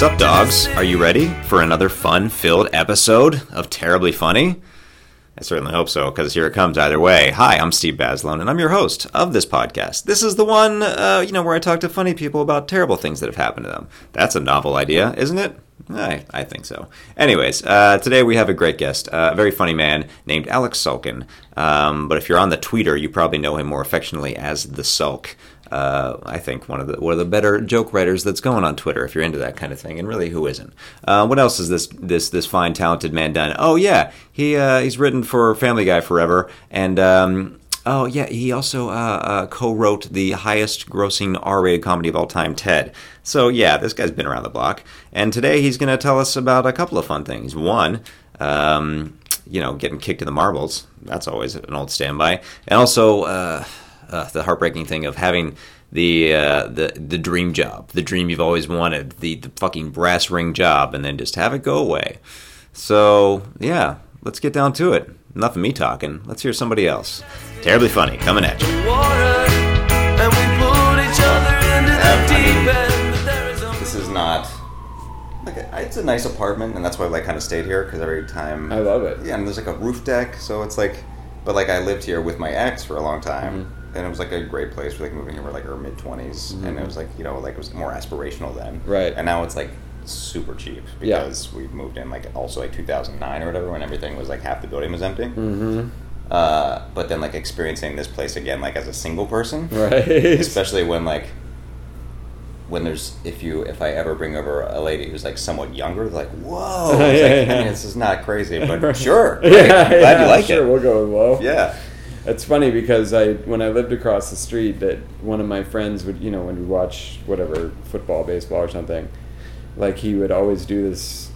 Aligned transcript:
Sup, 0.00 0.16
dogs? 0.16 0.66
Are 0.68 0.82
you 0.82 0.96
ready 0.96 1.26
for 1.44 1.60
another 1.60 1.90
fun 1.90 2.30
filled 2.30 2.70
episode 2.72 3.42
of 3.50 3.68
Terribly 3.68 4.12
Funny? 4.12 4.58
I 5.36 5.42
certainly 5.42 5.74
hope 5.74 5.90
so, 5.90 6.10
because 6.10 6.32
here 6.32 6.46
it 6.46 6.54
comes 6.54 6.78
either 6.78 6.98
way. 6.98 7.32
Hi, 7.32 7.58
I'm 7.58 7.70
Steve 7.70 7.98
Basilone, 7.98 8.40
and 8.40 8.48
I'm 8.48 8.58
your 8.58 8.70
host 8.70 9.06
of 9.12 9.34
this 9.34 9.44
podcast. 9.44 10.04
This 10.04 10.22
is 10.22 10.36
the 10.36 10.44
one, 10.46 10.82
uh, 10.82 11.22
you 11.26 11.32
know, 11.32 11.42
where 11.42 11.54
I 11.54 11.58
talk 11.58 11.80
to 11.80 11.88
funny 11.90 12.14
people 12.14 12.40
about 12.40 12.66
terrible 12.66 12.96
things 12.96 13.20
that 13.20 13.26
have 13.26 13.36
happened 13.36 13.64
to 13.66 13.72
them. 13.72 13.88
That's 14.14 14.34
a 14.34 14.40
novel 14.40 14.76
idea, 14.76 15.12
isn't 15.18 15.36
it? 15.36 15.60
I, 15.90 16.24
I 16.30 16.44
think 16.44 16.64
so. 16.64 16.88
Anyways, 17.18 17.62
uh, 17.66 17.98
today 17.98 18.22
we 18.22 18.36
have 18.36 18.48
a 18.48 18.54
great 18.54 18.78
guest, 18.78 19.06
uh, 19.12 19.30
a 19.32 19.36
very 19.36 19.50
funny 19.50 19.74
man 19.74 20.08
named 20.24 20.48
Alec 20.48 20.72
Sulkin. 20.72 21.26
Um, 21.58 22.08
but 22.08 22.16
if 22.16 22.26
you're 22.26 22.38
on 22.38 22.48
the 22.48 22.56
Twitter, 22.56 22.96
you 22.96 23.10
probably 23.10 23.38
know 23.38 23.58
him 23.58 23.66
more 23.66 23.82
affectionately 23.82 24.34
as 24.34 24.64
the 24.64 24.84
Sulk. 24.84 25.36
Uh, 25.70 26.18
I 26.24 26.38
think 26.38 26.68
one 26.68 26.80
of 26.80 26.88
the 26.88 27.00
one 27.00 27.12
of 27.12 27.18
the 27.18 27.24
better 27.24 27.60
joke 27.60 27.92
writers 27.92 28.24
that's 28.24 28.40
going 28.40 28.64
on 28.64 28.76
Twitter. 28.76 29.04
If 29.04 29.14
you're 29.14 29.24
into 29.24 29.38
that 29.38 29.56
kind 29.56 29.72
of 29.72 29.80
thing, 29.80 29.98
and 29.98 30.08
really, 30.08 30.30
who 30.30 30.46
isn't? 30.46 30.72
Uh, 31.06 31.26
what 31.26 31.38
else 31.38 31.58
has 31.58 31.68
this 31.68 31.86
this 31.88 32.28
this 32.30 32.46
fine 32.46 32.74
talented 32.74 33.12
man 33.12 33.32
done? 33.32 33.54
Oh 33.58 33.76
yeah, 33.76 34.12
he 34.32 34.56
uh, 34.56 34.80
he's 34.80 34.98
written 34.98 35.22
for 35.22 35.54
Family 35.54 35.84
Guy 35.84 36.00
forever, 36.00 36.50
and 36.70 36.98
um, 36.98 37.60
oh 37.86 38.06
yeah, 38.06 38.26
he 38.26 38.50
also 38.50 38.88
uh, 38.88 39.20
uh, 39.22 39.46
co-wrote 39.46 40.10
the 40.10 40.32
highest 40.32 40.88
grossing 40.88 41.38
R-rated 41.40 41.82
comedy 41.82 42.08
of 42.08 42.16
all 42.16 42.26
time, 42.26 42.54
Ted. 42.54 42.92
So 43.22 43.48
yeah, 43.48 43.76
this 43.76 43.92
guy's 43.92 44.10
been 44.10 44.26
around 44.26 44.42
the 44.42 44.50
block, 44.50 44.82
and 45.12 45.32
today 45.32 45.62
he's 45.62 45.78
going 45.78 45.88
to 45.88 46.02
tell 46.02 46.18
us 46.18 46.34
about 46.34 46.66
a 46.66 46.72
couple 46.72 46.98
of 46.98 47.06
fun 47.06 47.24
things. 47.24 47.54
One. 47.54 48.02
Um, 48.40 49.18
you 49.46 49.60
know, 49.60 49.74
getting 49.74 49.98
kicked 49.98 50.22
in 50.22 50.26
the 50.26 50.32
marbles. 50.32 50.86
That's 51.02 51.26
always 51.26 51.56
an 51.56 51.74
old 51.74 51.90
standby. 51.90 52.40
And 52.68 52.78
also, 52.78 53.24
uh, 54.10 54.24
the 54.30 54.42
heartbreaking 54.42 54.84
thing 54.86 55.06
of 55.06 55.16
having 55.16 55.56
the 55.92 56.34
uh, 56.34 56.66
the 56.68 56.92
the 56.96 57.18
dream 57.18 57.52
job, 57.52 57.90
the 57.90 58.02
dream 58.02 58.30
you've 58.30 58.40
always 58.40 58.68
wanted, 58.68 59.12
the 59.20 59.36
the 59.36 59.50
fucking 59.56 59.90
brass 59.90 60.30
ring 60.30 60.52
job, 60.54 60.94
and 60.94 61.04
then 61.04 61.16
just 61.18 61.34
have 61.36 61.54
it 61.54 61.62
go 61.62 61.78
away. 61.78 62.18
So 62.72 63.42
yeah, 63.58 63.96
let's 64.22 64.40
get 64.40 64.52
down 64.52 64.72
to 64.74 64.92
it. 64.92 65.10
Enough 65.34 65.56
of 65.56 65.62
me 65.62 65.72
talking. 65.72 66.22
Let's 66.24 66.42
hear 66.42 66.52
somebody 66.52 66.86
else. 66.88 67.22
Terribly 67.62 67.88
funny, 67.88 68.16
coming 68.18 68.44
at 68.44 68.60
you. 68.60 68.66
This 73.78 73.94
is 73.94 74.08
not. 74.08 74.48
Like 75.44 75.56
a, 75.56 75.80
it's 75.80 75.96
a 75.96 76.04
nice 76.04 76.26
apartment, 76.26 76.76
and 76.76 76.84
that's 76.84 76.98
why 76.98 77.06
I 77.06 77.08
like 77.08 77.24
kind 77.24 77.36
of 77.36 77.42
stayed 77.42 77.64
here 77.64 77.84
because 77.84 78.00
every 78.00 78.26
time 78.26 78.70
I 78.72 78.78
love 78.80 79.02
it. 79.04 79.24
yeah, 79.24 79.34
and 79.34 79.46
there's 79.46 79.56
like 79.56 79.66
a 79.66 79.74
roof 79.76 80.04
deck, 80.04 80.34
so 80.34 80.62
it's 80.62 80.76
like, 80.76 81.02
but 81.44 81.54
like 81.54 81.68
I 81.70 81.78
lived 81.80 82.04
here 82.04 82.20
with 82.20 82.38
my 82.38 82.50
ex 82.50 82.84
for 82.84 82.96
a 82.96 83.00
long 83.02 83.20
time, 83.20 83.64
Mm-hmm. 83.64 83.79
And 83.94 84.06
it 84.06 84.08
was 84.08 84.18
like 84.18 84.32
a 84.32 84.42
great 84.42 84.70
place. 84.72 84.94
for 84.94 85.02
like 85.04 85.12
moving 85.12 85.36
for 85.36 85.50
like 85.50 85.64
her 85.64 85.76
mid 85.76 85.96
20s 85.96 86.52
and 86.64 86.78
it 86.78 86.84
was 86.86 86.96
like 86.96 87.08
you 87.18 87.24
know 87.24 87.38
like 87.38 87.54
it 87.54 87.58
was 87.58 87.72
more 87.74 87.92
aspirational 87.92 88.54
then, 88.54 88.80
Right. 88.86 89.12
And 89.16 89.24
now 89.26 89.42
it's 89.44 89.56
like 89.56 89.70
super 90.04 90.54
cheap 90.54 90.82
Yeah. 91.00 91.18
because 91.20 91.52
we 91.52 91.68
moved 91.68 91.96
in 91.98 92.08
like 92.10 92.26
also 92.34 92.60
like 92.60 92.72
2009 92.72 93.42
or 93.42 93.46
whatever 93.46 93.70
when 93.70 93.82
everything 93.82 94.16
was 94.16 94.28
like 94.28 94.40
half 94.42 94.62
the 94.62 94.68
building 94.68 94.92
was 94.92 95.02
empty. 95.02 95.24
Mm-hmm. 95.24 95.88
Uh, 96.30 96.82
but 96.94 97.08
then 97.08 97.20
like 97.20 97.34
experiencing 97.34 97.96
this 97.96 98.06
place 98.06 98.36
again 98.36 98.60
like 98.60 98.76
as 98.76 98.86
a 98.86 98.92
single 98.94 99.26
person, 99.26 99.68
Right. 99.70 99.92
especially 100.08 100.84
when 100.84 101.04
like 101.04 101.26
when 102.68 102.84
there's 102.84 103.16
if 103.24 103.42
you 103.42 103.62
if 103.62 103.82
I 103.82 103.90
ever 103.90 104.14
bring 104.14 104.36
over 104.36 104.62
a 104.62 104.80
lady 104.80 105.10
who's 105.10 105.24
like 105.24 105.36
somewhat 105.38 105.74
younger, 105.74 106.08
like 106.08 106.28
whoa, 106.28 106.92
Yeah, 106.92 106.98
like, 106.98 107.16
yeah, 107.48 107.54
I 107.54 107.58
mean, 107.58 107.66
this 107.66 107.84
is 107.84 107.96
not 107.96 108.22
crazy, 108.22 108.60
but 108.64 108.80
Right. 108.82 108.96
sure, 108.96 109.40
Yeah. 109.42 109.50
I'm 109.50 109.66
glad 109.66 110.00
yeah, 110.00 110.22
you 110.22 110.26
like 110.30 110.44
sure, 110.44 110.64
it. 110.64 110.68
We'll 110.70 110.80
go 110.80 111.00
with 111.04 111.12
low. 111.12 111.40
Yeah, 111.40 111.76
It's 112.26 112.44
funny 112.44 112.70
because 112.70 113.12
I 113.12 113.34
when 113.34 113.62
I 113.62 113.70
lived 113.70 113.92
across 113.92 114.30
the 114.30 114.36
street 114.36 114.80
that 114.80 114.98
one 115.22 115.40
of 115.40 115.46
my 115.46 115.62
friends 115.62 116.04
would 116.04 116.20
you 116.20 116.30
know 116.30 116.44
when 116.44 116.58
we 116.58 116.66
watch 116.66 117.18
whatever 117.26 117.72
football, 117.84 118.24
baseball 118.24 118.58
or 118.58 118.68
something, 118.68 119.08
like 119.76 119.98
he 119.98 120.14
would 120.14 120.30
always 120.30 120.66
do 120.66 120.88
this 120.88 121.30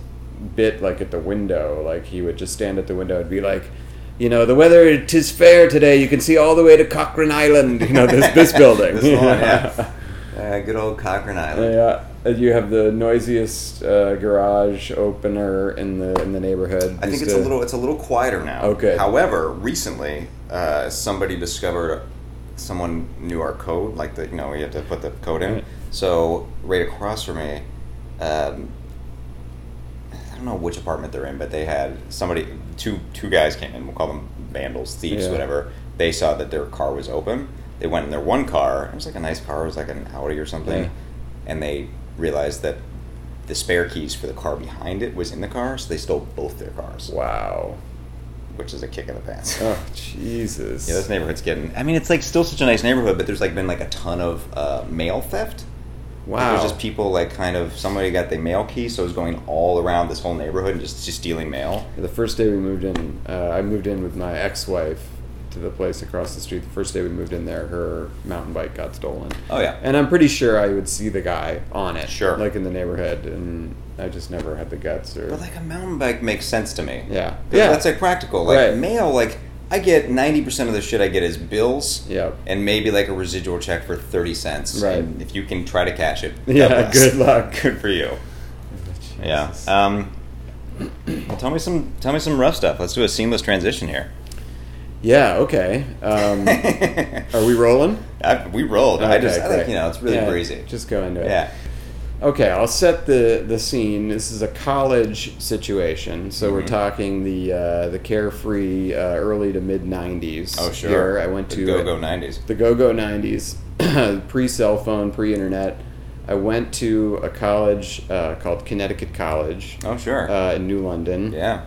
bit 0.56 0.82
like 0.82 1.00
at 1.00 1.10
the 1.10 1.18
window, 1.18 1.82
like 1.82 2.06
he 2.06 2.20
would 2.20 2.36
just 2.36 2.52
stand 2.52 2.78
at 2.78 2.86
the 2.86 2.94
window 2.94 3.20
and 3.20 3.30
be 3.30 3.40
like, 3.40 3.64
you 4.18 4.28
know, 4.28 4.44
the 4.44 4.54
weather 4.54 4.84
it 4.84 5.12
is 5.14 5.30
fair 5.30 5.68
today. 5.68 5.96
You 5.96 6.08
can 6.08 6.20
see 6.20 6.36
all 6.36 6.54
the 6.54 6.62
way 6.62 6.76
to 6.76 6.84
Cochrane 6.84 7.32
Island. 7.32 7.80
You 7.80 7.92
know 7.92 8.06
this 8.06 8.32
this 8.34 8.52
building. 8.56 8.96
This 8.96 9.18
one, 9.18 9.38
yeah. 9.38 9.92
Uh, 10.36 10.60
good 10.60 10.76
old 10.76 10.98
Cochrane 10.98 11.38
Island. 11.38 11.74
Yeah, 11.74 12.04
you 12.26 12.52
have 12.52 12.70
the 12.70 12.90
noisiest 12.90 13.82
uh, 13.82 14.16
garage 14.16 14.90
opener 14.92 15.72
in 15.72 15.98
the 15.98 16.20
in 16.22 16.32
the 16.32 16.40
neighborhood. 16.40 16.98
I 17.02 17.06
think 17.08 17.22
it's 17.22 17.32
a 17.32 17.38
little 17.38 17.62
it's 17.62 17.74
a 17.74 17.76
little 17.76 17.96
quieter 17.96 18.42
now. 18.44 18.62
Okay. 18.64 18.96
However, 18.96 19.50
recently 19.50 20.28
uh, 20.50 20.88
somebody 20.90 21.36
discovered 21.36 22.02
someone 22.56 23.08
knew 23.20 23.40
our 23.40 23.52
code, 23.54 23.96
like 23.96 24.14
the 24.14 24.26
you 24.26 24.36
know 24.36 24.50
we 24.50 24.60
had 24.60 24.72
to 24.72 24.80
put 24.82 25.02
the 25.02 25.10
code 25.10 25.42
in. 25.42 25.54
Right. 25.54 25.64
So 25.90 26.48
right 26.62 26.82
across 26.82 27.24
from 27.24 27.36
me, 27.38 27.62
um, 28.20 28.68
I 30.12 30.36
don't 30.36 30.44
know 30.46 30.54
which 30.56 30.76
apartment 30.78 31.12
they're 31.12 31.26
in, 31.26 31.38
but 31.38 31.50
they 31.50 31.64
had 31.64 31.98
somebody 32.12 32.46
two 32.76 33.00
two 33.12 33.28
guys 33.28 33.54
came 33.56 33.74
in. 33.74 33.86
We'll 33.86 33.96
call 33.96 34.08
them 34.08 34.28
vandals, 34.50 34.94
thieves, 34.94 35.24
Yeah. 35.26 35.30
whatever. 35.32 35.72
They 35.98 36.10
saw 36.10 36.34
that 36.34 36.50
their 36.50 36.64
car 36.66 36.92
was 36.94 37.08
open. 37.08 37.48
They 37.80 37.86
went 37.86 38.04
in 38.06 38.10
their 38.10 38.20
one 38.20 38.46
car. 38.46 38.86
It 38.86 38.94
was 38.94 39.06
like 39.06 39.14
a 39.14 39.20
nice 39.20 39.40
car. 39.40 39.62
It 39.64 39.66
was 39.66 39.76
like 39.76 39.88
an 39.88 40.08
Audi 40.14 40.38
or 40.38 40.46
something, 40.46 40.84
Yeah. 40.84 40.88
and 41.46 41.62
they 41.62 41.88
realized 42.16 42.62
that. 42.62 42.76
The 43.46 43.54
spare 43.54 43.86
keys 43.90 44.14
for 44.14 44.26
the 44.26 44.32
car 44.32 44.56
behind 44.56 45.02
it 45.02 45.14
was 45.14 45.30
in 45.30 45.42
the 45.42 45.48
car, 45.48 45.76
so 45.76 45.90
they 45.90 45.98
stole 45.98 46.26
both 46.34 46.58
their 46.58 46.70
cars 46.70 47.10
Wow. 47.10 47.76
which 48.56 48.72
is 48.72 48.82
a 48.82 48.88
kick 48.88 49.06
in 49.06 49.14
the 49.16 49.20
pants. 49.20 49.58
Oh 49.60 49.78
Jesus. 49.94 50.88
Yeah, 50.88 50.94
this 50.94 51.10
neighborhood's 51.10 51.42
getting. 51.42 51.70
I 51.76 51.82
mean, 51.82 51.94
it's 51.94 52.08
like 52.08 52.22
still 52.22 52.42
such 52.44 52.62
a 52.62 52.64
nice 52.64 52.82
neighborhood, 52.82 53.18
but 53.18 53.26
there's 53.26 53.42
like 53.42 53.54
been 53.54 53.66
like 53.66 53.80
a 53.82 53.88
ton 53.90 54.22
of 54.22 54.48
uh, 54.56 54.86
mail 54.88 55.20
theft. 55.20 55.64
Wow. 56.26 56.52
there's 56.52 56.62
just 56.62 56.78
people 56.78 57.10
like 57.10 57.34
kind 57.34 57.54
of 57.54 57.74
somebody 57.76 58.10
got 58.10 58.30
the 58.30 58.38
mail 58.38 58.64
key, 58.64 58.88
so 58.88 59.02
it 59.02 59.06
was 59.08 59.12
going 59.14 59.42
all 59.46 59.78
around 59.78 60.08
this 60.08 60.20
whole 60.20 60.32
neighborhood 60.34 60.72
and 60.72 60.80
just 60.80 61.04
just 61.04 61.18
stealing 61.18 61.50
mail. 61.50 61.86
The 61.98 62.08
first 62.08 62.38
day 62.38 62.48
we 62.48 62.56
moved 62.56 62.84
in, 62.84 63.20
uh, 63.28 63.50
I 63.50 63.60
moved 63.60 63.86
in 63.86 64.02
with 64.02 64.16
my 64.16 64.32
ex-wife 64.38 65.06
to 65.54 65.58
the 65.60 65.70
place 65.70 66.02
across 66.02 66.34
the 66.34 66.40
street. 66.40 66.60
The 66.62 66.68
first 66.70 66.92
day 66.94 67.02
we 67.02 67.08
moved 67.08 67.32
in 67.32 67.44
there, 67.46 67.66
her 67.68 68.10
mountain 68.24 68.52
bike 68.52 68.74
got 68.74 68.94
stolen. 68.94 69.32
Oh 69.50 69.60
yeah. 69.60 69.78
And 69.82 69.96
I'm 69.96 70.08
pretty 70.08 70.28
sure 70.28 70.58
I 70.60 70.68
would 70.68 70.88
see 70.88 71.08
the 71.08 71.22
guy 71.22 71.62
on 71.72 71.96
it, 71.96 72.08
Sure. 72.10 72.36
like 72.36 72.54
in 72.54 72.64
the 72.64 72.70
neighborhood, 72.70 73.24
and 73.26 73.74
I 73.98 74.08
just 74.08 74.30
never 74.30 74.56
had 74.56 74.70
the 74.70 74.76
guts 74.76 75.16
or. 75.16 75.30
But 75.30 75.40
like 75.40 75.56
a 75.56 75.60
mountain 75.60 75.98
bike 75.98 76.22
makes 76.22 76.44
sense 76.46 76.72
to 76.74 76.82
me. 76.82 77.04
yeah. 77.08 77.36
Yeah. 77.50 77.70
That's 77.70 77.84
like 77.84 77.98
practical. 77.98 78.44
Like 78.44 78.58
Right. 78.58 78.76
mail, 78.76 79.10
like 79.12 79.38
I 79.70 79.78
get 79.78 80.10
ninety 80.10 80.42
percent 80.42 80.68
of 80.68 80.74
the 80.74 80.82
shit 80.82 81.00
I 81.00 81.08
get 81.08 81.22
is 81.22 81.36
bills. 81.38 82.06
Yeah. 82.08 82.32
And 82.46 82.64
maybe 82.64 82.90
like 82.90 83.08
a 83.08 83.14
residual 83.14 83.58
check 83.58 83.84
for 83.84 83.96
thirty 83.96 84.34
cents. 84.34 84.80
Right. 84.82 84.98
And 84.98 85.22
if 85.22 85.34
you 85.34 85.44
can 85.44 85.64
try 85.64 85.84
to 85.84 85.96
cash 85.96 86.22
it. 86.24 86.34
Yeah, 86.46 86.68
bless. 86.68 86.92
good 86.92 87.14
luck. 87.16 87.54
Good 87.62 87.78
for 87.80 87.88
you. 87.88 88.10
Yeah. 89.22 89.54
Um, 89.66 90.12
well, 91.28 91.36
tell 91.38 91.50
me 91.50 91.58
some 91.58 91.92
tell 92.00 92.12
me 92.12 92.18
some 92.18 92.38
rough 92.38 92.56
stuff. 92.56 92.78
Let's 92.80 92.92
do 92.94 93.04
a 93.04 93.08
seamless 93.08 93.40
transition 93.42 93.88
here. 93.88 94.10
Yeah. 95.04 95.36
Okay. 95.36 95.84
Um, 96.02 96.48
are 97.34 97.44
we 97.46 97.54
rolling? 97.54 98.02
I, 98.22 98.46
we 98.48 98.62
rolled. 98.62 99.02
I 99.02 99.18
just 99.18 99.38
I 99.40 99.48
think 99.48 99.68
you 99.68 99.74
know 99.74 99.88
it's 99.88 100.00
really 100.02 100.16
Yeah, 100.16 100.28
breezy. 100.30 100.64
Just 100.66 100.88
go 100.88 101.04
into 101.04 101.20
it. 101.20 101.26
yeah. 101.26 101.50
Okay, 102.22 102.48
I'll 102.50 102.66
set 102.66 103.04
the 103.06 103.44
the 103.46 103.58
scene. 103.58 104.08
This 104.08 104.30
is 104.30 104.40
a 104.40 104.48
college 104.48 105.38
situation, 105.40 106.30
so 106.30 106.52
we're 106.52 106.62
Mhm. 106.62 106.66
talking 106.66 107.24
the 107.24 107.52
uh, 107.52 107.88
the 107.90 107.98
carefree 107.98 108.94
uh, 108.94 108.98
early 109.16 109.52
to 109.52 109.60
mid 109.60 109.82
'90s. 109.82 110.56
Oh 110.58 110.72
sure. 110.72 110.88
Here, 110.90 111.18
I 111.20 111.26
went 111.26 111.50
the 111.50 111.56
to 111.56 111.66
go 111.66 111.84
go 111.84 111.98
nineties. 111.98 112.38
the 112.46 112.54
go 112.54 112.74
go 112.74 112.92
'90s, 112.92 113.56
pre 114.28 114.48
cell 114.48 114.78
phone, 114.78 115.10
pre 115.10 115.34
internet. 115.34 115.76
I 116.26 116.34
went 116.34 116.72
to 116.74 117.16
a 117.22 117.28
college 117.28 118.02
uh, 118.08 118.36
called 118.36 118.64
Connecticut 118.64 119.12
College 119.12 119.76
Oh 119.84 119.98
sure. 119.98 120.30
uh, 120.30 120.54
in 120.54 120.66
New 120.66 120.78
London. 120.80 121.32
yeah. 121.32 121.66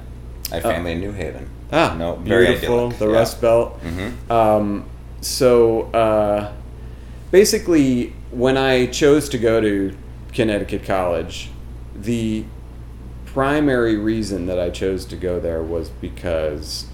I 0.52 0.56
have 0.56 0.64
family 0.64 0.94
in 0.94 1.00
New 1.02 1.12
Haven. 1.12 1.48
Ah, 1.72 1.96
No, 1.98 2.16
very 2.16 2.48
beautiful. 2.48 2.76
idyllic, 2.88 2.98
The 3.00 3.08
yeah. 3.10 3.14
Rust 3.14 3.42
Belt. 3.42 3.82
Mm-hmm. 3.84 4.32
Um, 4.32 4.86
so 5.22 5.84
uh, 5.92 6.54
basically, 7.32 8.14
when 8.32 8.58
I 8.58 8.86
chose 8.88 9.30
to 9.30 9.38
go 9.38 9.60
to 9.62 9.96
Connecticut 10.34 10.86
College, 10.86 11.50
the 11.96 12.46
primary 13.26 13.98
reason 13.98 14.46
that 14.48 14.60
I 14.60 14.70
chose 14.70 15.06
to 15.06 15.16
go 15.16 15.40
there 15.40 15.62
was 15.62 15.90
because 15.90 16.86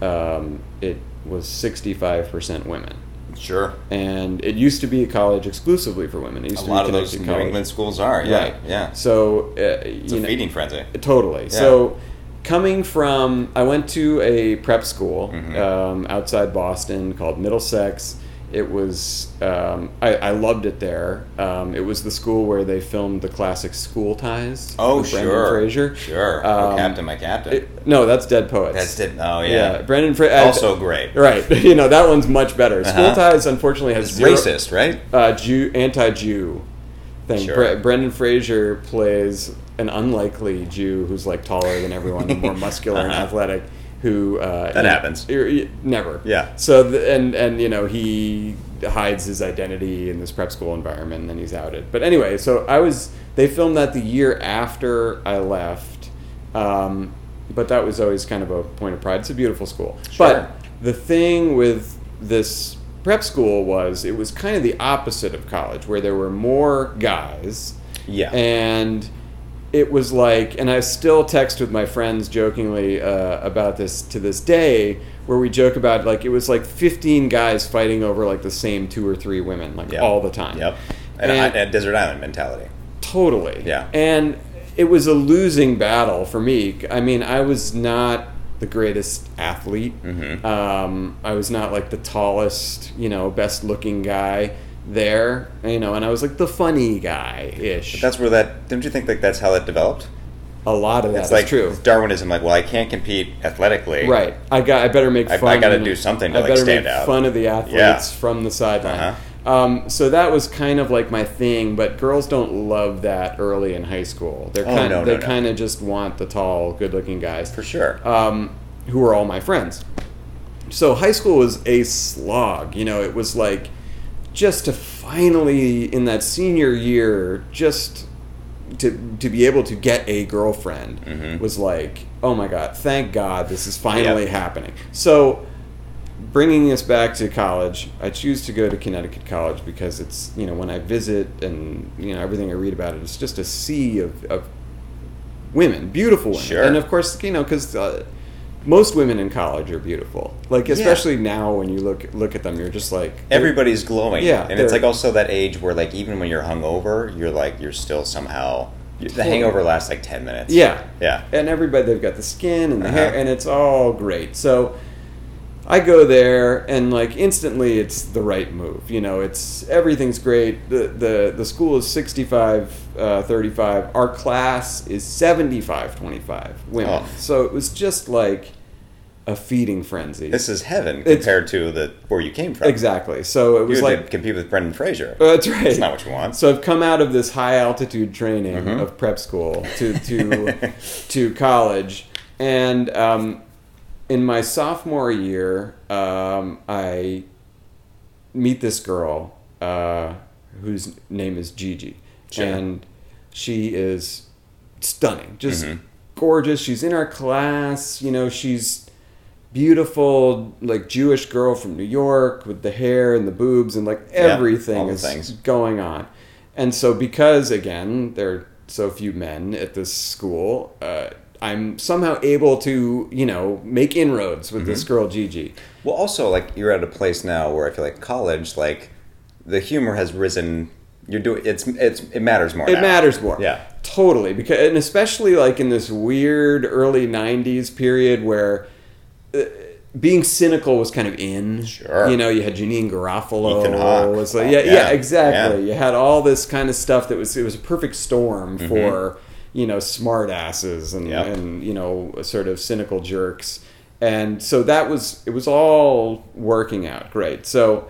um, 0.00 0.60
it 0.80 0.98
was 1.24 1.46
65% 1.46 2.66
women. 2.66 2.96
Sure. 3.36 3.74
And 3.90 4.42
it 4.44 4.54
used 4.54 4.80
to 4.80 4.86
be 4.86 5.02
a 5.02 5.06
college 5.06 5.46
exclusively 5.46 6.08
for 6.08 6.20
women. 6.20 6.44
It 6.46 6.52
used 6.52 6.62
A 6.62 6.66
to 6.66 6.70
lot 6.72 6.82
be 6.84 6.88
of 6.88 6.92
those 6.94 7.10
Connecticut 7.10 7.20
New 7.26 7.32
College. 7.32 7.46
England 7.46 7.66
schools 7.66 8.00
are. 8.00 8.24
Yeah. 8.24 8.38
Right. 8.38 8.54
Yeah. 8.66 8.92
So, 8.92 9.50
uh, 9.58 9.82
It's 9.84 10.12
you 10.12 10.18
a 10.18 10.20
know, 10.22 10.26
feeding 10.28 10.48
frenzy. 10.48 10.84
Totally. 11.02 11.44
Yeah. 11.44 11.48
So, 11.50 11.98
coming 12.46 12.82
from, 12.82 13.48
I 13.54 13.62
went 13.64 13.88
to 13.90 14.20
a 14.22 14.56
prep 14.56 14.84
school 14.84 15.28
Mhm. 15.34 15.56
um, 15.58 16.06
outside 16.08 16.54
Boston 16.54 17.12
called 17.14 17.38
Middlesex. 17.38 18.16
It 18.52 18.70
was, 18.70 19.26
um, 19.42 19.90
I, 20.00 20.14
I 20.14 20.30
loved 20.30 20.66
it 20.66 20.78
there. 20.78 21.24
Um, 21.36 21.74
it 21.74 21.84
was 21.84 22.04
the 22.04 22.12
school 22.12 22.46
where 22.46 22.62
they 22.64 22.80
filmed 22.80 23.20
the 23.22 23.28
classic 23.28 23.74
School 23.74 24.14
Ties. 24.14 24.74
Oh 24.78 25.00
with 25.00 25.10
Brendan 25.10 25.32
sure. 25.32 25.48
Fraser. 25.50 25.96
Sure. 25.96 26.42
oh, 26.46 26.70
Um, 26.70 26.76
Captain, 26.78 27.04
my 27.04 27.16
Captain. 27.16 27.52
It- 27.54 27.86
no, 27.86 28.06
that's 28.06 28.24
Dead 28.24 28.48
Poets. 28.48 28.76
That's 28.76 29.00
it. 29.00 29.12
Oh 29.20 29.40
yeah. 29.42 29.82
Brendan 29.82 30.14
Fraser. 30.14 30.34
Also 30.46 30.76
great. 30.76 31.14
Right. 31.16 31.44
You 31.66 31.74
know 31.74 31.88
that 31.88 32.08
one's 32.08 32.28
much 32.28 32.56
better. 32.56 32.84
School 32.84 33.06
Uh-huh. 33.06 33.14
Ties, 33.32 33.46
unfortunately, 33.46 33.94
has 33.94 34.12
zero, 34.12 34.30
racist, 34.30 34.70
right? 34.70 35.00
uh, 35.12 35.32
Jew, 35.32 35.72
anti-Jew. 35.74 36.62
thing. 37.26 37.44
Sure. 37.46 37.74
Bre- 37.74 37.82
Brendan 37.82 38.12
Fraser 38.12 38.76
plays 38.86 39.52
an 39.78 39.88
unlikely 39.88 40.66
Jew 40.66 41.06
who's 41.06 41.26
like 41.26 41.44
taller 41.44 41.80
than 41.80 41.92
everyone 41.92 42.30
and 42.30 42.40
more 42.40 42.54
muscular 42.68 43.00
and 43.00 43.12
Uh-huh. 43.12 43.22
athletic. 43.24 43.62
Who 44.02 44.38
uh, 44.38 44.72
That 44.72 44.84
happens. 44.84 45.26
never. 45.82 46.20
Yeah. 46.24 46.54
So 46.56 46.82
the, 46.82 47.10
and 47.12 47.34
and 47.34 47.60
you 47.60 47.68
know 47.68 47.86
he 47.86 48.54
hides 48.86 49.24
his 49.24 49.40
identity 49.42 50.10
in 50.10 50.20
this 50.20 50.30
prep 50.30 50.52
school 50.52 50.74
environment 50.74 51.22
and 51.22 51.30
then 51.30 51.38
he's 51.38 51.54
outed. 51.54 51.90
But 51.90 52.02
anyway, 52.02 52.36
so 52.38 52.64
I 52.66 52.78
was 52.78 53.10
they 53.36 53.48
filmed 53.48 53.76
that 53.76 53.92
the 53.94 54.00
year 54.00 54.38
after 54.40 55.26
I 55.26 55.38
left. 55.38 56.10
Um, 56.54 57.14
but 57.54 57.68
that 57.68 57.84
was 57.84 58.00
always 58.00 58.26
kind 58.26 58.42
of 58.42 58.50
a 58.50 58.62
point 58.64 58.94
of 58.94 59.00
pride. 59.00 59.20
It's 59.20 59.30
a 59.30 59.34
beautiful 59.34 59.66
school. 59.66 59.98
Sure. 60.10 60.28
But 60.28 60.50
the 60.82 60.92
thing 60.92 61.56
with 61.56 61.98
this 62.20 62.76
prep 63.02 63.22
school 63.24 63.64
was 63.64 64.04
it 64.04 64.16
was 64.16 64.30
kind 64.30 64.56
of 64.56 64.62
the 64.62 64.78
opposite 64.78 65.34
of 65.34 65.46
college 65.48 65.86
where 65.86 66.00
there 66.00 66.14
were 66.14 66.30
more 66.30 66.94
guys 66.98 67.74
Yeah. 68.06 68.30
and 68.32 69.08
it 69.76 69.92
was 69.92 70.12
like 70.12 70.58
and 70.58 70.70
i 70.70 70.80
still 70.80 71.24
text 71.24 71.60
with 71.60 71.70
my 71.70 71.84
friends 71.86 72.28
jokingly 72.28 73.00
uh, 73.00 73.38
about 73.46 73.76
this 73.76 74.02
to 74.02 74.18
this 74.18 74.40
day 74.40 74.98
where 75.26 75.38
we 75.38 75.48
joke 75.50 75.76
about 75.76 76.04
like 76.06 76.24
it 76.24 76.30
was 76.30 76.48
like 76.48 76.64
15 76.64 77.28
guys 77.28 77.66
fighting 77.68 78.02
over 78.02 78.24
like 78.24 78.42
the 78.42 78.50
same 78.50 78.88
two 78.88 79.06
or 79.06 79.14
three 79.16 79.40
women 79.40 79.76
like 79.76 79.92
Yep. 79.92 80.02
all 80.02 80.20
the 80.20 80.30
time 80.30 80.58
Yep. 80.58 80.76
And, 81.18 81.30
And- 81.32 81.56
a 81.56 81.70
Desert 81.70 81.94
Island 81.94 82.20
mentality. 82.20 82.68
Totally. 83.00 83.62
Yeah. 83.64 83.88
And 83.94 84.36
it 84.76 84.84
was 84.84 85.06
a 85.06 85.14
losing 85.14 85.76
battle 85.78 86.24
for 86.26 86.40
me. 86.40 86.76
I 86.90 87.00
mean, 87.00 87.22
I 87.22 87.40
was 87.40 87.74
not 87.74 88.28
the 88.60 88.66
greatest 88.66 89.26
athlete. 89.38 89.94
Mhm. 90.02 90.44
Um, 90.44 91.16
I 91.24 91.32
was 91.32 91.50
not 91.50 91.72
like 91.72 91.88
the 91.90 91.96
tallest, 91.96 92.92
you 92.98 93.08
know, 93.08 93.30
best 93.30 93.64
looking 93.64 94.02
guy 94.02 94.52
there, 94.86 95.48
you 95.64 95.80
know, 95.80 95.94
and 95.94 96.04
I 96.04 96.08
was 96.10 96.22
like 96.22 96.36
the 96.36 96.46
funny 96.46 97.00
guy 97.00 97.52
ish. 97.56 98.00
That's 98.00 98.18
where 98.18 98.30
that. 98.30 98.68
Don't 98.68 98.84
you 98.84 98.90
think 98.90 99.08
like 99.08 99.20
that's 99.20 99.38
how 99.40 99.50
that 99.52 99.66
developed? 99.66 100.08
A 100.66 100.72
lot 100.74 101.04
of 101.04 101.12
that 101.12 101.18
It's 101.18 101.28
is 101.28 101.32
like 101.32 101.46
true. 101.46 101.76
Darwinism. 101.84 102.28
Like, 102.28 102.42
well, 102.42 102.52
I 102.52 102.62
can't 102.62 102.90
compete 102.90 103.28
athletically. 103.44 104.08
Right. 104.08 104.34
I 104.50 104.60
got. 104.62 104.84
I 104.84 104.88
better 104.88 105.10
make 105.10 105.30
I- 105.30 105.34
I 105.36 105.58
gotta 105.58 105.78
do 105.78 105.94
something 105.94 106.32
to, 106.32 106.38
I 106.38 106.40
like, 106.42 106.50
better 106.50 106.62
stand 106.62 106.84
make 106.84 106.92
out. 106.92 107.06
fun 107.06 107.24
of 107.24 107.34
the 107.34 107.46
athletes 107.48 107.74
Yeah. 107.76 107.98
from 107.98 108.42
the 108.44 108.50
sideline. 108.50 108.98
Uh-huh. 108.98 109.14
Um, 109.48 109.88
so 109.88 110.10
that 110.10 110.32
was 110.32 110.48
kind 110.48 110.80
of 110.80 110.90
like 110.90 111.12
my 111.12 111.22
thing, 111.22 111.76
but 111.76 111.98
girls 111.98 112.26
don't 112.26 112.52
love 112.68 113.02
that 113.02 113.36
early 113.38 113.74
in 113.74 113.84
high 113.84 114.02
school. 114.02 114.50
They're 114.54 114.64
Oh, 114.66 114.74
kind. 114.74 114.90
no, 114.90 114.98
no, 115.00 115.04
they 115.04 115.18
no. 115.18 115.22
kind 115.24 115.46
of 115.46 115.54
just 115.54 115.80
want 115.80 116.18
the 116.18 116.26
tall, 116.26 116.72
good-looking 116.72 117.20
guys 117.20 117.54
For 117.54 117.62
sure. 117.62 118.00
um, 118.06 118.50
who 118.88 118.98
were 118.98 119.14
all 119.14 119.24
my 119.24 119.38
friends. 119.38 119.84
So 120.70 120.96
high 120.96 121.12
school 121.12 121.36
was 121.38 121.60
a 121.64 121.84
slog. 121.84 122.74
You 122.74 122.84
know, 122.84 123.02
it 123.02 123.14
was 123.14 123.36
like 123.36 123.68
just 124.36 124.66
to 124.66 124.72
finally 124.72 125.84
in 125.92 126.04
that 126.04 126.22
senior 126.22 126.70
year, 126.72 127.42
just 127.50 128.06
to 128.78 129.16
to 129.18 129.30
be 129.30 129.46
able 129.46 129.62
to 129.64 129.74
get 129.74 130.06
a 130.08 130.26
girlfriend 130.26 131.00
Mhm. 131.04 131.40
was 131.40 131.58
like, 131.58 132.00
oh 132.22 132.34
my 132.34 132.46
god, 132.46 132.76
thank 132.76 133.12
God 133.12 133.48
this 133.48 133.66
is 133.66 133.76
finally 133.76 134.22
Yep. 134.24 134.30
happening. 134.30 134.72
So. 134.92 135.44
Bringing 136.32 136.72
us 136.72 136.82
back 136.82 137.14
to 137.16 137.28
college, 137.28 137.88
I 138.00 138.08
choose 138.10 138.46
to 138.46 138.52
go 138.52 138.68
to 138.70 138.76
Connecticut 138.76 139.26
College 139.26 139.62
because 139.66 140.00
it's 140.00 140.30
you 140.36 140.46
know 140.46 140.54
when 140.54 140.70
I 140.70 140.78
visit 140.78 141.28
and 141.42 141.90
you 141.98 142.14
know 142.14 142.20
everything 142.20 142.50
I 142.50 142.54
read 142.54 142.72
about 142.72 142.94
it, 142.94 143.02
it's 143.02 143.18
just 143.18 143.38
a 143.38 143.44
sea 143.44 143.98
of, 144.00 144.24
of 144.24 144.44
women, 145.52 145.88
beautiful 145.90 146.30
women, 146.32 146.46
Sure. 146.46 146.62
and 146.62 146.74
of 146.76 146.88
course 146.88 147.22
you 147.22 147.30
know 147.30 147.42
because 147.44 147.76
uh, 147.76 148.02
most 148.66 148.94
women 148.96 149.18
in 149.18 149.30
college 149.30 149.70
are 149.70 149.78
beautiful. 149.78 150.34
Like 150.50 150.68
especially 150.68 151.16
now 151.16 151.52
when 151.54 151.68
you 151.68 151.78
look 151.80 152.12
look 152.12 152.34
at 152.34 152.42
them, 152.42 152.58
you're 152.58 152.68
just 152.68 152.92
like 152.92 153.12
Everybody's 153.30 153.84
glowing. 153.84 154.24
Yeah, 154.24 154.46
And 154.48 154.58
it's 154.60 154.72
like 154.72 154.82
also 154.82 155.12
that 155.12 155.30
age 155.30 155.60
where 155.60 155.72
like 155.74 155.94
even 155.94 156.18
when 156.18 156.28
you're 156.28 156.42
hungover, 156.42 157.16
you're 157.16 157.30
like 157.30 157.60
you're 157.60 157.72
still 157.72 158.04
somehow. 158.04 158.70
The 158.98 159.22
hangover 159.24 159.62
lasts 159.62 159.90
like 159.90 160.02
ten 160.02 160.24
minutes. 160.24 160.52
Yeah, 160.54 160.82
Yeah. 161.02 161.24
and 161.30 161.48
everybody 161.48 161.84
they've 161.84 162.00
got 162.00 162.16
the 162.16 162.22
skin 162.22 162.72
and 162.72 162.82
the 162.82 162.88
hair, 162.90 163.08
Uh-huh. 163.08 163.18
and 163.18 163.28
it's 163.28 163.44
all 163.46 163.92
great. 163.92 164.34
So 164.34 164.74
I 165.68 165.80
go 165.80 166.04
there, 166.04 166.58
and 166.70 166.92
like 166.92 167.16
instantly, 167.16 167.78
it's 167.80 168.02
the 168.02 168.22
right 168.22 168.52
move. 168.52 168.90
You 168.90 169.00
know, 169.00 169.20
it's 169.20 169.68
everything's 169.68 170.18
great. 170.18 170.68
the 170.70 170.86
the 170.88 171.34
The 171.36 171.44
school 171.44 171.76
is 171.76 171.86
65, 171.88 172.72
uh, 172.98 173.22
35. 173.22 173.94
Our 173.94 174.08
class 174.08 174.86
is 174.86 175.02
75, 175.04 175.96
25 175.96 176.68
women. 176.70 177.02
Oh. 177.04 177.08
So 177.16 177.42
it 177.44 177.52
was 177.52 177.70
just 177.72 178.08
like 178.08 178.52
a 179.28 179.34
feeding 179.34 179.82
frenzy. 179.82 180.30
This 180.30 180.48
is 180.48 180.62
heaven 180.62 180.98
It's- 181.00 181.16
compared 181.16 181.48
to 181.48 181.72
the 181.72 181.92
where 182.06 182.20
you 182.20 182.30
came 182.30 182.54
from. 182.54 182.68
exactly. 182.68 183.24
So 183.24 183.60
it 183.60 183.66
was 183.66 183.80
had 183.80 183.84
like 183.84 184.10
compete 184.10 184.36
with 184.36 184.48
Brendan 184.48 184.72
Fraser. 184.72 185.16
Uh, 185.20 185.32
That's 185.32 185.48
right. 185.48 185.64
That's 185.64 185.78
not 185.78 185.90
what 185.90 186.06
you 186.06 186.12
want. 186.12 186.36
So 186.36 186.48
I've 186.48 186.62
come 186.62 186.80
out 186.80 187.00
of 187.00 187.12
this 187.12 187.32
high 187.32 187.56
altitude 187.56 188.14
training 188.14 188.54
Mhm. 188.54 188.80
of 188.80 188.96
prep 188.96 189.18
school 189.18 189.66
to 189.78 189.94
to 189.98 190.70
to 191.08 191.34
college, 191.34 192.06
and 192.38 192.88
um, 192.96 193.42
in 194.08 194.24
my 194.24 194.40
sophomore 194.40 195.10
year, 195.10 195.74
um, 195.90 196.58
I 196.68 197.24
meet 198.34 198.60
this 198.60 198.80
girl 198.80 199.34
uh, 199.60 200.14
whose 200.60 200.94
name 201.08 201.38
is 201.38 201.50
Gigi, 201.50 201.96
Sure. 202.30 202.44
and 202.44 202.84
she 203.30 203.74
is 203.74 204.26
stunning, 204.80 205.36
just 205.38 205.64
Mhm. 205.64 205.78
gorgeous. 206.14 206.60
She's 206.60 206.82
in 206.82 206.92
our 206.92 207.06
class. 207.06 208.02
You 208.02 208.10
know, 208.10 208.28
she's 208.28 208.86
beautiful, 209.52 210.52
like 210.60 210.88
Jewish 210.88 211.26
girl 211.26 211.54
from 211.54 211.76
New 211.76 211.82
York 211.82 212.44
with 212.46 212.62
the 212.62 212.70
hair 212.70 213.14
and 213.14 213.26
the 213.26 213.32
boobs 213.32 213.74
and 213.76 213.86
like 213.86 214.06
everything 214.12 214.88
the 214.88 214.92
is 214.94 215.02
things. 215.02 215.30
going 215.32 215.80
on. 215.80 216.06
And 216.54 216.74
so, 216.74 216.92
because 216.94 217.50
again, 217.50 218.12
there 218.14 218.30
are 218.30 218.46
so 218.66 218.90
few 218.90 219.12
men 219.12 219.54
at 219.54 219.74
this 219.74 219.92
school, 219.92 220.74
uh, 220.82 221.08
I'm 221.42 221.78
somehow 221.78 222.18
able 222.22 222.56
to, 222.58 223.08
you 223.12 223.26
know, 223.26 223.60
make 223.64 223.96
inroads 223.96 224.52
with 224.52 224.62
Mm-hmm. 224.62 224.70
this 224.70 224.84
girl 224.84 225.08
Gigi. 225.08 225.54
Well, 225.84 225.94
also 225.94 226.28
like 226.30 226.56
you're 226.56 226.72
at 226.72 226.82
a 226.82 226.86
place 226.86 227.24
now 227.24 227.52
where 227.52 227.70
I 227.70 227.74
feel 227.74 227.84
like 227.84 228.00
college, 228.00 228.56
like 228.56 228.90
the 229.44 229.60
humor 229.60 229.94
has 229.96 230.12
risen. 230.12 230.70
You're 231.08 231.20
doing 231.20 231.42
it's 231.44 231.66
it's 231.68 232.00
it 232.00 232.20
matters 232.20 232.54
more. 232.54 232.68
It 232.68 232.74
now. 232.74 232.80
matters 232.80 233.20
more. 233.20 233.36
Yeah. 233.40 233.64
Totally. 233.82 234.32
Because 234.32 234.58
and 234.58 234.76
especially 234.76 235.36
like 235.36 235.60
in 235.60 235.68
this 235.68 235.90
weird 235.90 236.64
early 236.64 237.06
'90s 237.06 237.74
period 237.76 238.22
where. 238.24 238.66
Uh, 239.34 239.44
being 239.98 240.22
cynical 240.22 240.76
was 240.78 240.90
kind 240.90 241.08
of 241.08 241.14
in. 241.18 241.64
Sure. 241.64 242.06
You 242.10 242.18
know, 242.18 242.28
you 242.28 242.42
had 242.42 242.54
Janeane 242.54 242.90
Garofalo. 242.90 243.60
Ethan 243.62 243.72
Hawke. 243.78 244.14
Was 244.14 244.34
like, 244.34 244.52
yeah, 244.52 244.58
yeah, 244.60 244.72
yeah. 244.74 244.88
exactly. 244.90 245.60
Yeah. 245.62 245.72
You 245.72 245.78
had 245.78 245.94
all 245.94 246.20
this 246.20 246.44
kind 246.44 246.68
of 246.68 246.74
stuff 246.74 247.08
that 247.08 247.16
was 247.16 247.34
it 247.34 247.42
was 247.44 247.54
a 247.54 247.58
perfect 247.58 247.94
storm 247.96 248.58
Mm-hmm. 248.58 248.68
for 248.68 249.16
you 249.60 249.66
know 249.66 249.80
smart 249.80 250.28
asses 250.30 250.94
and 250.94 251.08
Yep. 251.08 251.26
and 251.26 251.62
you 251.68 251.74
know 251.78 252.12
sort 252.22 252.46
of 252.48 252.56
cynical 252.60 253.00
jerks, 253.00 253.60
and 254.00 254.42
so 254.42 254.62
that 254.62 254.84
was 254.90 255.22
it 255.26 255.30
was 255.30 255.46
all 255.46 256.24
working 256.34 256.86
out 256.86 257.10
great. 257.10 257.46
So 257.46 257.88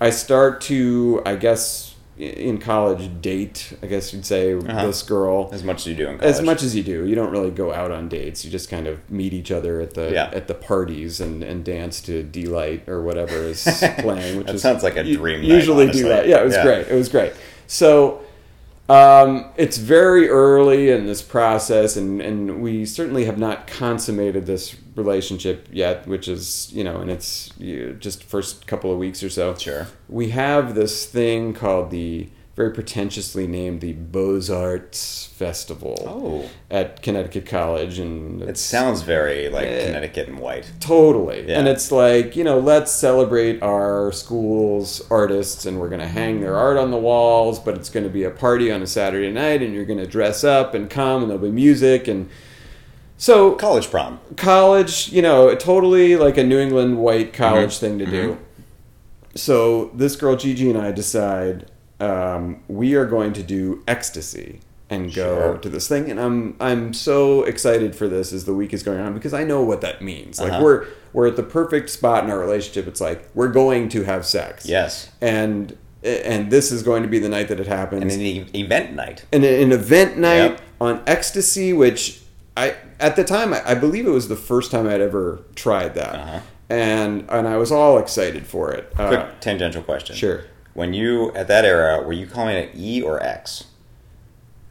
I 0.00 0.10
start 0.10 0.60
to 0.62 1.22
I 1.26 1.34
guess 1.36 1.94
in 2.16 2.58
college 2.58 3.04
date 3.20 3.74
I 3.80 3.86
guess 3.86 4.12
you'd 4.12 4.26
say 4.26 4.52
Uh-huh. 4.52 4.86
this 4.88 5.02
girl 5.02 5.50
As 5.52 5.62
much 5.62 5.82
as 5.82 5.86
you 5.86 5.94
do 5.94 6.08
in 6.08 6.18
college. 6.18 6.34
as 6.34 6.42
much 6.42 6.64
as 6.64 6.74
you 6.74 6.82
do 6.82 7.06
you 7.06 7.14
don't 7.14 7.30
really 7.30 7.52
go 7.52 7.72
out 7.72 7.92
on 7.92 8.08
dates 8.08 8.44
you 8.44 8.50
just 8.50 8.68
kind 8.68 8.88
of 8.88 8.94
meet 9.08 9.32
each 9.32 9.52
other 9.52 9.80
at 9.80 9.94
the 9.94 10.10
Yeah. 10.12 10.28
at 10.32 10.48
the 10.48 10.54
parties 10.54 11.20
and, 11.20 11.44
and 11.44 11.64
dance 11.64 12.00
to 12.08 12.24
Deee-Lite 12.24 12.88
or 12.88 13.02
whatever 13.02 13.36
is 13.36 13.62
playing 14.00 14.38
which 14.38 14.46
That 14.48 14.56
is 14.56 14.62
sounds 14.62 14.82
like 14.82 14.96
a 14.96 15.04
dream 15.04 15.42
night, 15.42 15.48
usually 15.48 15.84
honestly. 15.84 16.02
Deee-Lite 16.02 16.26
yeah 16.28 16.40
it 16.40 16.44
was 16.44 16.54
Yeah. 16.54 16.64
great 16.64 16.88
it 16.88 16.94
was 16.96 17.08
great 17.08 17.32
so 17.68 18.20
um, 18.88 19.46
it's 19.56 19.76
very 19.76 20.28
early 20.28 20.88
in 20.90 21.06
this 21.06 21.20
process 21.20 21.96
and, 21.96 22.22
and 22.22 22.62
we 22.62 22.86
certainly 22.86 23.26
have 23.26 23.38
not 23.38 23.66
consummated 23.66 24.46
this 24.46 24.76
relationship 24.96 25.68
yet 25.70 26.06
which 26.06 26.26
is 26.26 26.72
you 26.72 26.82
know 26.82 27.00
in 27.00 27.08
its 27.08 27.52
you, 27.58 27.94
just 28.00 28.24
first 28.24 28.66
couple 28.66 28.90
of 28.92 28.98
weeks 28.98 29.22
or 29.22 29.30
so 29.30 29.54
Sure. 29.54 29.86
we 30.08 30.30
have 30.30 30.74
this 30.74 31.06
thing 31.06 31.52
called 31.54 31.90
the 31.90 32.28
very 32.58 32.72
pretentiously 32.72 33.46
named 33.46 33.80
the 33.80 33.92
Beaux 33.92 34.40
Arts 34.52 35.26
Festival 35.32 35.94
Oh. 36.04 36.50
at 36.68 37.00
Connecticut 37.02 37.46
College, 37.46 38.00
and 38.00 38.42
It 38.42 38.58
sounds 38.58 39.02
very 39.02 39.48
like 39.48 39.66
Eh. 39.68 39.86
Connecticut 39.86 40.26
and 40.26 40.40
white. 40.40 40.68
totally. 40.80 41.44
Yeah. 41.46 41.60
And 41.60 41.68
it's 41.68 41.92
like 41.92 42.34
you 42.34 42.42
know, 42.42 42.58
let's 42.58 42.90
celebrate 42.90 43.62
our 43.62 44.10
school's 44.10 45.06
artists, 45.08 45.66
and 45.66 45.78
we're 45.78 45.88
going 45.88 46.00
to 46.00 46.08
hang 46.08 46.40
their 46.40 46.56
art 46.56 46.76
on 46.76 46.90
the 46.90 46.96
walls. 46.96 47.60
But 47.60 47.76
it's 47.76 47.88
going 47.90 48.02
to 48.04 48.10
be 48.10 48.24
a 48.24 48.30
party 48.30 48.72
on 48.72 48.82
a 48.82 48.88
Saturday 48.88 49.30
night, 49.30 49.62
and 49.62 49.72
you're 49.72 49.84
going 49.84 50.00
to 50.00 50.06
dress 50.06 50.42
up 50.42 50.74
and 50.74 50.90
come, 50.90 51.22
and 51.22 51.30
there'll 51.30 51.42
be 51.42 51.52
music 51.52 52.08
and. 52.08 52.28
So 53.20 53.52
College 53.52 53.88
prom. 53.90 54.18
college, 54.36 55.10
you 55.12 55.22
know, 55.22 55.54
totally 55.54 56.16
like 56.16 56.36
a 56.36 56.44
New 56.44 56.58
England 56.58 56.98
white 56.98 57.32
college 57.32 57.74
Mhm. 57.76 57.78
thing 57.80 57.98
to 58.00 58.06
do. 58.06 58.36
So 59.36 59.90
this 59.94 60.14
girl 60.16 60.34
Gigi 60.36 60.68
and 60.70 60.78
I 60.80 60.90
decide 60.92 61.66
um, 62.00 62.60
we 62.68 62.94
are 62.94 63.06
going 63.06 63.32
to 63.34 63.42
do 63.42 63.82
ecstasy 63.88 64.60
and 64.90 65.12
go 65.14 65.36
Sure. 65.38 65.58
to 65.58 65.68
this 65.68 65.86
thing, 65.88 66.10
and 66.10 66.18
I'm 66.20 66.56
I'm 66.60 66.94
so 66.94 67.42
excited 67.44 67.94
for 67.94 68.08
this 68.08 68.32
as 68.32 68.44
the 68.46 68.54
week 68.54 68.72
is 68.72 68.82
going 68.82 69.00
on 69.00 69.12
because 69.14 69.34
I 69.34 69.44
know 69.44 69.62
what 69.62 69.80
that 69.82 70.00
means. 70.00 70.40
Like 70.40 70.52
Uh-huh. 70.52 70.62
we're 70.64 70.86
we're 71.12 71.26
at 71.26 71.36
the 71.36 71.42
perfect 71.42 71.90
spot 71.90 72.24
in 72.24 72.30
our 72.30 72.38
relationship. 72.38 72.86
It's 72.86 73.00
like 73.00 73.28
we're 73.34 73.48
going 73.52 73.88
to 73.90 74.04
have 74.04 74.24
sex, 74.24 74.66
Yes. 74.66 75.10
and 75.20 75.76
and 76.04 76.50
this 76.50 76.70
is 76.70 76.82
going 76.84 77.02
to 77.02 77.08
be 77.08 77.18
the 77.18 77.28
night 77.28 77.48
that 77.48 77.58
it 77.58 77.66
happens 77.66 78.02
And 78.02 78.12
an 78.12 78.20
e- 78.20 78.46
event 78.54 78.94
night. 78.94 79.24
an, 79.32 79.42
an 79.42 79.72
event 79.72 80.16
night 80.16 80.36
Yep. 80.52 80.60
on 80.80 81.02
ecstasy 81.08 81.72
which 81.72 82.20
i 82.56 82.76
at 83.00 83.16
the 83.16 83.24
time 83.24 83.52
I, 83.52 83.70
I 83.72 83.74
believe 83.74 84.06
it 84.06 84.10
was 84.10 84.28
the 84.28 84.36
first 84.36 84.70
time 84.70 84.86
i'd 84.86 85.00
ever 85.00 85.40
tried 85.56 85.96
that 85.96 86.14
Uh-huh. 86.14 86.40
and 86.70 87.24
and 87.28 87.48
i 87.48 87.56
was 87.56 87.72
all 87.72 87.98
excited 87.98 88.46
for 88.46 88.70
it 88.70 88.92
uh, 88.96 89.26
tangential 89.40 89.82
question. 89.82 90.14
sure 90.14 90.44
When 90.78 90.94
you 90.94 91.32
at 91.34 91.48
that 91.48 91.64
era, 91.64 92.00
were 92.02 92.12
you 92.12 92.28
calling 92.28 92.54
it 92.56 92.70
E 92.76 93.02
or 93.02 93.20
X? 93.20 93.64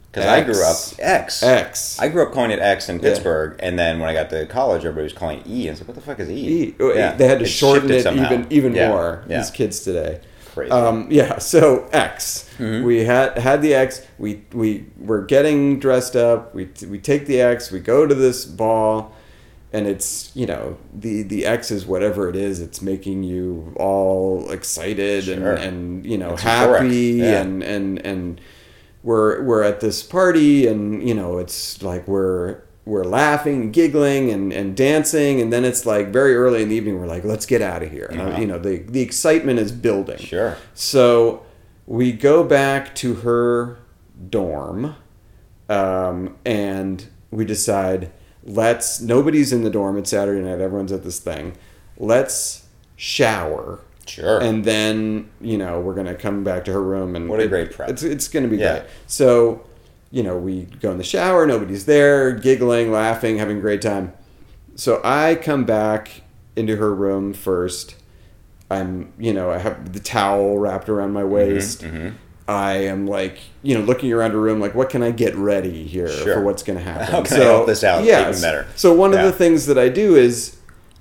Because 0.09 0.25
I 0.25 0.41
grew 0.41 0.63
up 0.63 0.77
X. 0.99 1.43
X. 1.43 1.99
I 1.99 2.07
grew 2.07 2.25
up 2.25 2.31
calling 2.31 2.51
it 2.51 2.59
X 2.59 2.87
in 2.87 2.95
Yeah. 2.95 3.01
Pittsburgh, 3.01 3.57
and 3.59 3.77
then 3.77 3.99
when 3.99 4.09
I 4.09 4.13
got 4.13 4.29
to 4.29 4.45
college, 4.45 4.85
everybody 4.85 5.03
was 5.03 5.11
calling 5.13 5.39
it 5.39 5.47
E. 5.47 5.67
And 5.67 5.69
I 5.69 5.71
was 5.71 5.81
like, 5.81 5.87
"What 5.89 5.95
the 5.95 6.01
fuck 6.01 6.19
is 6.21 6.29
E?" 6.29 6.33
E. 6.63 6.75
Oh, 6.79 6.93
they 6.93 7.27
had 7.27 7.39
to 7.39 7.43
It 7.45 7.47
shorten 7.49 7.91
it 7.91 8.03
somehow. 8.03 8.25
even 8.25 8.47
even 8.49 8.73
Yeah. 8.73 8.87
more 8.89 9.23
Yeah, 9.27 9.39
these 9.39 9.51
kids 9.51 9.81
today 9.81 10.21
crazy. 10.55 10.71
Um, 10.71 11.07
yeah, 11.11 11.37
so 11.39 11.87
X. 11.91 12.49
Mm-hmm. 12.57 12.85
We 12.85 13.03
had 13.03 13.37
had 13.37 13.61
the 13.61 13.75
X. 13.75 14.01
We 14.17 14.43
we 14.53 14.85
were 14.97 15.23
getting 15.25 15.77
dressed 15.77 16.15
up. 16.15 16.55
We 16.55 16.69
we 16.89 16.99
take 16.99 17.27
the 17.27 17.41
X. 17.41 17.69
We 17.69 17.79
go 17.79 18.07
to 18.07 18.15
this 18.15 18.45
ball, 18.45 19.11
and 19.74 19.88
it's 19.88 20.31
you 20.36 20.45
know 20.45 20.77
the 20.93 21.24
the 21.24 21.45
X 21.45 21.71
is 21.71 21.86
whatever 21.86 22.29
it 22.29 22.36
is. 22.36 22.59
It's 22.62 22.81
making 22.81 23.24
you 23.24 23.74
all 23.77 24.50
excited 24.51 25.25
Sure. 25.25 25.53
and 25.53 25.63
and 25.63 26.05
you 26.05 26.17
know 26.17 26.33
It's 26.33 26.41
happy 26.41 26.97
yeah. 27.19 27.41
and 27.41 27.63
and 27.63 28.05
and 28.05 28.41
we're 29.03 29.43
we're 29.43 29.63
at 29.63 29.79
this 29.79 30.03
party 30.03 30.67
and 30.67 31.07
you 31.07 31.13
know 31.13 31.38
it's 31.38 31.81
like 31.83 32.07
we're 32.07 32.62
we're 32.86 33.03
laughing, 33.03 33.71
giggling, 33.74 34.29
and, 34.31 34.53
and 34.53 34.74
dancing, 34.74 35.41
and 35.41 35.51
then 35.51 35.65
it's 35.65 35.86
like 35.86 36.07
very 36.07 36.33
early 36.36 36.63
in 36.63 36.69
the 36.69 36.75
evening. 36.75 36.97
We're 36.97 37.05
like, 37.05 37.25
let's 37.25 37.45
get 37.45 37.62
out 37.62 37.83
of 37.83 37.91
here. 37.91 38.07
You 38.39 38.47
know, 38.47 38.57
the 38.57 38.77
the 38.77 39.01
excitement 39.01 39.59
is 39.59 39.74
building. 39.74 40.19
Sure. 40.19 40.55
So 40.74 41.43
we 41.86 42.13
go 42.13 42.45
back 42.45 42.95
to 42.95 43.15
her 43.15 43.79
dorm, 44.29 44.95
um, 45.67 46.38
and 46.45 47.05
we 47.29 47.43
decide 47.43 48.09
let's. 48.47 48.99
Nobody's 49.01 49.53
in 49.53 49.63
the 49.63 49.69
dorm. 49.69 49.97
It's 49.99 50.09
Saturday 50.09 50.41
night. 50.41 50.59
Everyone's 50.59 50.91
at 50.91 51.03
this 51.03 51.19
thing. 51.19 51.53
Let's 51.97 52.65
shower. 52.95 53.79
Sure. 54.07 54.39
And 54.41 54.63
then 54.65 55.29
you 55.41 55.57
know 55.57 55.79
we're 55.81 55.93
gonna 55.93 56.15
come 56.15 56.43
back 56.43 56.65
to 56.65 56.71
her 56.71 56.81
room 56.81 57.15
and 57.15 57.29
What 57.29 57.39
a 57.39 57.43
it- 57.43 57.49
great 57.49 57.71
prep. 57.71 57.89
It's 57.89 58.01
it's 58.03 58.27
gonna 58.27 58.47
be 58.47 58.57
Yeah. 58.57 58.79
great. 58.79 58.89
So 59.05 59.61
you 60.11 60.23
know 60.23 60.37
we 60.37 60.63
go 60.81 60.91
in 60.91 60.97
the 60.97 61.03
shower. 61.03 61.45
Nobody's 61.45 61.85
there. 61.85 62.31
Giggling, 62.31 62.91
laughing, 62.91 63.37
having 63.37 63.57
a 63.57 63.61
great 63.61 63.81
time. 63.81 64.13
So 64.75 65.01
I 65.03 65.35
come 65.35 65.63
back 65.65 66.21
into 66.55 66.77
her 66.77 66.93
room 66.93 67.33
first. 67.33 67.95
I'm, 68.69 69.13
you 69.17 69.33
know, 69.33 69.49
I 69.49 69.59
have 69.59 69.93
the 69.93 69.99
towel 69.99 70.57
wrapped 70.57 70.89
around 70.89 71.13
my 71.13 71.23
waist. 71.23 71.83
mhm. 71.83 72.13
I 72.47 72.73
am 72.85 73.07
like, 73.07 73.39
you 73.61 73.77
know, 73.77 73.81
looking 73.83 74.13
around 74.13 74.31
a 74.31 74.37
room, 74.37 74.59
like, 74.61 74.73
what 74.73 74.89
can 74.89 75.03
I 75.03 75.11
get 75.11 75.35
ready 75.35 75.83
here 75.85 76.07
Sure. 76.07 76.35
for 76.35 76.41
what's 76.41 76.63
going 76.63 76.77
to 76.79 76.83
happen? 76.83 77.05
How 77.07 77.21
can 77.21 77.41
I 77.41 77.43
help 77.45 77.65
this 77.67 77.83
out 77.83 78.03
yes. 78.05 78.29
even 78.29 78.41
better? 78.41 78.67
So 78.75 78.93
one 78.93 79.11
Yeah. 79.11 79.19
of 79.19 79.25
the 79.25 79.31
things 79.33 79.65
that 79.65 79.77
I 79.77 79.89
do 79.89 80.15
is, 80.15 80.55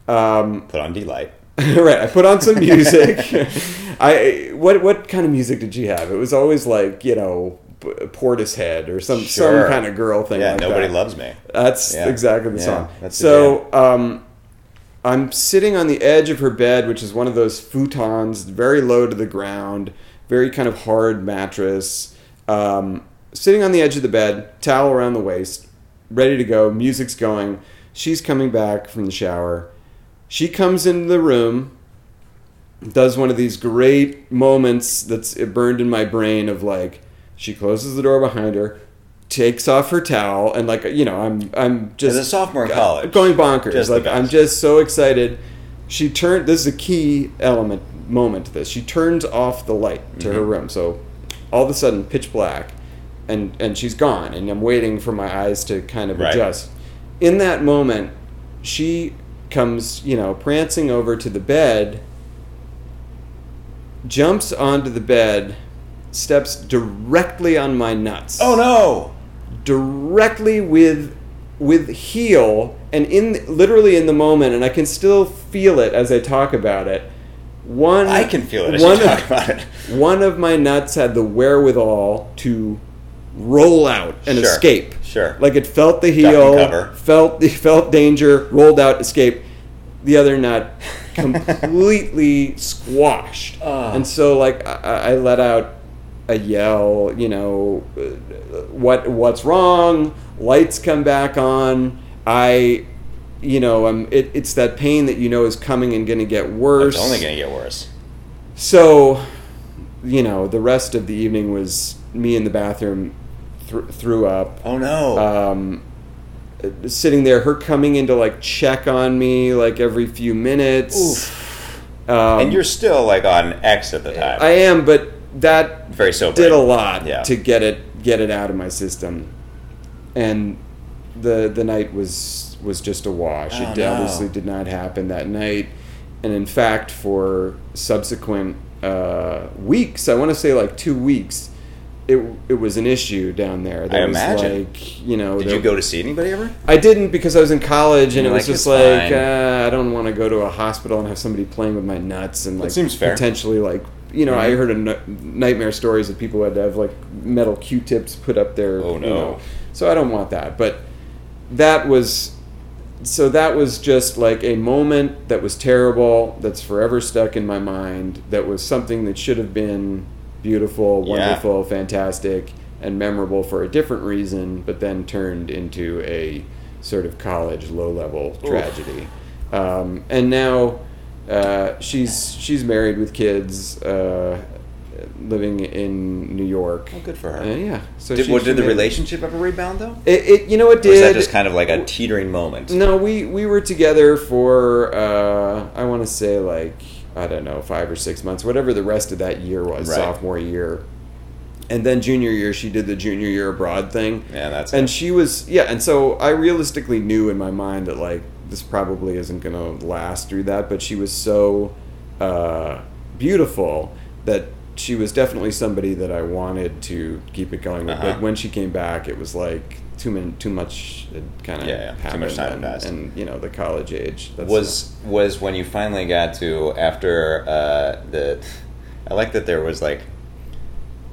um, 0.08 0.62
Put 0.68 0.80
on 0.80 0.92
Deee-Lite. 0.92 1.32
right, 1.58 2.00
I 2.00 2.06
put 2.06 2.26
on 2.26 2.40
some 2.40 2.58
music. 2.58 3.18
I 4.00 4.50
what 4.52 4.82
what 4.82 5.08
kind 5.08 5.24
of 5.24 5.32
music 5.32 5.60
did 5.60 5.72
she 5.74 5.86
have? 5.86 6.10
It 6.12 6.16
was 6.16 6.34
always 6.34 6.66
like 6.66 7.02
you 7.02 7.14
know 7.14 7.58
Portishead 7.80 8.88
or 8.88 9.00
some 9.00 9.20
Sure. 9.22 9.62
some 9.62 9.70
kind 9.70 9.86
of 9.86 9.94
girl 9.96 10.22
thing. 10.22 10.40
Yeah, 10.42 10.52
like 10.52 10.60
nobody 10.60 10.86
that. 10.86 10.92
loves 10.92 11.16
me. 11.16 11.32
That's 11.54 11.94
Yeah. 11.94 12.08
exactly 12.08 12.50
the 12.52 12.58
Yeah, 12.58 12.64
song. 12.64 12.88
that's 13.00 13.18
the 13.18 13.22
so 13.24 13.66
um, 13.72 14.24
I'm 15.04 15.32
sitting 15.32 15.76
on 15.76 15.86
the 15.86 16.02
edge 16.02 16.28
of 16.30 16.40
her 16.40 16.50
bed, 16.50 16.88
which 16.88 17.02
is 17.02 17.14
one 17.14 17.26
of 17.26 17.34
those 17.34 17.58
futons, 17.60 18.44
very 18.44 18.80
low 18.82 19.06
to 19.06 19.14
the 19.16 19.24
ground, 19.26 19.92
very 20.28 20.50
kind 20.50 20.68
of 20.68 20.82
hard 20.82 21.24
mattress. 21.24 22.16
Um, 22.48 23.04
sitting 23.32 23.62
on 23.62 23.72
the 23.72 23.82
edge 23.82 23.96
of 23.96 24.02
the 24.02 24.08
bed, 24.08 24.60
towel 24.62 24.90
around 24.90 25.14
the 25.14 25.20
waist, 25.20 25.68
ready 26.10 26.36
to 26.36 26.44
go. 26.44 26.70
Music's 26.70 27.14
going. 27.14 27.60
She's 27.92 28.20
coming 28.20 28.50
back 28.50 28.88
from 28.88 29.06
the 29.06 29.10
shower. 29.12 29.70
She 30.28 30.48
comes 30.48 30.86
into 30.86 31.08
the 31.08 31.20
room, 31.20 31.76
does 32.82 33.16
one 33.16 33.30
of 33.30 33.36
these 33.36 33.56
great 33.56 34.30
moments 34.30 35.02
that's 35.02 35.34
burned 35.34 35.80
in 35.80 35.88
my 35.88 36.04
brain 36.04 36.48
of 36.48 36.62
like, 36.62 37.00
she 37.36 37.54
closes 37.54 37.96
the 37.96 38.02
door 38.02 38.20
behind 38.20 38.54
her, 38.54 38.80
takes 39.28 39.68
off 39.68 39.90
her 39.90 40.00
towel, 40.00 40.52
and 40.52 40.66
like 40.66 40.84
you 40.84 41.04
know, 41.04 41.20
I'm 41.22 41.50
I'm 41.56 41.94
just 41.96 42.16
As 42.16 42.26
a 42.26 42.30
sophomore 42.30 42.64
in 42.66 42.72
college, 42.72 43.12
going 43.12 43.34
bonkers. 43.34 43.72
just 43.72 43.88
the 43.88 43.98
like 43.98 44.06
I'm 44.06 44.28
just 44.28 44.60
so 44.60 44.78
excited. 44.78 45.38
She 45.88 46.10
turned. 46.10 46.46
This 46.46 46.66
is 46.66 46.74
a 46.74 46.76
key 46.76 47.30
element 47.38 47.82
moment 48.08 48.46
to 48.46 48.52
this. 48.52 48.68
She 48.68 48.82
turns 48.82 49.24
off 49.24 49.66
the 49.66 49.74
light 49.74 50.20
to 50.20 50.32
her 50.32 50.40
Mm-hmm. 50.40 50.50
room, 50.50 50.68
so 50.68 51.00
all 51.52 51.64
of 51.64 51.70
a 51.70 51.74
sudden 51.74 52.04
pitch 52.04 52.32
black, 52.32 52.72
and 53.28 53.54
and 53.60 53.76
she's 53.76 53.94
gone, 53.94 54.34
and 54.34 54.48
I'm 54.50 54.60
waiting 54.62 54.98
for 55.00 55.12
my 55.12 55.34
eyes 55.44 55.64
to 55.64 55.82
kind 55.82 56.10
of 56.10 56.18
Right. 56.20 56.34
adjust. 56.34 56.70
In 57.20 57.38
that 57.38 57.62
moment, 57.64 58.10
she 58.62 59.14
comes, 59.50 60.04
you 60.04 60.16
know, 60.16 60.34
prancing 60.34 60.90
over 60.90 61.16
to 61.16 61.30
the 61.30 61.40
bed, 61.40 62.00
jumps 64.06 64.52
onto 64.52 64.90
the 64.90 65.00
bed, 65.00 65.56
steps 66.12 66.56
directly 66.56 67.56
on 67.58 67.76
my 67.76 67.94
nuts 67.94 68.38
Oh 68.40 68.56
no! 68.56 69.12
directly 69.64 70.60
with 70.60 71.16
with 71.58 71.88
heel 71.88 72.76
and 72.92 73.06
in 73.06 73.42
literally 73.48 73.96
in 73.96 74.04
the 74.06 74.12
moment 74.12 74.54
and 74.54 74.62
I 74.62 74.68
can 74.68 74.84
still 74.86 75.24
feel 75.24 75.78
it 75.80 75.92
as 75.94 76.12
I 76.12 76.20
talk 76.20 76.52
about 76.52 76.86
it. 76.86 77.10
One 77.66 78.06
I 78.06 78.24
can 78.24 78.42
feel 78.42 78.64
it 78.66 78.74
as 78.74 78.82
one 78.82 78.98
you 78.98 79.04
of- 79.04 79.26
about 79.26 79.48
it. 79.50 79.60
One 79.90 80.22
of 80.22 80.38
my 80.38 80.56
nuts 80.56 80.94
had 80.94 81.14
the 81.14 81.22
wherewithal 81.22 82.30
to 82.36 82.78
roll 83.36 83.86
out 83.86 84.14
and 84.26 84.38
Sure. 84.38 84.46
escape. 84.46 84.94
Sure. 85.02 85.36
Like 85.40 85.56
it 85.56 85.66
felt 85.66 86.00
the 86.00 86.10
heel, 86.10 86.92
felt 86.94 87.40
the 87.40 87.48
felt 87.66 87.90
danger, 87.92 88.48
rolled 88.50 88.78
out, 88.80 89.00
escaped. 89.00 89.44
The 90.04 90.16
other 90.16 90.38
nut 90.38 90.70
completely 91.14 92.56
squashed, 92.56 93.58
Ah. 93.62 93.92
and 93.94 94.06
so 94.06 94.38
like 94.38 94.66
I, 94.66 95.12
I 95.12 95.16
let 95.16 95.40
out 95.40 95.74
a 96.28 96.38
yell. 96.38 97.12
You 97.16 97.28
know, 97.28 97.78
what 98.70 99.08
what's 99.08 99.44
wrong? 99.44 100.14
Lights 100.38 100.78
come 100.78 101.02
back 101.02 101.36
on. 101.36 101.98
I, 102.26 102.86
you 103.46 103.60
know, 103.60 103.86
um, 103.86 104.08
it, 104.10 104.30
it's 104.34 104.54
that 104.54 104.76
pain 104.76 105.06
that 105.06 105.16
you 105.18 105.28
know 105.28 105.44
is 105.44 105.56
coming 105.56 105.94
and 105.94 106.06
going 106.06 106.18
to 106.18 106.24
get 106.24 106.50
worse. 106.50 106.94
It's 106.96 107.04
only 107.04 107.20
going 107.20 107.36
to 107.36 107.42
get 107.44 107.50
worse. 107.50 107.88
So, 108.54 109.22
you 110.02 110.22
know, 110.22 110.46
the 110.46 110.60
rest 110.60 110.94
of 110.94 111.06
the 111.06 111.14
evening 111.14 111.52
was 111.52 111.96
me 112.14 112.36
in 112.36 112.44
the 112.44 112.50
bathroom, 112.50 113.14
th- 113.68 113.84
threw 113.90 114.26
up. 114.26 114.60
Oh 114.64 114.78
no! 114.78 115.18
Um, 115.18 115.82
sitting 116.86 117.24
there, 117.24 117.40
her 117.40 117.54
coming 117.54 117.96
in 117.96 118.06
to 118.06 118.14
like 118.14 118.40
check 118.40 118.86
on 118.86 119.18
me 119.18 119.52
like 119.54 119.78
every 119.80 120.06
few 120.06 120.34
minutes. 120.34 121.30
Um, 122.08 122.40
and 122.40 122.52
you're 122.52 122.64
still 122.64 123.04
like 123.04 123.24
on 123.24 123.54
X 123.64 123.92
at 123.92 124.04
the 124.04 124.12
time. 124.14 124.38
I 124.40 124.50
am, 124.50 124.84
but 124.84 125.12
that 125.40 125.88
Very 125.90 126.12
sober. 126.12 126.36
did 126.36 126.52
a 126.52 126.56
lot 126.56 127.04
Yeah. 127.06 127.22
to 127.24 127.36
get 127.36 127.62
it 127.62 128.02
get 128.02 128.20
it 128.20 128.30
out 128.30 128.48
of 128.48 128.56
my 128.56 128.68
system, 128.68 129.26
and 130.14 130.56
the 131.20 131.50
the 131.52 131.64
night 131.64 131.92
was 131.92 132.45
was 132.62 132.80
just 132.80 133.06
a 133.06 133.10
wash. 133.10 133.52
Oh, 133.60 133.70
it 133.72 133.76
no. 133.76 133.92
obviously 133.92 134.28
did 134.28 134.46
not 134.46 134.66
happen 134.66 135.08
that 135.08 135.26
night, 135.28 135.68
and 136.22 136.32
in 136.32 136.46
fact, 136.46 136.90
for 136.90 137.56
subsequent 137.74 138.56
uh, 138.82 139.46
weeks, 139.62 140.08
I 140.08 140.14
want 140.14 140.30
to 140.30 140.34
say 140.34 140.52
like 140.52 140.76
two 140.76 140.96
weeks, 140.96 141.50
it 142.08 142.18
it 142.48 142.54
was 142.54 142.76
an 142.76 142.86
issue 142.86 143.32
down 143.32 143.64
there. 143.64 143.88
There 143.88 144.02
I 144.02 144.06
was 144.06 144.16
imagine. 144.16 144.64
like 144.64 145.00
you 145.06 145.16
know, 145.16 145.38
Did 145.38 145.48
there- 145.48 145.56
you 145.56 145.62
go 145.62 145.74
to 145.76 145.82
see 145.82 146.00
anybody 146.00 146.30
ever? 146.30 146.52
I 146.66 146.76
didn't 146.76 147.10
because 147.10 147.34
I 147.36 147.40
was 147.40 147.50
in 147.50 147.60
college 147.60 148.16
and 148.16 148.24
You're 148.26 148.32
it 148.32 148.36
was 148.36 148.48
like, 148.48 148.54
just 148.54 148.66
like 148.66 149.12
uh, 149.12 149.64
I 149.66 149.70
don't 149.70 149.92
want 149.92 150.06
to 150.06 150.12
go 150.12 150.28
to 150.28 150.36
a 150.42 150.50
hospital 150.50 150.98
and 151.00 151.08
have 151.08 151.18
somebody 151.18 151.44
playing 151.44 151.74
with 151.74 151.84
my 151.84 151.98
nuts 151.98 152.46
and 152.46 152.60
like 152.60 152.70
seems 152.70 152.94
fair. 152.94 153.12
potentially 153.14 153.58
like 153.58 153.84
you 154.12 154.24
know 154.24 154.38
I 154.38 154.50
Mhm. 154.50 154.56
heard 154.56 155.08
nightmare 155.08 155.72
stories 155.72 156.08
of 156.08 156.16
people 156.16 156.38
who 156.40 156.44
had 156.44 156.54
to 156.54 156.60
have 156.62 156.76
like 156.76 156.92
metal 157.22 157.56
Q-tips 157.56 158.14
put 158.14 158.38
up 158.38 158.54
their 158.54 158.80
Oh, 158.82 158.94
you 158.94 159.00
no. 159.00 159.08
know. 159.08 159.38
so 159.72 159.90
I 159.90 159.94
don't 159.94 160.10
want 160.10 160.30
that 160.30 160.56
but 160.56 160.78
that 161.50 161.88
was 161.88 162.35
so 163.02 163.28
that 163.28 163.54
was 163.54 163.78
just 163.78 164.16
like 164.16 164.42
a 164.42 164.56
moment 164.56 165.28
that 165.28 165.42
was 165.42 165.54
terrible 165.56 166.36
that's 166.40 166.62
forever 166.62 167.00
stuck 167.00 167.36
in 167.36 167.46
my 167.46 167.58
mind 167.58 168.22
that 168.30 168.46
was 168.46 168.64
something 168.64 169.04
that 169.04 169.18
should 169.18 169.36
have 169.38 169.52
been 169.54 170.04
beautiful 170.42 171.04
Yeah. 171.06 171.10
wonderful 171.10 171.62
fantastic 171.64 172.52
and 172.80 172.98
memorable 172.98 173.42
for 173.42 173.62
a 173.62 173.68
different 173.68 174.02
reason 174.02 174.62
but 174.62 174.80
then 174.80 175.04
turned 175.04 175.50
into 175.50 176.00
a 176.04 176.44
sort 176.80 177.04
of 177.06 177.18
college 177.18 177.68
low 177.70 177.90
level 177.90 178.36
tragedy 178.44 179.08
um, 179.52 180.04
and 180.08 180.28
now 180.30 180.78
uh, 181.28 181.78
she's 181.80 182.34
she's 182.38 182.62
married 182.64 182.98
with 182.98 183.12
kids 183.12 183.82
uh, 183.82 184.40
living 185.20 185.60
in 185.60 186.34
New 186.36 186.44
York 186.44 186.90
Oh, 186.94 187.00
good 187.00 187.16
for 187.18 187.32
her. 187.32 187.42
Uh, 187.42 187.54
yeah 187.56 187.80
so 187.98 188.14
Did, 188.16 188.26
she- 188.26 188.32
what, 188.32 188.42
she 188.42 188.46
did 188.46 188.56
the 188.56 188.62
made- 188.62 188.68
relationship 188.68 189.22
ever 189.22 189.36
rebound 189.38 189.78
though? 189.78 189.96
it, 190.06 190.24
it 190.24 190.48
you 190.48 190.56
know 190.56 190.70
it 190.70 190.78
Or 190.78 190.82
did 190.82 190.90
was 190.90 191.00
that 191.00 191.14
just 191.14 191.30
kind 191.30 191.46
of 191.48 191.54
like 191.54 191.68
a 191.68 191.84
teetering 191.84 192.30
moment? 192.30 192.70
no, 192.70 192.96
we 192.96 193.24
we 193.24 193.46
were 193.46 193.60
together 193.60 194.16
for 194.16 194.94
uh, 194.94 195.68
I 195.74 195.84
want 195.84 196.02
to 196.02 196.06
say 196.08 196.38
like 196.38 196.74
I 197.14 197.26
don't 197.26 197.44
know 197.44 197.62
five 197.62 197.90
or 197.90 197.96
six 197.96 198.22
months, 198.24 198.44
whatever 198.44 198.74
the 198.74 198.82
rest 198.82 199.10
of 199.12 199.18
that 199.18 199.40
year 199.40 199.64
was, 199.64 199.88
Right. 199.88 199.96
sophomore 199.96 200.38
year. 200.38 200.84
And 201.68 201.84
then 201.84 202.00
junior 202.00 202.30
year, 202.30 202.52
she 202.52 202.70
did 202.70 202.86
the 202.86 202.94
junior 202.94 203.26
year 203.28 203.48
abroad 203.48 203.90
thing. 203.90 204.24
Yeah, 204.32 204.50
that's 204.50 204.72
and 204.72 204.84
it. 204.84 204.90
she 204.90 205.10
was 205.10 205.48
yeah, 205.48 205.62
and 205.62 205.82
so 205.82 206.14
I 206.18 206.30
realistically 206.30 207.00
knew 207.00 207.28
in 207.30 207.38
my 207.38 207.50
mind 207.50 207.86
that 207.88 207.96
like 207.96 208.22
this 208.50 208.62
probably 208.62 209.16
isn't 209.16 209.40
gonna 209.40 209.72
last 209.84 210.28
through 210.28 210.44
that, 210.44 210.68
but 210.68 210.80
she 210.80 210.94
was 210.94 211.10
so 211.10 211.74
uh, 212.20 212.82
beautiful 213.18 213.92
that 214.26 214.44
she 214.76 214.94
was 214.94 215.12
definitely 215.12 215.50
somebody 215.50 215.94
that 215.94 216.12
I 216.12 216.22
wanted 216.22 216.82
to 216.84 217.20
keep 217.32 217.52
it 217.52 217.62
going 217.62 217.86
with. 217.86 217.96
Uh-huh. 217.98 218.12
But 218.12 218.20
when 218.20 218.34
she 218.34 218.48
came 218.48 218.70
back, 218.70 219.08
it 219.08 219.18
was 219.18 219.34
like 219.34 219.78
too 219.98 220.34
too 220.38 220.50
much 220.50 221.08
kind 221.42 221.62
of 221.62 221.68
Yeah, 221.68 221.96
yeah. 222.02 222.10
Too 222.10 222.18
much 222.18 222.34
time 222.36 222.52
and, 222.54 222.62
passed. 222.62 222.86
and 222.86 223.16
you 223.16 223.24
know 223.24 223.38
the 223.38 223.48
college 223.48 223.92
age 223.92 224.32
was 224.36 224.94
was 225.04 225.40
when 225.40 225.54
you 225.54 225.64
finally 225.64 226.06
got 226.06 226.34
to 226.34 226.72
after 226.74 227.44
uh, 227.48 228.02
the. 228.10 228.44
I 229.08 229.14
like 229.14 229.32
that 229.32 229.46
there 229.46 229.62
was 229.62 229.80
like. 229.82 230.02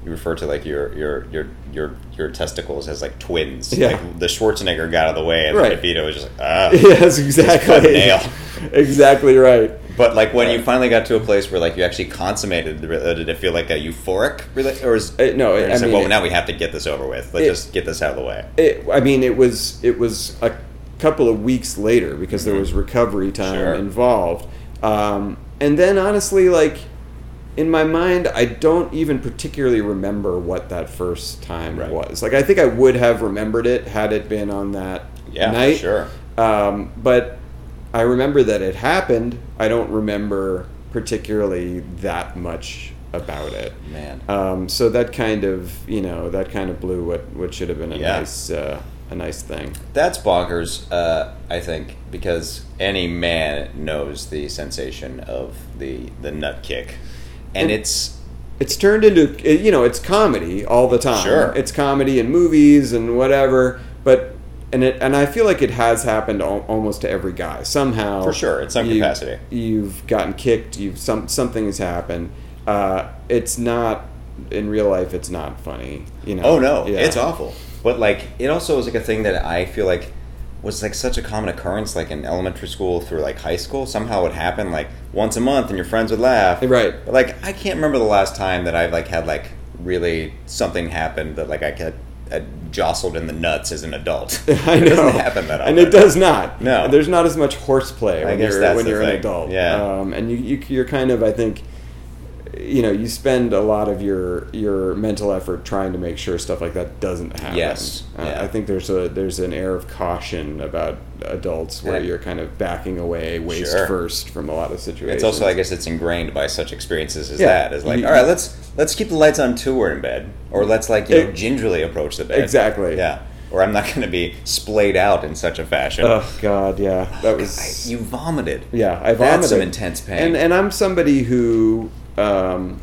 You 0.03 0.11
refer 0.11 0.35
to 0.35 0.45
like 0.45 0.65
your 0.65 0.93
your 0.97 1.25
your 1.31 1.47
your 1.71 1.95
your 2.17 2.29
testicles 2.29 2.89
as 2.89 3.01
like 3.01 3.19
twins. 3.19 3.71
Yeah. 3.71 3.91
Like 3.91 4.19
the 4.19 4.25
Schwarzenegger 4.25 4.91
got 4.91 5.07
out 5.07 5.09
of 5.11 5.15
the 5.15 5.23
way, 5.23 5.47
and 5.47 5.57
Right. 5.57 5.81
the 5.81 6.01
was 6.01 6.15
just 6.15 6.27
like 6.27 6.39
ah. 6.41 6.69
yes, 6.73 7.19
exactly, 7.19 7.93
nail. 7.93 8.19
exactly 8.73 9.37
right. 9.37 9.71
But 9.95 10.15
like 10.15 10.33
when 10.33 10.49
you 10.49 10.63
finally 10.63 10.89
got 10.89 11.05
to 11.07 11.15
a 11.15 11.19
place 11.19 11.51
where 11.51 11.59
like 11.59 11.77
you 11.77 11.83
actually 11.83 12.05
consummated, 12.05 12.79
the 12.81 13.11
uh, 13.11 13.13
did 13.13 13.29
it 13.29 13.37
feel 13.37 13.53
like 13.53 13.69
a 13.69 13.73
euphoric, 13.79 14.41
rela- 14.55 14.83
or 14.83 14.95
is 14.95 15.11
Uh, 15.19 15.33
no, 15.35 15.53
or 15.53 15.57
I 15.57 15.61
is 15.73 15.81
mean, 15.83 15.91
well 15.91 16.05
it- 16.05 16.07
now 16.09 16.23
we 16.23 16.29
have 16.29 16.47
to 16.47 16.53
get 16.53 16.71
this 16.71 16.87
over 16.87 17.07
with. 17.07 17.33
Let's 17.33 17.45
it- 17.45 17.49
just 17.49 17.73
get 17.73 17.85
this 17.85 18.01
out 18.01 18.11
of 18.11 18.17
the 18.17 18.23
way. 18.23 18.45
It, 18.57 18.85
I 18.91 18.99
mean, 19.01 19.21
it 19.23 19.37
was 19.37 19.77
it 19.83 19.99
was 19.99 20.35
a 20.41 20.51
couple 20.99 21.29
of 21.29 21.43
weeks 21.43 21.77
later 21.77 22.15
because 22.15 22.45
there 22.45 22.55
Mhm. 22.55 22.59
was 22.59 22.73
recovery 22.73 23.31
time 23.31 23.55
Sure. 23.59 23.73
involved, 23.75 24.47
um, 24.81 25.37
and 25.59 25.77
then 25.77 25.97
honestly, 25.97 26.49
like 26.49 26.77
in 27.55 27.69
my 27.69 27.83
mind, 27.83 28.27
I 28.33 28.45
don't 28.45 28.91
even 28.95 29.19
particularly 29.19 29.79
remember 29.81 30.39
what 30.39 30.69
that 30.69 30.89
first 30.89 31.43
time 31.43 31.77
Right. 31.77 31.91
was. 31.91 32.23
Like, 32.23 32.33
I 32.33 32.41
think 32.41 32.57
I 32.57 32.65
would 32.65 32.95
have 32.95 33.21
remembered 33.21 33.67
it 33.67 33.87
had 33.89 34.11
it 34.11 34.27
been 34.27 34.49
on 34.49 34.71
that 34.71 35.03
Yeah, 35.31 35.51
night. 35.51 35.77
sure. 35.77 36.07
Um, 36.35 36.89
but 36.97 37.37
I 37.93 38.01
remember 38.01 38.43
that 38.43 38.61
it 38.61 38.75
happened. 38.75 39.37
I 39.59 39.67
don't 39.67 39.89
remember 39.91 40.67
particularly 40.91 41.81
that 42.01 42.35
much 42.37 42.91
about 43.11 43.53
it. 43.53 43.73
Man. 43.91 44.21
Um, 44.27 44.67
so 44.69 44.89
that 44.89 45.13
kind 45.13 45.43
of 45.43 45.87
you 45.87 46.01
know 46.01 46.29
that 46.29 46.49
kind 46.49 46.69
of 46.69 46.79
blew 46.79 47.03
what 47.03 47.27
what 47.33 47.53
should 47.53 47.69
have 47.69 47.77
been 47.77 47.91
a 47.91 47.97
Yeah. 47.97 48.19
nice 48.19 48.49
uh, 48.49 48.81
a 49.11 49.15
nice 49.15 49.43
thing. 49.43 49.75
That's 49.93 50.17
bonkers, 50.17 50.91
uh, 50.91 51.33
I 51.49 51.59
think, 51.59 51.97
because 52.09 52.65
any 52.79 53.05
man 53.05 53.69
knows 53.75 54.27
the 54.27 54.49
sensation 54.49 55.19
of 55.21 55.55
the 55.77 56.09
the 56.21 56.31
nut 56.31 56.63
kick, 56.63 56.95
and 57.53 57.69
And- 57.69 57.71
it's 57.71 58.17
It's 58.59 58.75
turned 58.77 59.03
into 59.03 59.35
you 59.65 59.71
know 59.71 59.83
it's 59.83 59.99
comedy 59.99 60.63
all 60.65 60.87
the 60.87 60.99
time. 60.99 61.23
Sure. 61.23 61.53
it's 61.55 61.71
comedy 61.71 62.19
in 62.19 62.29
movies 62.31 62.93
and 62.93 63.17
whatever. 63.17 63.79
But 64.03 64.32
and 64.73 64.83
it 64.83 64.97
and 65.01 65.15
I 65.15 65.25
feel 65.25 65.45
like 65.45 65.61
it 65.61 65.71
has 65.71 66.03
happened 66.03 66.41
al- 66.41 66.65
almost 66.67 67.01
to 67.01 67.09
every 67.09 67.31
guy 67.33 67.63
somehow. 67.63 68.23
For 68.23 68.33
sure, 68.33 68.61
in 68.61 68.69
some 68.69 68.85
you- 68.87 68.95
capacity. 68.95 69.39
You've 69.49 70.05
gotten 70.07 70.33
kicked. 70.33 70.77
You've 70.77 70.97
some 70.97 71.27
something 71.29 71.65
has 71.67 71.77
happened. 71.77 72.31
Uh, 72.67 73.09
it's 73.29 73.57
not 73.57 74.05
in 74.51 74.69
real 74.69 74.89
life. 74.89 75.13
It's 75.13 75.29
not 75.29 75.59
funny. 75.61 76.05
You 76.25 76.35
know. 76.35 76.43
oh 76.43 76.59
no, 76.59 76.87
Yeah. 76.87 76.99
it's 76.99 77.15
awful. 77.17 77.53
But 77.83 77.99
like, 77.99 78.21
it 78.39 78.47
also 78.47 78.79
is 78.79 78.85
like 78.85 78.95
a 78.95 79.01
thing 79.01 79.23
that 79.23 79.45
I 79.45 79.65
feel 79.65 79.85
like 79.85 80.11
was 80.61 80.81
like 80.81 80.93
such 80.93 81.17
a 81.17 81.21
common 81.21 81.49
occurrence, 81.49 81.93
like 81.95 82.09
in 82.09 82.23
elementary 82.23 82.69
school 82.69 83.01
through 83.01 83.19
like 83.19 83.39
high 83.39 83.57
school. 83.57 83.85
Somehow 83.85 84.25
it 84.25 84.31
happened 84.33 84.71
like 84.71 84.87
once 85.11 85.35
a 85.35 85.41
month, 85.41 85.67
and 85.67 85.75
your 85.77 85.85
friends 85.85 86.09
would 86.11 86.21
laugh. 86.21 86.61
Right. 86.63 86.95
But 87.05 87.13
like, 87.13 87.43
I 87.43 87.51
can't 87.51 87.75
remember 87.75 87.97
the 87.97 88.05
last 88.05 88.35
time 88.35 88.63
that 88.65 88.75
I've 88.75 88.93
like 88.93 89.09
had 89.09 89.27
like 89.27 89.51
really 89.79 90.33
something 90.45 90.89
happened 90.89 91.35
that 91.35 91.49
like 91.49 91.61
I 91.63 91.71
got 91.71 91.93
uh, 92.33 92.41
jostled 92.71 93.15
in 93.15 93.27
the 93.27 93.33
nuts 93.33 93.71
as 93.71 93.83
an 93.83 93.93
adult. 93.93 94.43
I 94.47 94.79
know. 94.79 94.85
It 94.85 94.89
doesn't 94.89 95.19
happen 95.19 95.47
that 95.47 95.61
often. 95.61 95.77
and 95.77 95.87
it 95.87 95.91
does 95.91 96.15
not. 96.15 96.61
No. 96.61 96.87
there's 96.87 97.07
not 97.07 97.25
as 97.25 97.37
much 97.37 97.55
horseplay 97.55 98.25
when 98.25 98.39
you're 98.39 98.75
when 98.75 98.87
you're 98.87 99.01
an 99.01 99.09
adult. 99.09 99.51
Yeah. 99.51 99.99
um, 99.99 100.13
and 100.13 100.31
you, 100.31 100.37
you 100.37 100.63
you're 100.67 100.85
kind 100.85 101.11
of 101.11 101.21
I 101.23 101.31
think, 101.31 101.61
you 102.59 102.81
know, 102.81 102.91
you 102.91 103.07
spend 103.07 103.51
a 103.53 103.61
lot 103.61 103.87
of 103.89 104.01
your 104.01 104.47
your 104.53 104.93
mental 104.95 105.31
effort 105.31 105.65
trying 105.65 105.91
to 105.93 105.97
make 105.97 106.17
sure 106.17 106.37
stuff 106.37 106.61
like 106.61 106.73
that 106.73 106.99
doesn't 106.99 107.39
happen. 107.39 107.57
Yes. 107.57 108.03
Uh, 108.17 108.23
Yeah. 108.23 108.43
I 108.43 108.47
think 108.47 108.67
there's 108.67 108.89
a 108.89 109.09
there's 109.09 109.39
an 109.39 109.53
air 109.53 109.73
of 109.75 109.87
caution 109.87 110.61
about 110.61 110.97
adults 111.25 111.83
where 111.83 111.99
Yeah. 111.99 112.05
you're 112.07 112.17
kind 112.19 112.39
of 112.39 112.57
backing 112.57 112.99
away 112.99 113.39
waste 113.39 113.71
Sure. 113.71 113.87
first 113.87 114.29
from 114.29 114.49
a 114.49 114.53
lot 114.53 114.71
of 114.71 114.79
situations. 114.79 115.15
It's 115.15 115.23
also, 115.23 115.47
I 115.47 115.53
guess, 115.53 115.71
it's 115.71 115.87
ingrained 115.87 116.33
by 116.33 116.47
such 116.47 116.71
experiences 116.73 117.31
as 117.31 117.39
Yeah. 117.39 117.47
that. 117.47 117.73
Is 117.73 117.85
like, 117.85 117.99
You- 117.99 118.07
all 118.07 118.13
right, 118.13 118.25
let's 118.27 118.55
let's 118.77 118.93
keep 118.93 119.09
the 119.09 119.15
lights 119.15 119.39
on 119.39 119.55
till 119.55 119.75
we're 119.75 119.91
in 119.91 120.01
bed, 120.01 120.29
or 120.51 120.63
let's 120.65 120.89
like 120.89 121.09
you 121.09 121.23
know 121.25 121.31
gingerly 121.31 121.81
approach 121.81 122.17
the 122.17 122.25
bed. 122.25 122.39
Exactly. 122.39 122.97
Yeah. 122.97 123.19
Or 123.51 123.61
I'm 123.61 123.71
not 123.71 123.85
going 123.85 124.01
to 124.01 124.07
be 124.07 124.33
splayed 124.45 124.95
out 124.95 125.23
in 125.23 125.35
such 125.35 125.59
a 125.59 125.65
fashion. 125.65 126.05
Oh 126.07 126.23
God, 126.41 126.79
yeah, 126.79 127.07
that 127.21 127.37
was 127.37 127.85
I- 127.85 127.89
you 127.91 127.97
vomited. 127.99 128.63
Yeah, 128.71 128.99
I 129.03 129.13
vomited. 129.13 129.19
That's 129.41 129.49
some 129.49 129.61
intense 129.61 130.01
pain. 130.01 130.17
And 130.17 130.35
and 130.37 130.53
I'm 130.53 130.71
somebody 130.71 131.23
who, 131.23 131.91
um, 132.17 132.79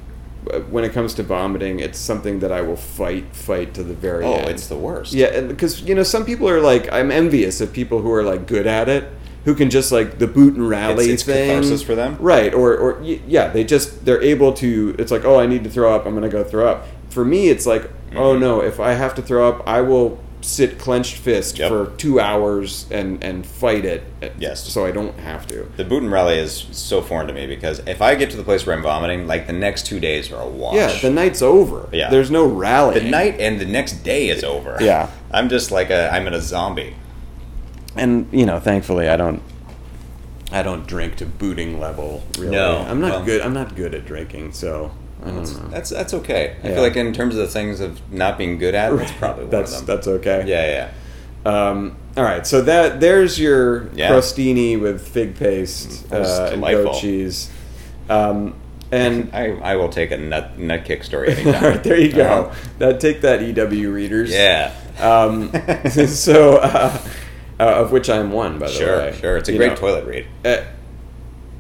when 0.71 0.85
it 0.85 0.93
comes 0.93 1.15
to 1.15 1.23
vomiting, 1.23 1.81
it's 1.81 1.99
something 1.99 2.41
that 2.41 2.51
I 2.51 2.63
will 2.63 2.77
fight, 2.77 3.35
fight 3.37 3.75
to 3.75 3.83
the 3.83 3.95
very 3.95 4.25
end. 4.25 4.35
oh, 4.35 4.39
end. 4.39 4.49
it's 4.51 4.67
the 4.69 4.77
worst. 4.77 5.13
yeah, 5.13 5.41
because 5.43 5.83
you 5.83 5.95
know 5.95 6.03
some 6.03 6.25
people 6.25 6.49
are 6.49 6.61
like 6.61 6.91
I'm 6.93 7.11
envious 7.11 7.61
of 7.61 7.73
people 7.73 8.01
who 8.03 8.11
are 8.13 8.23
like 8.23 8.47
good 8.47 8.67
at 8.67 8.89
it, 8.89 9.05
who 9.45 9.55
can 9.55 9.71
just 9.71 9.93
like 9.93 10.19
the 10.19 10.27
boot 10.27 10.55
and 10.55 10.69
rally 10.69 11.11
it's 11.11 11.23
thing. 11.23 11.49
catharsis 11.49 11.83
for 11.83 11.95
them? 11.95 12.17
right? 12.21 12.53
Or 12.55 12.75
or 12.77 13.03
yeah, 13.03 13.49
they 13.49 13.65
just 13.65 14.05
they're 14.05 14.23
able 14.23 14.53
to. 14.55 14.95
It's 14.99 15.13
like 15.13 15.25
oh, 15.25 15.39
I 15.39 15.47
need 15.47 15.65
to 15.65 15.71
throw 15.71 15.95
up. 15.95 16.07
I'm 16.07 16.15
gonna 16.15 16.29
go 16.29 16.43
throw 16.43 16.67
up. 16.69 16.87
For 17.11 17.25
me, 17.25 17.49
it's 17.49 17.67
like 17.67 17.91
oh 18.17 18.35
Mhm. 18.35 18.41
no, 18.41 18.61
if 18.63 18.81
I 18.81 18.93
have 18.95 19.15
to 19.17 19.23
throw 19.23 19.49
up, 19.49 19.63
I 19.69 19.81
will 19.83 20.19
sit 20.43 20.79
clenched 20.79 21.17
fist 21.17 21.59
Yep. 21.59 21.69
for 21.69 21.87
two 21.97 22.19
hours 22.21 22.87
and 22.91 23.23
and 23.23 23.45
fight 23.47 23.85
it. 23.85 24.03
Yes. 24.39 24.65
so 24.73 24.85
I 24.87 24.91
don't 24.91 25.19
have 25.21 25.47
to. 25.49 25.71
The 25.77 25.85
boot 25.85 26.03
and 26.03 26.11
rally 26.11 26.39
is 26.39 26.67
so 26.73 27.03
foreign 27.03 27.27
to 27.27 27.33
me 27.33 27.47
because 27.47 27.81
if 27.87 28.01
I 28.01 28.15
get 28.15 28.31
to 28.31 28.37
the 28.37 28.43
place 28.43 28.65
where 28.67 28.75
I'm 28.77 28.83
vomiting, 28.83 29.27
like 29.27 29.47
the 29.47 29.53
next 29.53 29.87
two 29.87 30.01
days 30.01 30.33
are 30.33 30.43
a 30.43 30.49
wash. 30.49 30.75
Yeah, 30.77 30.97
the 31.01 31.11
night's 31.11 31.43
over. 31.43 31.89
Yeah. 31.93 32.11
There's 32.11 32.31
no 32.31 32.47
rally. 32.47 32.99
The 33.01 33.11
night 33.11 33.39
and 33.41 33.61
the 33.61 33.67
next 33.67 34.03
day 34.03 34.29
is 34.29 34.43
over. 34.45 34.79
Yeah. 34.81 35.11
I'm 35.31 35.49
just 35.49 35.71
like 35.71 35.91
a 35.91 36.11
I'm 36.13 36.27
in 36.27 36.35
a 36.35 36.41
zombie. 36.41 36.95
and 37.97 38.27
you 38.33 38.47
know, 38.47 38.59
thankfully, 38.61 39.09
I 39.09 39.17
don't. 39.17 39.43
I 40.53 40.63
don't 40.65 40.85
drink 40.85 41.15
to 41.19 41.27
booting 41.27 41.79
level. 41.79 42.25
Really, 42.37 42.51
No, 42.51 42.79
I'm 42.79 43.01
not 43.01 43.11
well- 43.11 43.25
good. 43.25 43.41
I'm 43.43 43.55
not 43.55 43.77
good 43.77 43.95
at 43.95 44.05
drinking, 44.05 44.53
so 44.53 44.91
I 45.23 45.27
don't 45.27 45.37
That's, 45.37 45.53
that's 45.71 45.91
that's 45.91 46.15
okay. 46.15 46.57
I 46.63 46.69
Yeah. 46.69 46.75
feel 46.75 46.83
like 46.83 46.97
in 46.97 47.13
terms 47.13 47.35
of 47.35 47.41
the 47.43 47.49
things 47.49 47.81
of 47.81 48.01
not 48.13 48.39
being 48.39 48.59
good 48.59 48.75
at, 48.75 48.97
that's 48.97 49.13
probably 49.13 49.45
one 49.45 49.51
that's 49.51 49.81
of 49.81 49.87
them. 49.87 49.97
that's 49.97 50.09
okay. 50.09 50.45
yeah, 50.47 50.89
yeah. 51.45 51.69
Um, 51.69 51.97
all 52.17 52.25
right, 52.25 52.47
so 52.47 52.61
that 52.63 53.01
there's 53.01 53.39
your 53.39 53.89
Yeah. 53.95 54.11
crostini 54.11 54.79
with 54.81 55.07
fig 55.09 55.37
paste 55.37 56.11
uh, 56.13 56.51
and 56.53 56.63
goat 56.63 57.01
cheese, 57.01 57.51
um, 58.09 58.55
and 58.93 59.31
I, 59.35 59.53
I 59.63 59.77
will 59.77 59.89
take 59.89 60.11
a 60.11 60.17
nut 60.19 60.59
nut 60.59 60.85
kick 60.85 61.05
story 61.05 61.29
all 61.33 61.39
anytime. 61.39 61.63
right, 61.65 61.85
there 61.85 61.99
you 62.01 62.13
go. 62.13 62.23
Uh-huh. 62.47 62.55
That 62.79 63.01
take 63.01 63.21
that 63.23 63.41
EW 63.43 63.91
readers. 63.91 64.31
Yeah. 64.33 64.73
Um, 64.99 65.51
so, 66.09 66.57
uh, 66.59 66.99
uh, 67.59 67.63
of 67.63 67.91
which 67.93 68.11
I'm 68.11 68.33
one, 68.33 68.59
by 68.59 68.67
the 68.67 68.73
sure, 68.73 68.99
way. 68.99 69.17
sure. 69.19 69.37
It's 69.39 69.49
a 69.49 69.53
You 69.53 69.59
great 69.59 69.71
know, 69.71 69.77
toilet 69.77 70.05
read. 70.07 70.27
uh, 70.45 70.59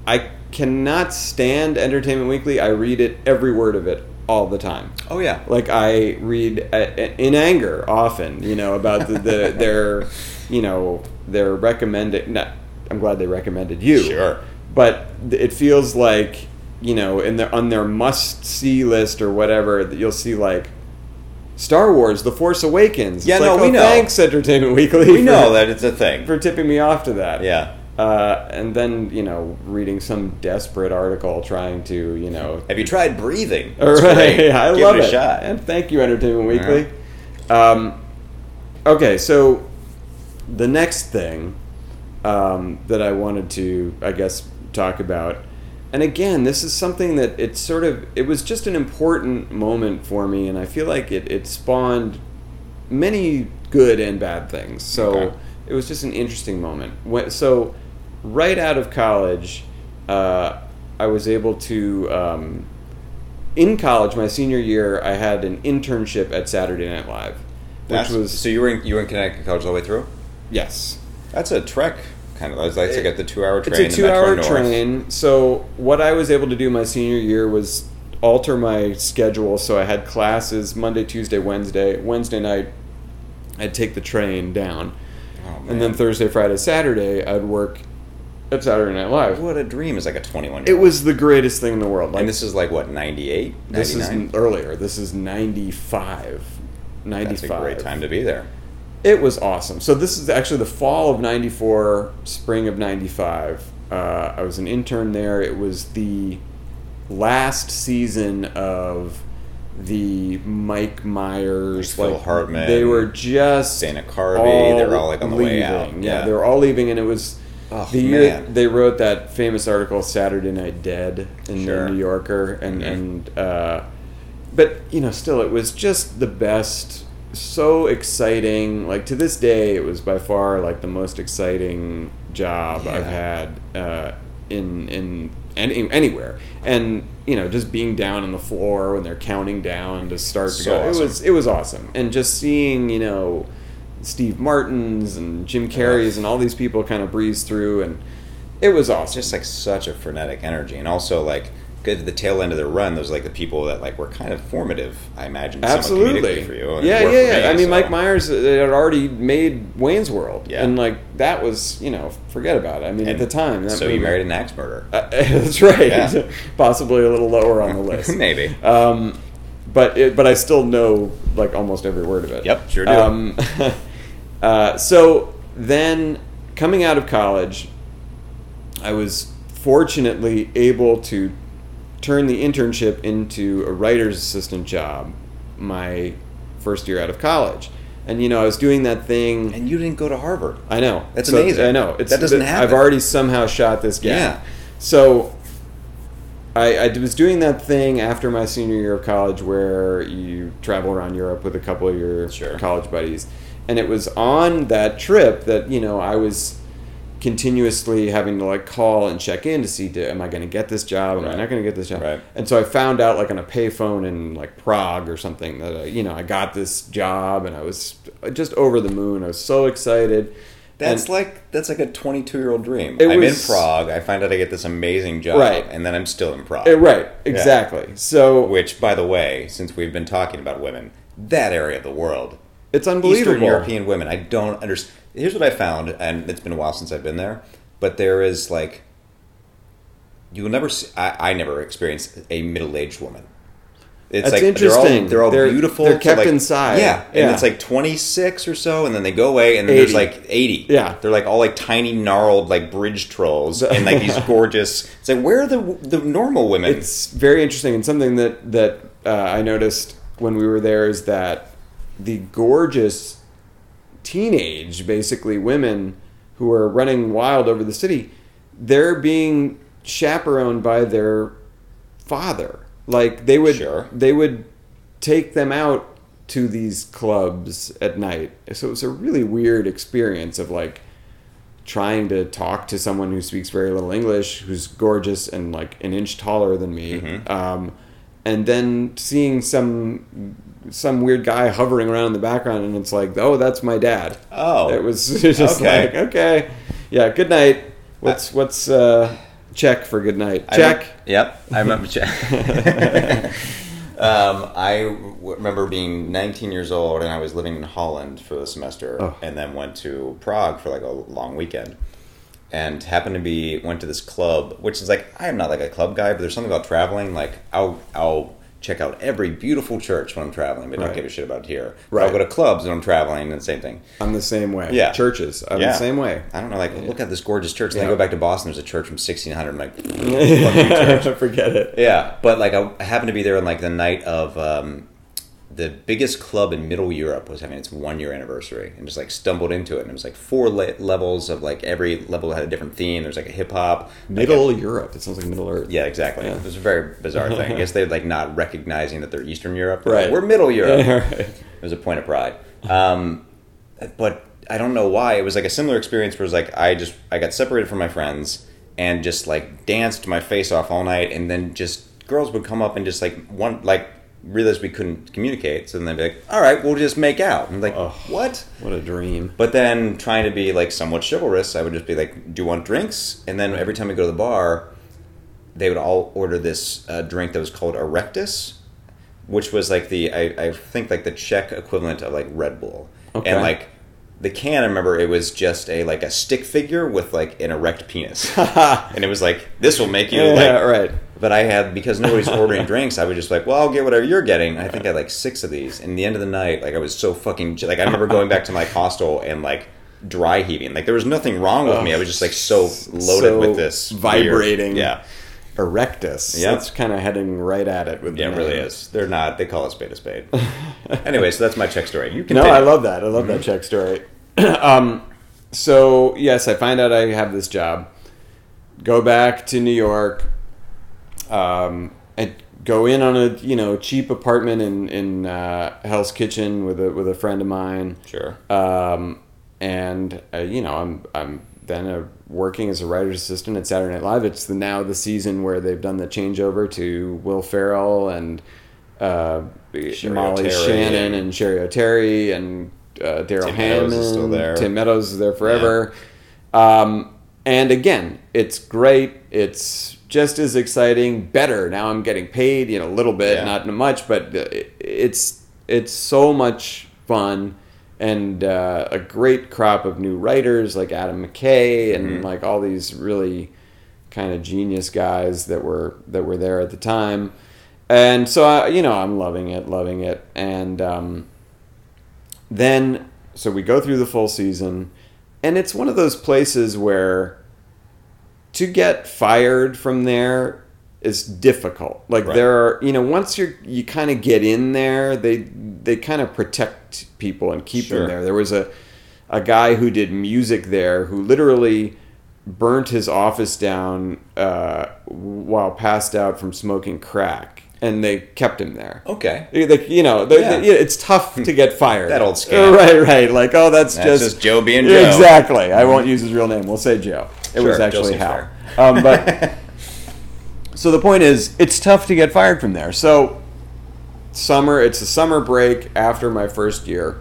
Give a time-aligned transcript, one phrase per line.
[0.07, 2.61] I cannot stand Entertainment Weekly.
[2.61, 4.93] I read it every word of it all the time.
[5.11, 5.43] Oh yeah.
[5.47, 6.77] Like I read uh,
[7.19, 10.07] in anger often, you know, about the, the their,
[10.49, 12.29] you know, their recommended.
[12.29, 12.51] No,
[12.91, 14.03] I'm glad they recommended you.
[14.03, 14.41] Sure.
[14.75, 16.47] But it feels like
[16.81, 20.69] you know, in their on their must see list or whatever, that you'll see like.
[21.57, 23.27] Star Wars: The Force Awakens.
[23.27, 23.81] Yeah, It's no, like, we oh, know.
[23.81, 25.11] Thanks, Entertainment Weekly.
[25.11, 26.25] We for- know that it's a thing.
[26.25, 27.43] for tipping me off to that.
[27.43, 27.77] Yeah.
[27.99, 32.63] Uh, and then you know, reading some desperate article trying to you know.
[32.69, 33.75] Have you tried breathing?
[33.79, 34.01] Right,
[34.37, 34.51] great.
[34.51, 35.05] I Give love it it.
[35.07, 35.43] a shot.
[35.43, 36.87] And thank you, Entertainment Weekly.
[37.51, 38.01] Um,
[38.87, 39.69] okay, so
[40.49, 41.55] the next thing
[42.25, 45.39] um, that I wanted to, I guess, talk about,
[45.93, 50.07] and again, this is something that it sort of, it was just an important moment
[50.07, 52.19] for me, and I feel like it, it spawned
[52.89, 54.83] many good and bad things.
[54.85, 55.37] So Okay.
[55.67, 56.93] it was just an interesting moment.
[57.33, 57.75] So,
[58.23, 59.65] right out of college,
[60.09, 60.59] uh,
[60.99, 62.11] I was able to.
[62.13, 62.65] Um,
[63.57, 67.43] in college, my senior year, I had an internship at Saturday Night Live, which
[67.89, 70.07] That's- was so you were in, you were in Connecticut College all the way through.
[70.53, 70.99] yes,
[71.33, 71.97] That's a trek,
[72.37, 72.59] kind of.
[72.59, 73.81] That's like to get the two-hour train.
[73.87, 75.11] it's a two-hour train.
[75.11, 77.89] So what I was able to do my senior year was
[78.21, 79.59] alter my schedule.
[79.59, 82.01] So I had classes Monday, Tuesday, Wednesday.
[82.01, 82.69] Wednesday night,
[83.59, 84.93] I'd take the train down,
[85.47, 85.69] Oh, man.
[85.71, 87.79] and then Thursday, Friday, Saturday, I'd work
[88.53, 89.39] at Saturday Night Live.
[89.39, 92.13] what a dream is like a 21 It was the greatest thing in the world.
[92.13, 94.77] Like and this is like what 98 this is earlier.
[94.77, 96.43] This is 95.
[97.05, 97.29] 95.
[97.41, 98.47] that's a great time to be there
[99.03, 99.81] It was awesome.
[99.81, 103.65] So this is actually the fall of '94, spring of '95.
[103.91, 105.41] Uh, I was an intern there.
[105.41, 106.39] It was the
[107.09, 109.23] last season of
[109.79, 115.23] the Mike Myers, Like Phil Hartman, They were just Dana Carvey, they were all, like,
[115.23, 115.93] on the way out.
[115.95, 116.25] Yeah, Yeah.
[116.27, 117.40] they were all leaving, and it was
[117.73, 121.85] Oh, the year they wrote that famous article "Saturday Night Dead" in Sure.
[121.85, 122.93] the New Yorker, and Mhm.
[122.93, 123.81] and uh,
[124.55, 127.05] but you know, still, it was just the best.
[127.33, 128.89] So exciting!
[128.89, 133.49] Like to this day, it was by far like the most exciting job I've had
[133.75, 134.13] uh,
[134.49, 136.41] in in any, anywhere.
[136.65, 140.49] And you know, just being down on the floor when they're counting down to start
[140.51, 141.03] to So go, awesome.
[141.03, 141.89] it was it was awesome.
[141.95, 143.47] And just seeing you know
[144.03, 148.01] Steve Martin's and Jim Carrey's and all these people kind of breeze through, and
[148.61, 149.15] it was awesome.
[149.21, 151.51] just like such a frenetic energy and also like
[151.83, 154.07] good at the tail end of their run those like the people that like were
[154.09, 156.45] kind of formative i imagine Absolutely.
[156.45, 157.41] for you and yeah, yeah, yeah.
[157.41, 160.63] me, I mean, so- Mike Myers uh, had already made Wayne's World, Yeah.
[160.63, 162.87] and like that was, you know, forget about it.
[162.87, 165.63] I mean, at the time, that so you movie- married an axe murderer Uh, that's
[165.63, 165.89] right.
[165.89, 166.31] Yeah.
[166.59, 168.15] Possibly a little lower on the list.
[168.15, 169.19] maybe Um,
[169.73, 172.45] but it, but I still know like almost every word of it.
[172.45, 172.93] Yep, sure do.
[172.93, 173.37] Um,
[174.43, 176.19] uh, so then,
[176.57, 177.69] coming out of college,
[178.83, 181.33] I was fortunately able to
[182.01, 185.13] turn the internship into a writer's assistant job
[185.59, 186.15] my
[186.61, 187.71] first year out of college.
[188.07, 189.53] And you know, I was doing that thing.
[189.53, 191.05] and you didn't go to harvard I know.
[191.15, 191.65] That's So- amazing.
[191.67, 191.97] I know.
[191.99, 192.63] It's, That doesn't happen.
[192.65, 194.37] I've already somehow shot this gap.
[194.43, 194.51] Yeah.
[194.79, 195.35] So
[196.57, 200.91] I, I was doing that thing after my senior year of college where you travel
[200.93, 202.59] around Europe with a couple of your Sure.
[202.59, 203.27] college buddies.
[203.71, 206.59] And it was on that trip that, you know, I was
[207.21, 210.69] continuously having to like call and check in to see am I going to get
[210.69, 211.19] this job?
[211.19, 212.03] Am I not going to get this job?
[212.03, 212.21] Right.
[212.35, 215.77] And so I found out like on a payphone in like Prague or something that
[215.77, 217.95] I, you know I got this job and I was
[218.33, 219.23] just over the moon.
[219.23, 220.35] I was so excited.
[220.79, 222.99] That's And- like that's like a 22 year old dream.
[223.01, 223.89] I'm was- in Prague.
[223.89, 225.65] I find out I get this amazing job, Right.
[225.71, 226.67] and then I'm still in Prague.
[226.67, 227.87] Eh, right, exactly.
[227.95, 231.93] So Which, by the way, since we've been talking about women, that area of the
[231.93, 232.37] world,
[232.73, 233.33] it's unbelievable.
[233.35, 234.97] Eastern European women, I don't understand.
[235.15, 237.43] Here's what I found, and it's been a while since I've been there,
[237.81, 238.83] but there is like,
[240.33, 240.69] you will never.
[240.69, 243.25] See, I, I never experienced a middle aged woman.
[244.11, 245.07] It's That's like they're all interesting.
[245.09, 245.85] they're all They're- beautiful.
[245.85, 246.79] they're kept like- inside.
[246.79, 247.33] Yeah, and Yeah.
[247.33, 250.67] it's like 26 or so, and then they go away, and then there's like 80.
[250.69, 250.97] Yeah.
[251.01, 254.85] they're like all like tiny gnarled like bridge trolls, and like these gorgeous.
[255.01, 256.75] It's like where are the the normal women?
[256.75, 261.05] it's very interesting and something that that uh, I noticed when we were there is
[261.05, 261.50] that
[262.05, 263.23] the gorgeous
[264.03, 265.97] teenage basically women
[266.37, 268.11] who are running wild over the city
[268.59, 271.33] they're being chaperoned by their
[272.05, 273.89] father like they would Sure.
[273.93, 274.45] they would
[275.01, 280.39] take them out to these clubs at night so it was a really weird experience
[280.39, 280.81] of like
[281.67, 285.93] trying to talk to someone who speaks very little English, who's gorgeous and like an
[285.93, 287.31] inch taller than me, Mm-hmm.
[287.31, 287.73] um,
[288.25, 290.35] and then seeing some
[290.69, 294.19] some weird guy hovering around in the background, and it's like, oh, that's my dad.
[294.31, 294.71] Oh.
[294.73, 295.87] it was just Okay.
[295.87, 296.51] like, okay,
[296.91, 297.65] yeah, good night.
[298.01, 299.17] What's what's uh,
[299.55, 300.49] check for good night?
[300.53, 300.79] Check.
[300.81, 302.09] rem- yep, I remember check.
[303.99, 308.35] um, I w- remember being 19 years old and I was living in Holland for
[308.37, 309.17] the semester, Oh.
[309.23, 311.77] and then went to Prague for like a long weekend,
[312.53, 315.69] and happened to be went to this club, which is like I'm not like a
[315.69, 317.13] club guy, but there's something about traveling.
[317.15, 320.87] Like I'll I'll check out every beautiful church when I'm traveling, but Right.
[320.87, 321.75] don't give a shit about here.
[321.91, 322.05] Right.
[322.07, 323.81] I'll go to clubs when I'm traveling, and the same thing.
[324.01, 324.69] I'm the same way.
[324.73, 324.93] Yeah.
[324.93, 325.43] churches.
[325.51, 325.73] I'm Yeah.
[325.73, 326.23] the same way.
[326.35, 327.73] I don't know, like look at this gorgeous church.
[327.75, 328.51] Then I go back to Boston.
[328.53, 329.51] There's a church from 1600.
[329.51, 329.75] I'm like.
[331.19, 331.75] Forget it.
[331.79, 334.89] Yeah, but like I I happened to be there on like the night of um,
[335.53, 339.11] the biggest club in Middle Europe was having its one year anniversary, and just like
[339.11, 342.45] stumbled into it, and it was like four le- levels of like every level had
[342.45, 343.03] a different theme.
[343.03, 344.95] There's like a hip hop, Middle Europe.
[344.95, 345.71] It sounds like Middle Earth.
[345.71, 346.27] yeah, exactly.
[346.27, 346.37] Yeah.
[346.37, 347.53] It was a very bizarre thing.
[347.53, 349.85] I guess they're like not recognizing that they're Eastern Europe.
[349.85, 350.11] Right.
[350.11, 350.87] We're Middle Europe.
[350.87, 351.13] Yeah, right.
[351.21, 352.37] It was a point of pride.
[352.69, 353.27] Um,
[353.97, 355.15] but I don't know why.
[355.15, 357.69] It was like a similar experience where it was like I just I got separated
[357.69, 358.47] from my friends
[358.79, 362.63] and just like danced my face off all night, and then just girls would come
[362.63, 363.89] up and just like one like
[364.23, 367.49] realized we couldn't communicate, so then they'd be like, "All right, we'll just make out."
[367.49, 367.93] And I'm like, Ugh.
[368.09, 369.33] "What?" What a dream.
[369.37, 372.47] But then trying to be like somewhat chivalrous, I would just be like, "Do you
[372.47, 374.69] want drinks?" And then every time we go to the bar,
[375.57, 378.55] they would all order this uh, drink that was called Erectus,
[379.27, 382.89] which was like the I, I think like the Czech equivalent of like Red Bull.
[383.15, 383.31] Okay.
[383.31, 383.69] And like
[384.21, 387.51] the can, I remember it was just a like a stick figure with like an
[387.51, 390.91] erect penis, and it was like this will make you yeah, like right.
[391.21, 394.05] But I had because nobody's ordering drinks, I was just like, well, I'll get whatever
[394.05, 394.59] you're getting.
[394.59, 395.79] I think I had like six of these.
[395.81, 398.29] And the end of the night, like I was so fucking like I remember going
[398.29, 399.69] back to my hostel and like
[400.09, 400.73] dry heaving.
[400.75, 401.93] Like there was nothing wrong with me.
[401.93, 404.77] I was just like so loaded So with this weird- vibrating.
[404.77, 405.05] yeah,
[405.57, 406.41] Erectus.
[406.41, 408.89] Yeah, That's kind of heading right at it with the yeah, it really is.
[408.89, 409.37] They're not.
[409.37, 410.25] They call it spade a spade.
[411.05, 412.15] anyway, so that's my check story.
[412.15, 412.37] You can.
[412.37, 413.05] No, I love that.
[413.05, 414.03] I love that check story.
[414.39, 415.03] um,
[415.53, 417.89] so yes, I find out I have this job.
[418.83, 420.25] Go back to New York,
[421.31, 426.65] um, and go in on a you know cheap apartment in in uh, Hell's Kitchen
[426.65, 427.97] with a with a friend of mine.
[428.07, 428.37] Sure.
[428.51, 429.21] Um,
[429.61, 433.95] and uh, you know, I'm I'm then uh, working as a writer's assistant at Saturday
[433.95, 434.25] Night Live.
[434.25, 438.43] It's the now the season where they've done the changeover to Will Ferrell and
[439.01, 442.71] uh, Molly O'Terry Shannon and- and Cheri Oteri and
[443.03, 443.93] uh, Darrell Hammond.
[443.93, 444.57] Still there.
[444.57, 445.95] Tim Meadows is there forever.
[446.53, 447.15] Um,
[447.47, 449.13] and again, it's great.
[449.31, 451.71] It's just as exciting, better.
[451.71, 453.45] Now I'm getting paid, you know, a little bit, Yeah.
[453.45, 454.45] not much, but uh,
[454.79, 457.55] it's it's so much fun
[457.99, 462.23] and uh, a great crop of new writers like Adam McKay and Mm-hmm.
[462.25, 463.53] like all these really
[464.11, 467.33] kind of genius guys that were that were there at the time.
[467.89, 471.27] And so I, you know, I'm loving it, loving it, and um,
[472.51, 474.91] then so we go through the full season
[475.43, 477.39] and it's one of those places where
[478.55, 480.65] to get fired from there
[481.03, 482.35] is difficult like Right.
[482.37, 486.21] there are you know once you're you kind of get in there they they kind
[486.21, 488.01] of protect people and keep Sure.
[488.01, 488.69] them there there was a
[489.31, 491.97] a guy who did music there who literally
[492.47, 498.75] burnt his office down uh, while passed out from smoking crack and they kept him
[498.75, 499.47] there Okay.
[499.69, 500.59] like you know, Yeah.
[500.61, 502.11] they- it's tough to get fired.
[502.11, 502.77] That old scam.
[502.77, 503.01] right?
[503.03, 503.31] Right.
[503.31, 505.07] Like, oh, that's, That's just, just Joe being Joe.
[505.07, 505.73] Exactly.
[505.73, 506.65] I won't use his real name.
[506.67, 507.29] We'll say Joe.
[507.55, 508.49] It was actually Hal.
[508.79, 509.55] Um, but
[510.75, 512.93] so the point is, it's tough to get fired from there.
[512.93, 513.41] So
[514.33, 517.21] summer, it's a summer break after my first year.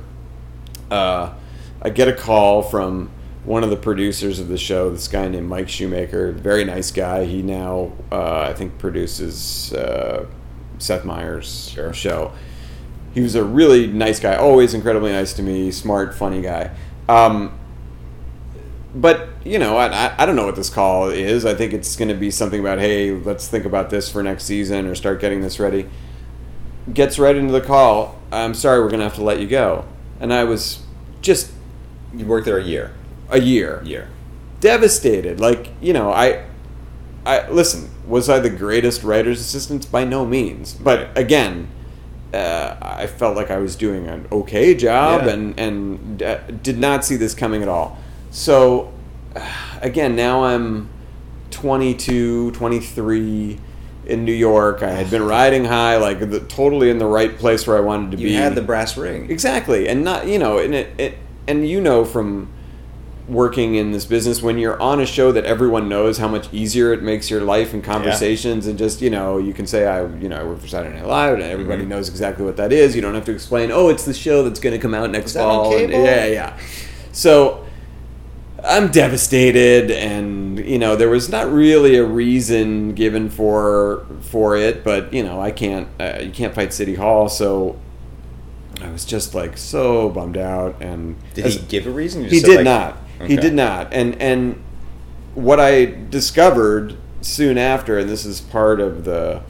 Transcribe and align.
Uh, 0.92 1.34
I 1.82 1.90
get 1.90 2.08
a 2.08 2.14
call 2.14 2.62
from 2.62 3.10
one 3.44 3.64
of 3.64 3.70
the 3.70 3.78
producers 3.78 4.40
of 4.40 4.48
the 4.48 4.58
show, 4.58 4.90
this 4.90 5.08
guy 5.08 5.28
named 5.28 5.48
Mike 5.48 5.70
Shoemaker, 5.70 6.34
very 6.34 6.66
nice 6.66 6.92
guy. 6.92 7.26
He 7.26 7.42
now, 7.42 7.94
uh, 8.12 8.42
I 8.42 8.54
think, 8.54 8.78
produces 8.78 9.74
uh, 9.74 10.26
Seth 10.78 11.06
Meyers' 11.06 11.70
Sure. 11.70 11.94
show. 11.94 12.32
He 13.14 13.22
was 13.22 13.36
a 13.36 13.44
really 13.44 13.88
nice 13.88 14.20
guy, 14.20 14.36
always 14.36 14.74
incredibly 14.74 15.12
nice 15.12 15.34
to 15.34 15.42
me, 15.42 15.72
smart, 15.72 16.14
funny 16.14 16.42
guy. 16.42 16.72
Um, 17.08 17.58
but 18.94 19.30
you 19.50 19.58
know, 19.58 19.78
I, 19.78 20.14
I 20.18 20.26
don't 20.26 20.36
know 20.36 20.46
what 20.46 20.56
this 20.56 20.70
call 20.70 21.10
is. 21.10 21.46
I 21.46 21.56
think 21.56 21.74
it's 21.74 21.96
going 21.96 22.10
to 22.10 22.14
be 22.14 22.30
something 22.30 22.60
about, 22.60 22.78
hey, 22.80 23.12
let's 23.12 23.48
think 23.48 23.66
about 23.66 23.90
this 23.90 24.10
for 24.12 24.22
next 24.22 24.44
season 24.44 24.86
or 24.86 24.94
start 24.96 25.20
getting 25.20 25.42
this 25.42 25.60
ready. 25.60 25.90
Gets 26.94 27.18
right 27.18 27.36
into 27.36 27.52
the 27.52 27.62
call. 27.62 28.20
I'm 28.32 28.54
sorry, 28.54 28.80
we're 28.80 28.90
going 28.90 29.00
to 29.00 29.06
have 29.06 29.16
to 29.16 29.24
let 29.24 29.40
you 29.40 29.48
go. 29.48 29.86
And 30.20 30.32
I 30.34 30.44
was 30.44 30.84
just 31.22 31.52
You 32.16 32.26
worked 32.26 32.46
there 32.46 32.58
a 32.60 32.64
year. 32.64 32.94
a 33.30 33.40
year 33.40 33.82
Year. 33.84 34.08
devastated. 34.60 35.40
Like 35.40 35.70
you 35.82 35.94
know, 35.94 36.12
I, 36.12 36.46
I 37.26 37.50
listen. 37.50 37.90
Was 38.08 38.28
I 38.30 38.40
the 38.40 38.50
greatest 38.50 39.04
writer's 39.04 39.40
assistant? 39.40 39.92
By 39.92 40.04
no 40.04 40.26
means. 40.26 40.74
But 40.74 41.16
again, 41.18 41.70
uh, 42.34 42.76
I 42.82 43.08
felt 43.08 43.36
like 43.36 43.50
I 43.52 43.58
was 43.58 43.76
doing 43.76 44.08
an 44.08 44.28
okay 44.32 44.74
job, 44.76 45.26
Yeah. 45.26 45.34
and 45.34 45.60
and 45.60 46.24
uh, 46.24 46.38
did 46.64 46.78
not 46.80 47.06
see 47.06 47.16
this 47.18 47.34
coming 47.36 47.62
at 47.62 47.68
all. 47.70 47.98
So, 48.32 48.92
again, 49.82 50.16
now 50.16 50.44
I'm 50.46 50.90
22, 51.52 52.52
23 52.52 53.60
in 54.08 54.26
New 54.26 54.32
York. 54.34 54.82
I 54.84 54.90
had 54.92 55.10
been 55.12 55.24
riding 55.28 55.66
high, 55.66 55.98
like 55.98 56.20
the, 56.20 56.40
totally 56.42 56.90
in 56.90 56.98
the 57.00 57.06
right 57.06 57.38
place 57.38 57.68
where 57.68 57.78
I 57.78 57.82
wanted 57.82 58.12
to 58.12 58.18
You 58.18 58.28
be. 58.28 58.32
You 58.34 58.38
had 58.40 58.56
the 58.56 58.62
brass 58.62 58.98
ring. 58.98 59.30
Exactly, 59.30 59.88
and 59.88 60.04
not 60.04 60.28
you 60.28 60.40
know, 60.40 60.58
and 60.58 60.74
it, 60.74 61.00
it 61.00 61.18
and 61.48 61.68
you 61.68 61.82
know 61.82 62.06
from 62.06 62.50
working 63.28 63.76
in 63.76 63.92
this 63.92 64.06
business 64.06 64.42
when 64.42 64.58
you're 64.58 64.82
on 64.82 65.00
a 65.00 65.06
show 65.06 65.32
that 65.32 65.46
everyone 65.46 65.88
knows 65.88 66.18
how 66.18 66.28
much 66.28 66.52
easier 66.52 66.92
it 66.94 67.04
makes 67.04 67.30
your 67.30 67.42
life 67.42 67.76
and 67.76 67.84
conversations 67.84 68.66
and 68.66 68.76
just 68.80 69.04
you 69.04 69.10
know 69.12 69.38
you 69.38 69.54
can 69.54 69.68
say 69.68 69.86
I 69.86 70.04
you 70.16 70.28
know 70.28 70.38
I 70.40 70.44
work 70.44 70.60
for 70.60 70.68
Saturday 70.68 70.96
Night 70.96 71.06
Live 71.06 71.34
and 71.36 71.44
everybody 71.44 71.82
Mm-hmm. 71.82 71.90
knows 71.92 72.10
exactly 72.10 72.44
what 72.44 72.58
that 72.58 72.74
is. 72.74 72.96
You 72.96 73.04
don't 73.04 73.14
have 73.14 73.26
to 73.26 73.32
explain. 73.32 73.70
Oh, 73.72 73.90
it's 73.90 74.04
the 74.06 74.16
show 74.16 74.42
that's 74.44 74.60
going 74.60 74.74
to 74.74 74.82
come 74.82 74.96
out 74.96 75.12
next 75.12 75.34
fall. 75.36 75.76
and- 75.78 75.92
yeah, 75.92 76.26
yeah. 76.26 76.60
So 77.12 77.68
I'm 78.70 78.92
devastated, 78.92 79.90
and 79.90 80.60
you 80.60 80.78
know 80.78 80.96
there 80.96 81.10
was 81.10 81.28
not 81.28 81.52
really 81.52 81.96
a 81.96 82.06
reason 82.06 82.94
given 82.94 83.30
for 83.30 84.06
for 84.22 84.56
it, 84.56 84.84
but 84.84 85.12
you 85.14 85.24
know 85.24 85.42
I 85.42 85.52
can't 85.52 85.88
uh, 86.00 86.20
you 86.22 86.32
can't 86.32 86.54
fight 86.54 86.72
City 86.72 86.96
Hall, 86.96 87.30
so 87.30 87.80
I 88.82 88.90
was 88.90 89.06
just 89.06 89.34
like 89.34 89.58
so 89.58 90.10
bummed 90.10 90.38
out. 90.38 90.82
And 90.82 91.16
Did 91.34 91.46
as- 91.46 91.56
he 91.56 91.66
give 91.66 91.88
a 91.88 91.92
reason? 91.92 92.26
He 92.26 92.40
did 92.40 92.58
like- 92.58 92.64
not. 92.64 92.98
He 93.26 93.36
did 93.36 93.54
not. 93.54 93.92
And 93.92 94.22
and 94.22 94.62
what 95.36 95.60
I 95.60 95.86
discovered 96.10 96.96
soon 97.22 97.58
after, 97.58 97.98
and 97.98 98.10
this 98.10 98.24
is 98.26 98.40
part 98.40 98.80
of 98.80 99.04
the 99.04 99.42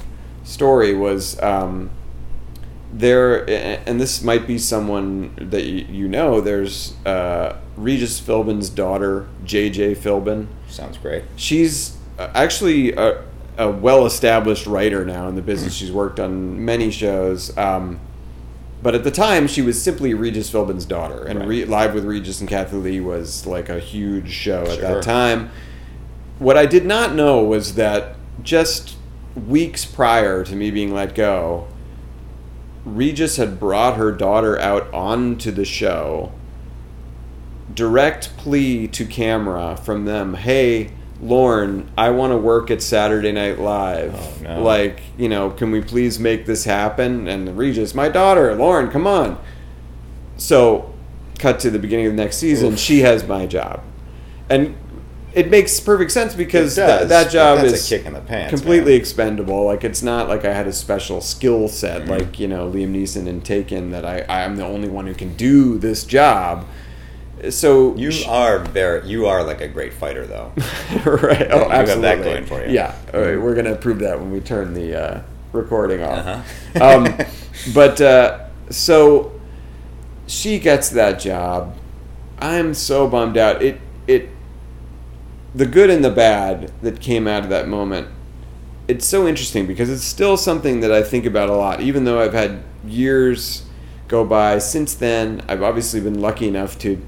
story, 0.44 0.96
was 0.96 1.40
um, 1.42 1.92
there. 2.92 3.48
And 3.88 4.00
this 4.00 4.24
might 4.24 4.48
be 4.48 4.58
someone 4.58 5.34
that 5.40 5.64
you, 5.66 6.08
know. 6.08 6.42
There's 6.42 6.94
uh, 7.06 7.58
Regis 7.78 8.20
Philbin's 8.20 8.70
daughter, 8.70 9.28
JJ 9.46 9.98
Philbin. 9.98 10.48
Sounds 10.68 10.98
great. 10.98 11.24
She's 11.36 11.98
uh, 12.18 12.30
actually 12.34 12.94
a, 12.94 13.24
a 13.58 13.70
well-established 13.72 14.66
writer 14.68 15.06
now 15.06 15.28
in 15.28 15.36
the 15.36 15.42
business. 15.42 15.74
She's 15.74 15.92
worked 15.92 16.20
on 16.20 16.64
many 16.66 16.92
shows. 16.92 17.56
Um, 17.58 18.00
but 18.82 18.96
at 18.96 19.04
the 19.04 19.12
time, 19.12 19.48
she 19.48 19.62
was 19.62 19.82
simply 19.82 20.14
Regis 20.14 20.50
Philbin's 20.50 20.86
daughter, 20.86 21.26
and 21.26 21.40
Right. 21.40 21.48
Re- 21.48 21.66
Live 21.66 21.94
with 21.94 22.06
Regis 22.06 22.40
and 22.40 22.48
Kathie 22.50 22.78
Lee 22.78 23.00
was 23.02 23.46
like 23.46 23.68
a 23.68 23.78
huge 23.80 24.32
show 24.32 24.62
at 24.64 24.80
Sure. 24.80 24.82
that 24.96 25.04
time. 25.04 25.50
What 26.40 26.56
I 26.58 26.66
did 26.66 26.86
not 26.86 27.14
know 27.14 27.44
was 27.44 27.76
that 27.76 28.16
just 28.42 28.96
weeks 29.48 29.84
prior 29.84 30.46
to 30.46 30.56
me 30.56 30.72
being 30.72 30.94
let 30.94 31.14
go, 31.14 31.68
Regis 32.96 33.38
had 33.38 33.60
brought 33.60 33.98
her 33.98 34.12
daughter 34.12 34.60
out 34.60 34.92
onto 34.94 35.52
the 35.52 35.66
show. 35.66 36.32
Direct 37.74 38.36
plea 38.38 38.88
to 38.88 39.06
camera 39.06 39.78
from 39.78 40.06
them: 40.06 40.34
"Hey, 40.34 40.92
Lorne, 41.22 41.90
I 41.98 42.12
want 42.12 42.32
to 42.32 42.38
work 42.38 42.72
at 42.72 42.82
Saturday 42.82 43.32
Night 43.32 43.60
Live. 43.60 44.16
Oh, 44.16 44.34
no. 44.42 44.64
Like, 44.64 45.02
you 45.18 45.28
know, 45.28 45.50
can 45.50 45.72
we 45.72 45.82
please 45.82 46.20
make 46.20 46.46
this 46.46 46.64
happen? 46.64 47.28
And 47.28 47.58
Regis, 47.58 47.94
my 47.94 48.08
daughter, 48.08 48.56
Lauren, 48.56 48.90
come 48.90 49.06
on. 49.06 49.38
So, 50.38 50.94
cut 51.38 51.60
to 51.62 51.70
the 51.70 51.80
beginning 51.80 52.06
of 52.06 52.14
the 52.14 52.24
next 52.24 52.38
season, 52.38 52.74
Oof. 52.74 52.80
she 52.80 53.00
has 53.00 53.28
my 53.28 53.46
job. 53.46 53.82
And 54.50 54.78
it 55.34 55.50
makes 55.50 55.80
perfect 55.80 56.12
sense 56.12 56.34
because 56.34 56.76
that 56.76 57.30
job 57.32 57.60
that's 57.60 57.86
a 57.92 57.98
kick 57.98 58.06
in 58.06 58.14
the 58.14 58.22
pants, 58.22 58.50
completely 58.52 58.94
man. 58.94 59.02
expendable. 59.02 59.66
Like 59.66 59.84
it's 59.84 60.02
not 60.02 60.28
like 60.28 60.46
I 60.46 60.54
had 60.54 60.68
a 60.68 60.74
special 60.74 61.22
skill 61.22 61.68
set 61.68 62.02
Mm-hmm. 62.04 62.12
like 62.12 62.40
you 62.40 62.48
know 62.48 62.70
Liam 62.72 62.92
Neeson 62.94 63.28
in 63.28 63.42
Taken 63.42 63.92
that 63.92 64.06
I 64.06 64.26
I'm 64.28 64.56
the 64.56 64.66
only 64.66 64.90
one 64.90 65.08
who 65.08 65.14
can 65.14 65.36
do 65.36 65.78
this 65.78 66.04
job. 66.04 66.66
So 67.50 67.96
You 67.96 68.12
sh- 68.12 68.26
are 68.28 68.60
very. 68.60 69.08
You 69.08 69.28
are 69.28 69.44
like 69.46 69.62
a 69.62 69.68
great 69.70 69.94
fighter, 69.94 70.28
though. 70.28 70.52
right? 71.06 71.40
You 71.40 71.46
Oh, 71.52 71.70
that 71.70 71.72
absolutely. 71.72 72.24
going 72.24 72.46
for 72.46 72.66
you. 72.66 72.74
Yeah, 72.74 72.94
right, 73.14 73.40
we're 73.40 73.56
gonna 73.56 73.76
prove 73.78 74.00
that 74.00 74.20
when 74.20 74.30
we 74.30 74.42
turn 74.42 74.74
the 74.74 74.94
uh, 75.02 75.22
recording 75.54 76.04
off. 76.04 76.18
Uh-huh. 76.76 76.84
um, 76.84 77.18
but 77.74 78.02
uh, 78.02 78.48
so 78.70 79.32
she 80.28 80.60
gets 80.60 80.90
that 80.90 81.20
job. 81.22 81.76
I'm 82.40 82.74
so 82.74 83.08
bummed 83.08 83.38
out. 83.38 83.62
It 83.62 83.80
the 85.54 85.66
good 85.66 85.90
and 85.90 86.04
the 86.04 86.12
bad 86.12 86.72
that 86.82 87.00
came 87.00 87.28
out 87.28 87.44
of 87.44 87.50
that 87.50 87.68
moment. 87.68 88.08
It's 88.88 89.06
so 89.06 89.28
interesting 89.28 89.68
because 89.68 89.90
it's 89.90 90.04
still 90.04 90.38
something 90.38 90.80
that 90.80 90.92
I 90.92 91.04
think 91.04 91.26
about 91.26 91.50
a 91.50 91.54
lot, 91.56 91.82
even 91.82 92.06
though 92.06 92.20
I've 92.22 92.34
had 92.34 92.64
years 92.86 93.64
go 94.08 94.26
by 94.26 94.58
since 94.58 94.94
then. 94.96 95.42
I've 95.48 95.62
obviously 95.62 96.00
been 96.00 96.20
lucky 96.20 96.48
enough 96.48 96.78
to, 96.80 97.00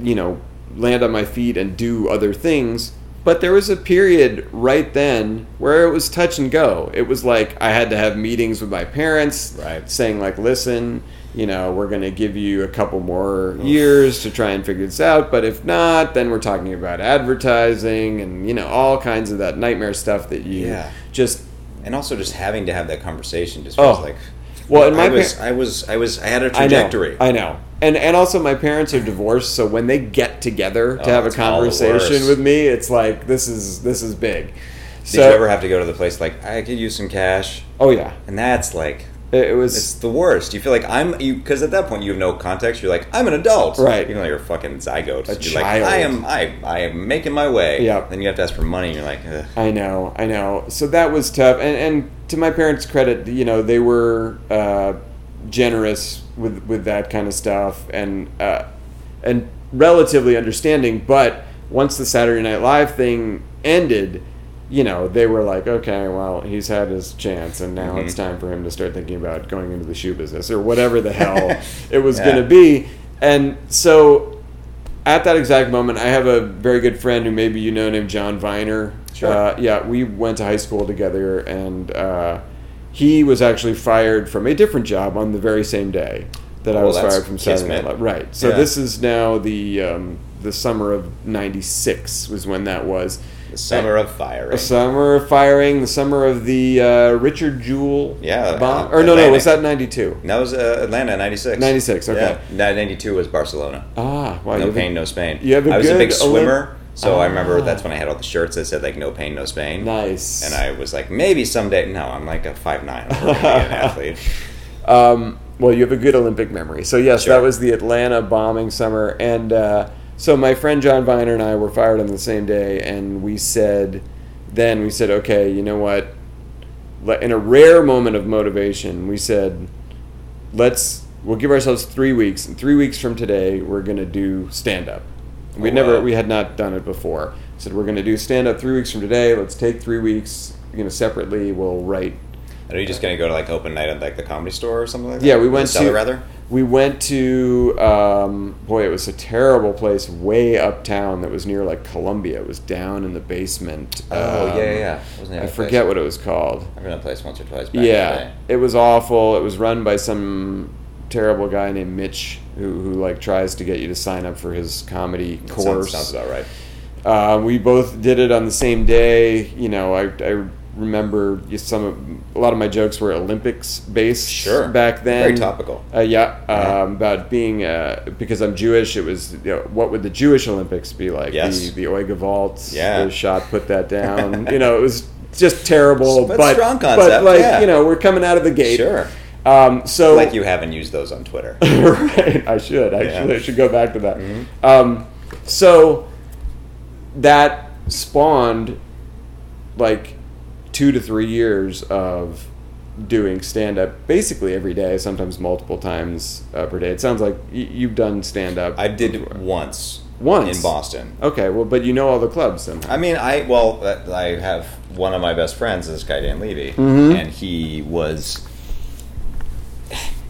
you 0.00 0.14
know, 0.14 0.40
land 0.76 1.02
on 1.02 1.10
my 1.10 1.24
feet 1.24 1.56
and 1.56 1.76
do 1.76 2.08
other 2.08 2.32
things. 2.32 2.92
But 3.22 3.40
there 3.40 3.52
was 3.52 3.70
a 3.70 3.76
period 3.76 4.46
right 4.52 4.92
then 4.92 5.46
where 5.58 5.86
it 5.86 5.90
was 5.90 6.08
touch 6.10 6.38
and 6.38 6.50
go. 6.50 6.90
It 6.92 7.02
was 7.08 7.24
like 7.24 7.56
I 7.62 7.70
had 7.70 7.88
to 7.90 7.96
have 7.96 8.16
meetings 8.18 8.60
with 8.60 8.70
my 8.70 8.84
parents, 8.84 9.58
Right. 9.58 9.88
saying 9.90 10.20
like, 10.20 10.36
"Listen, 10.36 11.02
you 11.34 11.46
know, 11.46 11.72
we're 11.72 11.88
going 11.88 12.02
to 12.02 12.10
give 12.12 12.36
you 12.36 12.62
a 12.62 12.68
couple 12.68 13.00
more 13.00 13.58
years 13.62 14.22
to 14.22 14.30
try 14.30 14.50
and 14.50 14.64
figure 14.64 14.86
this 14.86 15.00
out. 15.00 15.30
But 15.30 15.44
if 15.44 15.64
not, 15.64 16.14
then 16.14 16.30
we're 16.30 16.38
talking 16.38 16.72
about 16.74 17.00
advertising 17.00 18.20
and 18.20 18.46
you 18.46 18.54
know 18.54 18.66
all 18.66 18.98
kinds 19.00 19.30
of 19.30 19.38
that 19.38 19.58
nightmare 19.58 19.94
stuff 19.94 20.28
that 20.30 20.44
you 20.44 20.66
Yeah. 20.66 20.90
just 21.12 21.42
and 21.84 21.94
also 21.94 22.16
just 22.16 22.32
having 22.32 22.66
to 22.66 22.72
have 22.72 22.86
that 22.88 23.02
conversation 23.02 23.64
just 23.64 23.78
oh. 23.78 23.82
feels 23.94 23.98
Oh. 23.98 24.02
like. 24.02 24.16
Well, 24.66 24.88
and 24.88 24.96
my 24.96 25.06
I 25.06 25.08
was, 25.10 25.34
par- 25.34 25.46
I 25.48 25.52
was, 25.52 25.88
I 25.90 25.96
was, 25.98 26.18
I 26.20 26.26
had 26.28 26.42
a 26.42 26.48
trajectory. 26.48 27.18
I 27.20 27.32
know. 27.32 27.58
And 27.82 27.96
and 27.98 28.16
also 28.16 28.42
my 28.42 28.54
parents 28.54 28.94
are 28.94 29.00
divorced, 29.04 29.54
so 29.54 29.66
when 29.66 29.86
they 29.88 29.98
get 29.98 30.40
together 30.40 30.96
to 30.96 31.02
Oh, 31.02 31.10
have 31.10 31.24
a 31.24 31.26
it's 31.26 31.38
all 31.38 31.60
the 31.60 31.66
conversation 31.70 32.26
with 32.28 32.38
me, 32.38 32.66
it's 32.68 32.88
like 32.88 33.26
this 33.26 33.46
is 33.46 33.82
this 33.82 34.02
is 34.02 34.14
big. 34.14 34.46
Did 34.46 34.54
So 35.06 35.28
you 35.28 35.34
ever 35.34 35.48
have 35.48 35.60
to 35.60 35.68
go 35.68 35.80
to 35.80 35.84
the 35.84 35.92
place 35.92 36.18
like 36.18 36.42
I 36.42 36.62
could 36.62 36.78
use 36.78 36.96
some 36.96 37.10
cash, 37.10 37.62
oh 37.78 37.90
yeah, 37.90 38.14
and 38.26 38.38
that's 38.38 38.72
like 38.72 39.04
it, 39.34 39.54
was 39.56 39.76
it's 39.76 39.94
the 39.94 40.08
worst. 40.08 40.54
You 40.54 40.60
feel 40.60 40.72
like 40.72 40.84
I'm 40.84 41.20
you 41.20 41.34
because 41.36 41.62
at 41.62 41.70
that 41.72 41.86
point 41.88 42.02
you 42.02 42.10
have 42.10 42.18
no 42.18 42.32
context. 42.34 42.82
You're 42.82 42.90
like 42.90 43.06
I'm 43.12 43.26
an 43.28 43.34
adult, 43.34 43.78
Right. 43.78 44.02
Even 44.08 44.16
though 44.16 44.24
you're 44.24 44.36
a 44.36 44.40
fucking 44.40 44.78
zygote. 44.78 45.28
A 45.28 45.32
you're 45.32 45.40
child. 45.40 45.54
like 45.54 45.92
I 45.92 45.96
am, 45.98 46.24
I, 46.24 46.54
I 46.62 46.78
am 46.80 47.06
making 47.08 47.32
my 47.32 47.48
way. 47.48 47.84
Yeah. 47.84 48.06
Then 48.08 48.20
you 48.20 48.28
have 48.28 48.36
to 48.36 48.42
ask 48.42 48.54
for 48.54 48.62
money. 48.62 48.88
and 48.88 48.96
You're 48.96 49.04
like, 49.04 49.20
Ugh. 49.26 49.44
I 49.56 49.70
know, 49.70 50.14
I 50.16 50.26
know. 50.26 50.64
So 50.68 50.86
that 50.88 51.12
was 51.12 51.30
tough. 51.30 51.56
And, 51.60 51.76
and 51.76 52.10
to 52.28 52.36
my 52.36 52.50
parents' 52.50 52.86
credit, 52.86 53.26
you 53.26 53.44
know, 53.44 53.62
they 53.62 53.78
were 53.78 54.38
uh, 54.50 54.94
generous 55.50 56.22
with 56.36 56.64
with 56.66 56.84
that 56.84 57.10
kind 57.10 57.26
of 57.26 57.34
stuff 57.34 57.86
and 57.90 58.28
uh, 58.40 58.64
and 59.22 59.48
relatively 59.72 60.36
understanding. 60.36 61.04
But 61.06 61.44
once 61.70 61.96
the 61.96 62.06
Saturday 62.06 62.42
Night 62.42 62.58
Live 62.62 62.94
thing 62.94 63.42
ended, 63.64 64.22
you 64.70 64.82
know, 64.84 65.06
they 65.08 65.26
were 65.26 65.42
like, 65.42 65.66
okay, 65.66 66.08
well, 66.08 66.40
he's 66.40 66.68
had 66.68 66.88
his 66.88 67.12
chance, 67.14 67.60
and 67.60 67.74
now 67.74 67.94
Mhm. 67.96 68.04
it's 68.04 68.14
time 68.14 68.38
for 68.38 68.50
him 68.52 68.64
to 68.64 68.70
start 68.70 68.94
thinking 68.94 69.16
about 69.16 69.48
going 69.48 69.72
into 69.72 69.84
the 69.84 69.94
shoe 69.94 70.14
business 70.14 70.50
or 70.50 70.58
whatever 70.60 71.00
the 71.00 71.12
hell 71.12 71.56
it 71.90 71.98
was 71.98 72.18
Yeah. 72.18 72.24
going 72.24 72.36
to 72.42 72.48
be. 72.48 72.86
And 73.20 73.56
so 73.68 74.38
at 75.06 75.24
that 75.24 75.36
exact 75.36 75.70
moment, 75.70 75.98
I 75.98 76.06
have 76.08 76.26
a 76.26 76.40
very 76.40 76.80
good 76.80 76.98
friend 76.98 77.24
who 77.26 77.30
maybe 77.30 77.60
you 77.60 77.70
know 77.70 77.90
named 77.90 78.08
John 78.10 78.40
Viener. 78.40 78.92
Sure. 79.12 79.30
Uh, 79.30 79.54
yeah, 79.58 79.86
we 79.86 80.02
went 80.02 80.38
to 80.38 80.44
high 80.44 80.56
school 80.56 80.86
together, 80.86 81.40
and 81.40 81.94
uh, 81.94 82.38
he 82.90 83.22
was 83.22 83.40
actually 83.42 83.74
fired 83.74 84.28
from 84.28 84.46
a 84.46 84.54
different 84.54 84.86
job 84.86 85.16
on 85.16 85.32
the 85.32 85.38
very 85.38 85.62
same 85.62 85.90
day 85.90 86.26
that 86.64 86.74
I 86.76 86.80
Oh, 86.80 86.86
was 86.86 86.98
fired 86.98 87.24
from 87.24 87.36
Saturday 87.38 87.68
Night. 87.68 87.84
Live. 87.84 88.00
Right. 88.00 88.26
So 88.34 88.48
Yeah. 88.48 88.56
this 88.56 88.76
is 88.78 89.00
now 89.02 89.36
the 89.38 89.82
um, 89.82 90.16
the 90.42 90.52
summer 90.52 90.92
of 90.92 91.06
'96 91.26 92.28
was 92.30 92.46
when 92.46 92.64
that 92.64 92.86
was. 92.86 93.18
The 93.54 93.58
summer 93.58 93.96
of 93.96 94.10
firing. 94.10 94.50
The 94.50 94.58
summer 94.58 95.14
of 95.14 95.28
firing, 95.28 95.80
the 95.80 95.86
summer 95.86 96.24
of 96.26 96.44
the 96.44 96.80
uh, 96.80 97.10
Richard 97.12 97.60
Jewell 97.62 98.18
Yeah, 98.20 98.56
bomb. 98.58 98.88
uh, 98.88 98.96
or 98.96 99.02
no, 99.04 99.14
no, 99.14 99.30
was 99.30 99.44
that 99.44 99.62
'92? 99.62 100.22
That 100.24 100.38
was 100.38 100.52
uh, 100.52 100.80
Atlanta 100.82 101.16
'96. 101.16 101.60
96, 101.60 102.08
okay. 102.08 102.38
Yeah, 102.50 102.56
'92 102.72 103.14
was 103.14 103.28
Barcelona. 103.28 103.84
Ah, 103.96 104.40
wow. 104.44 104.56
no 104.58 104.72
pain, 104.72 104.92
no 104.94 105.04
Spain. 105.04 105.38
you 105.42 105.54
have 105.54 105.66
a 105.66 105.70
I 105.72 105.78
was 105.78 105.88
a 105.88 105.96
big 105.96 106.10
Olymp- 106.10 106.30
swimmer, 106.30 106.76
so 106.94 107.20
I 107.20 107.26
remember 107.26 107.58
Ah. 107.60 107.64
that's 107.64 107.84
when 107.84 107.92
I 107.92 107.96
had 107.96 108.08
all 108.08 108.16
the 108.16 108.22
shirts 108.24 108.56
that 108.56 108.64
said 108.64 108.82
like 108.82 108.96
"No 108.96 109.12
pain, 109.12 109.34
no 109.36 109.44
Spain." 109.44 109.84
Nice. 109.84 110.42
And 110.44 110.52
I 110.54 110.72
was 110.72 110.92
like, 110.92 111.10
maybe 111.10 111.44
someday. 111.44 111.90
No, 111.92 112.04
I'm 112.06 112.26
like 112.26 112.44
a 112.46 112.54
five 112.56 112.84
nine. 112.84 113.06
I'm 113.10 113.28
an 113.28 113.36
athlete. 113.84 114.18
Um, 114.84 115.38
well, 115.60 115.72
you 115.72 115.80
have 115.82 115.92
a 115.92 115.96
good 115.96 116.14
Olympic 116.16 116.50
memory. 116.50 116.82
So 116.84 116.96
yes, 116.96 117.22
Sure. 117.22 117.34
that 117.34 117.40
was 117.42 117.60
the 117.60 117.70
Atlanta 117.70 118.20
bombing 118.20 118.70
summer, 118.72 119.16
and 119.20 119.52
uh, 119.52 119.88
so 120.16 120.36
my 120.36 120.54
friend 120.54 120.80
John 120.82 121.04
Viener 121.04 121.34
and 121.34 121.42
I 121.42 121.54
were 121.56 121.70
fired 121.70 122.00
on 122.00 122.06
the 122.06 122.18
same 122.18 122.46
day, 122.46 122.80
and 122.80 123.22
we 123.22 123.36
said, 123.36 124.02
then 124.52 124.82
we 124.82 124.90
said, 124.90 125.10
okay, 125.10 125.50
you 125.50 125.62
know 125.62 125.78
what? 125.78 126.14
In 127.22 127.32
a 127.32 127.38
rare 127.38 127.82
moment 127.82 128.16
of 128.16 128.26
motivation, 128.26 129.08
we 129.08 129.16
said, 129.16 129.68
let's 130.52 131.04
we'll 131.22 131.36
give 131.36 131.50
ourselves 131.50 131.84
three 131.84 132.12
weeks, 132.12 132.46
and 132.46 132.56
three 132.56 132.74
weeks 132.74 132.98
from 132.98 133.14
today, 133.16 133.60
we're 133.60 133.82
gonna 133.82 134.04
do 134.06 134.48
stand 134.50 134.88
up. 134.88 135.02
We 135.56 135.70
Oh, 135.70 135.74
never, 135.74 135.94
wow. 135.98 136.00
we 136.00 136.12
had 136.12 136.28
not 136.28 136.56
done 136.56 136.74
it 136.74 136.84
before. 136.84 137.34
Said 137.58 137.72
we're 137.72 137.84
gonna 137.84 138.02
do 138.02 138.16
stand 138.16 138.48
up 138.48 138.58
three 138.60 138.74
weeks 138.74 138.90
from 138.90 139.00
today. 139.00 139.34
Let's 139.34 139.54
take 139.54 139.80
three 139.82 139.98
weeks. 140.00 140.54
You 140.74 140.82
know, 140.82 140.90
separately, 140.90 141.52
we'll 141.52 141.82
write 141.82 142.14
Are 142.70 142.78
you 142.78 142.86
just 142.86 143.00
gonna 143.00 143.16
go 143.16 143.28
to 143.28 143.32
like 143.32 143.48
open 143.48 143.74
night 143.74 143.88
at 143.88 144.00
like 144.00 144.16
the 144.16 144.22
comedy 144.22 144.50
store 144.50 144.82
or 144.82 144.86
something 144.86 145.10
like 145.10 145.20
that? 145.20 145.26
Yeah, 145.26 145.36
we 145.38 145.48
went 145.48 145.68
to 145.70 145.90
rather. 145.92 146.22
We 146.50 146.62
went 146.62 147.00
to 147.02 147.74
um, 147.80 148.54
boy, 148.66 148.84
it 148.84 148.90
was 148.90 149.08
a 149.08 149.12
terrible 149.12 149.72
place 149.72 150.08
way 150.08 150.58
uptown 150.58 151.22
that 151.22 151.30
was 151.30 151.46
near 151.46 151.64
like 151.64 151.84
Columbia. 151.84 152.40
It 152.40 152.46
was 152.46 152.58
down 152.58 153.04
in 153.04 153.14
the 153.14 153.20
basement. 153.20 154.02
Oh 154.10 154.50
Um, 154.50 154.58
yeah, 154.58 154.72
yeah, 154.78 155.42
I 155.42 155.46
forget 155.46 155.70
place? 155.70 155.84
what 155.88 155.96
it 155.96 156.02
was 156.02 156.18
called. 156.18 156.66
I've 156.76 156.82
been 156.82 156.84
to 156.84 156.90
that 156.90 157.02
place 157.02 157.24
once 157.24 157.40
or 157.40 157.44
twice. 157.44 157.68
Back 157.70 157.84
Yeah, 157.84 158.32
it 158.48 158.56
was 158.56 158.74
awful. 158.74 159.36
It 159.36 159.42
was 159.42 159.56
run 159.56 159.84
by 159.84 159.96
some 159.96 160.74
terrible 161.08 161.48
guy 161.48 161.72
named 161.72 161.96
Mitch 161.96 162.40
who 162.56 162.80
who 162.80 162.92
like 162.94 163.20
tries 163.20 163.54
to 163.56 163.64
get 163.64 163.80
you 163.80 163.88
to 163.88 163.94
sign 163.94 164.26
up 164.26 164.36
for 164.36 164.52
his 164.52 164.82
comedy 164.82 165.38
course. 165.48 165.92
Sounds, 165.92 165.92
sounds 165.92 166.10
about 166.12 166.28
right. 166.28 166.46
Uh, 167.04 167.38
we 167.40 167.58
both 167.58 168.00
did 168.00 168.18
it 168.18 168.32
on 168.32 168.44
the 168.44 168.50
same 168.50 168.86
day. 168.86 169.48
You 169.50 169.68
know, 169.68 169.94
I, 169.94 170.04
I 170.22 170.46
remember 170.76 171.40
some 171.56 171.84
of 171.84 172.36
a 172.36 172.38
lot 172.40 172.52
of 172.52 172.58
my 172.58 172.68
jokes 172.68 173.00
were 173.00 173.12
Olympics 173.12 173.78
based 173.80 174.28
Sure. 174.30 174.68
back 174.68 175.04
then. 175.04 175.22
Very 175.24 175.36
topical. 175.38 175.84
Uh, 175.94 176.00
yeah, 176.00 176.40
Yeah. 176.48 176.82
um, 176.82 176.92
about 176.96 177.30
being 177.30 177.64
uh, 177.64 178.04
because 178.18 178.40
I'm 178.40 178.56
Jewish. 178.56 178.96
It 178.96 179.04
was 179.04 179.34
you 179.44 179.50
know, 179.54 179.58
what 179.72 179.90
would 179.90 180.02
the 180.02 180.10
Jewish 180.10 180.48
Olympics 180.48 180.92
be 180.92 181.10
like? 181.10 181.32
Yes. 181.32 181.58
The 181.58 181.70
the 181.70 181.84
Oiga 181.84 182.16
vault. 182.16 182.70
Yeah. 182.72 183.04
The 183.04 183.10
shot 183.10 183.42
put 183.50 183.68
that 183.68 183.88
down. 183.88 184.46
you 184.52 184.58
know, 184.58 184.76
it 184.76 184.80
was 184.80 185.08
just 185.36 185.66
terrible. 185.66 186.26
But 186.26 186.36
but 186.38 186.54
strong 186.54 186.78
But 186.78 186.96
concept, 186.96 187.24
like 187.24 187.40
yeah. 187.40 187.60
you 187.60 187.66
know, 187.66 187.84
we're 187.84 187.96
coming 187.96 188.24
out 188.24 188.36
of 188.36 188.44
the 188.44 188.50
gate. 188.52 188.76
Sure. 188.78 189.06
Um, 189.46 189.86
so 189.86 190.14
Like 190.14 190.32
you 190.32 190.42
haven't 190.42 190.72
used 190.72 190.90
those 190.92 191.12
on 191.12 191.22
Twitter. 191.24 191.56
right. 191.62 192.46
I 192.48 192.58
should. 192.58 192.94
Actually, 192.94 193.10
Yeah. 193.12 193.20
Mm-hmm. 193.22 193.30
I 193.32 193.38
should 193.38 193.56
go 193.56 193.68
back 193.68 193.92
to 193.92 193.98
that. 194.00 194.18
Um, 194.62 195.06
so 195.44 196.08
that 197.16 197.70
spawned 197.88 198.78
like 199.76 200.13
two 200.74 200.92
to 200.92 201.00
three 201.00 201.26
years 201.26 201.82
of 201.84 202.46
doing 203.08 203.40
stand 203.42 203.78
up 203.78 204.06
basically 204.06 204.52
every 204.54 204.74
day, 204.74 204.98
sometimes 204.98 205.38
multiple 205.38 205.78
times 205.78 206.44
uh, 206.54 206.66
per 206.66 206.78
day. 206.78 206.90
It 206.90 207.00
sounds 207.00 207.20
like 207.22 207.34
y- 207.50 207.68
you've 207.70 207.94
done 207.94 208.22
stand 208.22 208.58
up. 208.58 208.78
I 208.78 208.88
did 208.88 209.14
it 209.14 209.34
once. 209.36 210.02
Once? 210.20 210.56
in 210.56 210.62
Boston. 210.62 211.16
Okay, 211.20 211.48
well, 211.48 211.64
but 211.64 211.84
you 211.84 211.92
know 211.92 212.08
all 212.08 212.20
the 212.20 212.28
clubs 212.28 212.62
somehow. 212.62 212.92
I 212.92 212.96
mean, 212.98 213.16
I 213.16 213.42
well, 213.48 213.80
uh, 213.84 214.12
I 214.14 214.36
have 214.38 214.66
one 214.96 215.12
of 215.12 215.20
my 215.20 215.34
best 215.34 215.56
friends, 215.56 215.88
this 215.88 216.04
guy 216.04 216.20
Dan 216.20 216.38
Levy, 216.38 216.72
Mhm. 216.72 217.14
and 217.16 217.28
he 217.30 217.82
was. 217.82 218.46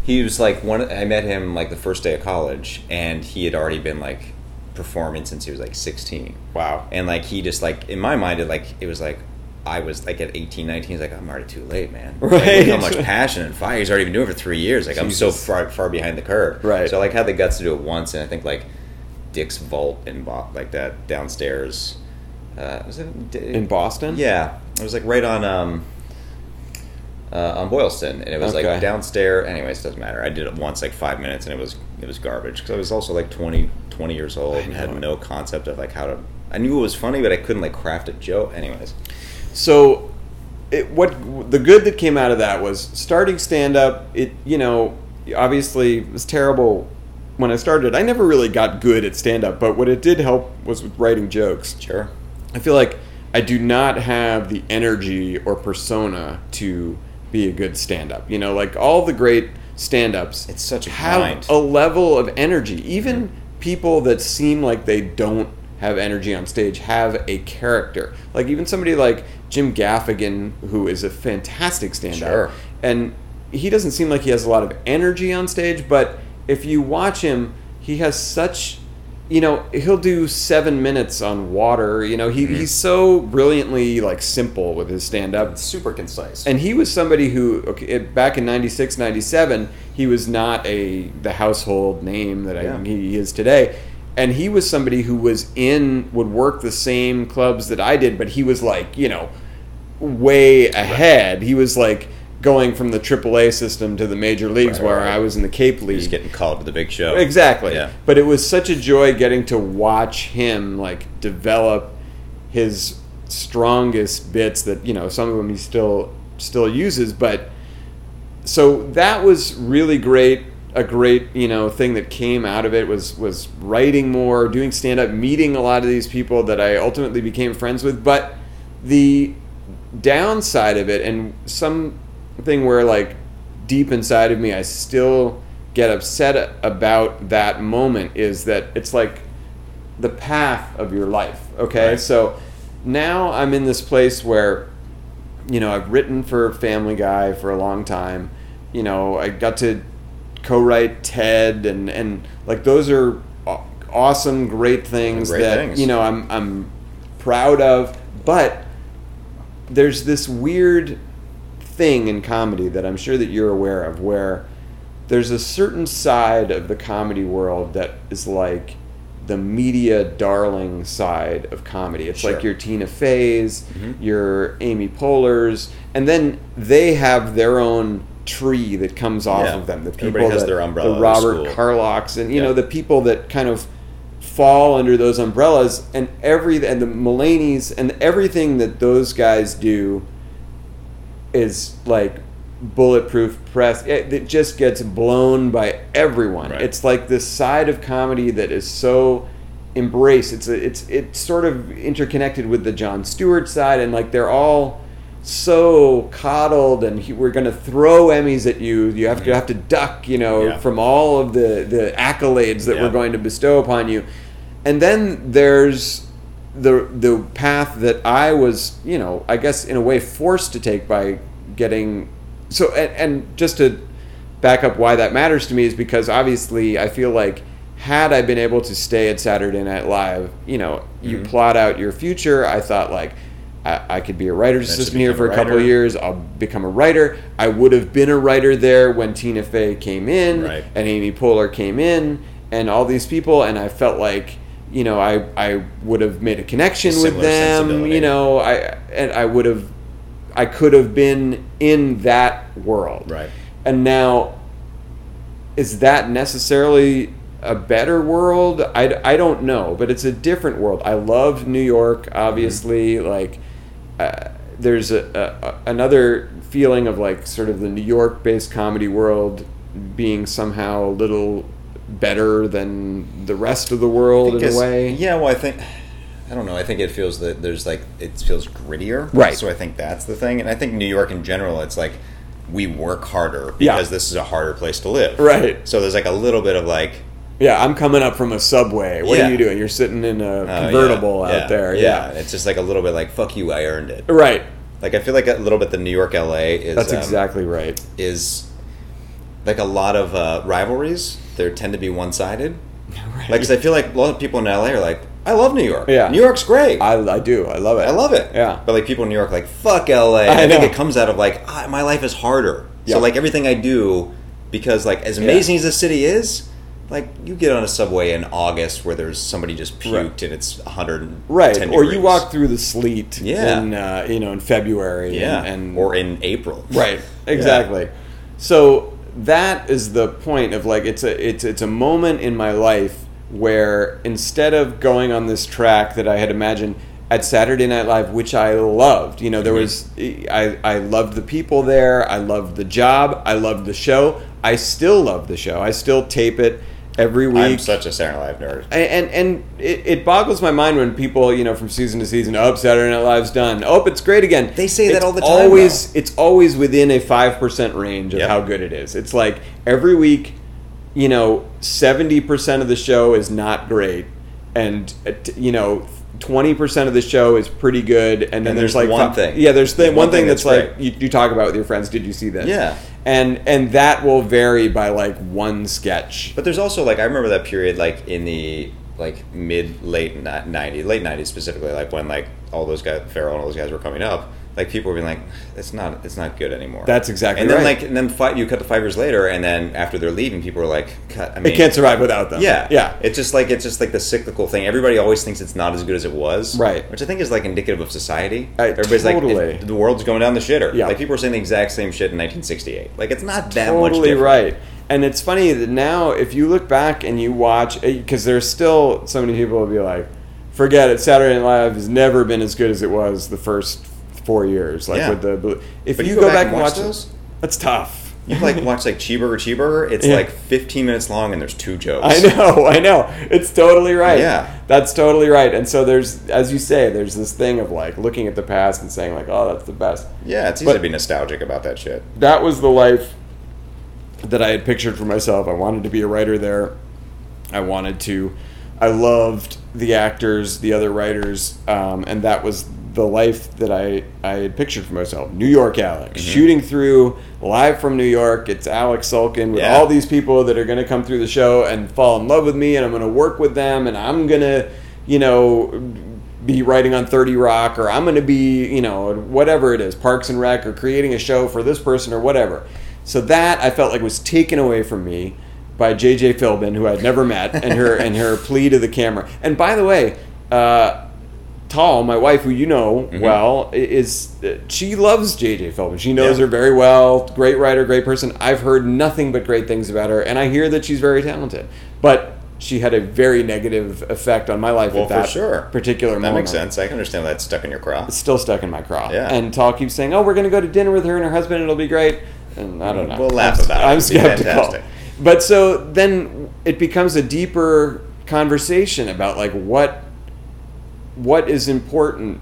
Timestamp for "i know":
422.06-422.66, 422.76-423.06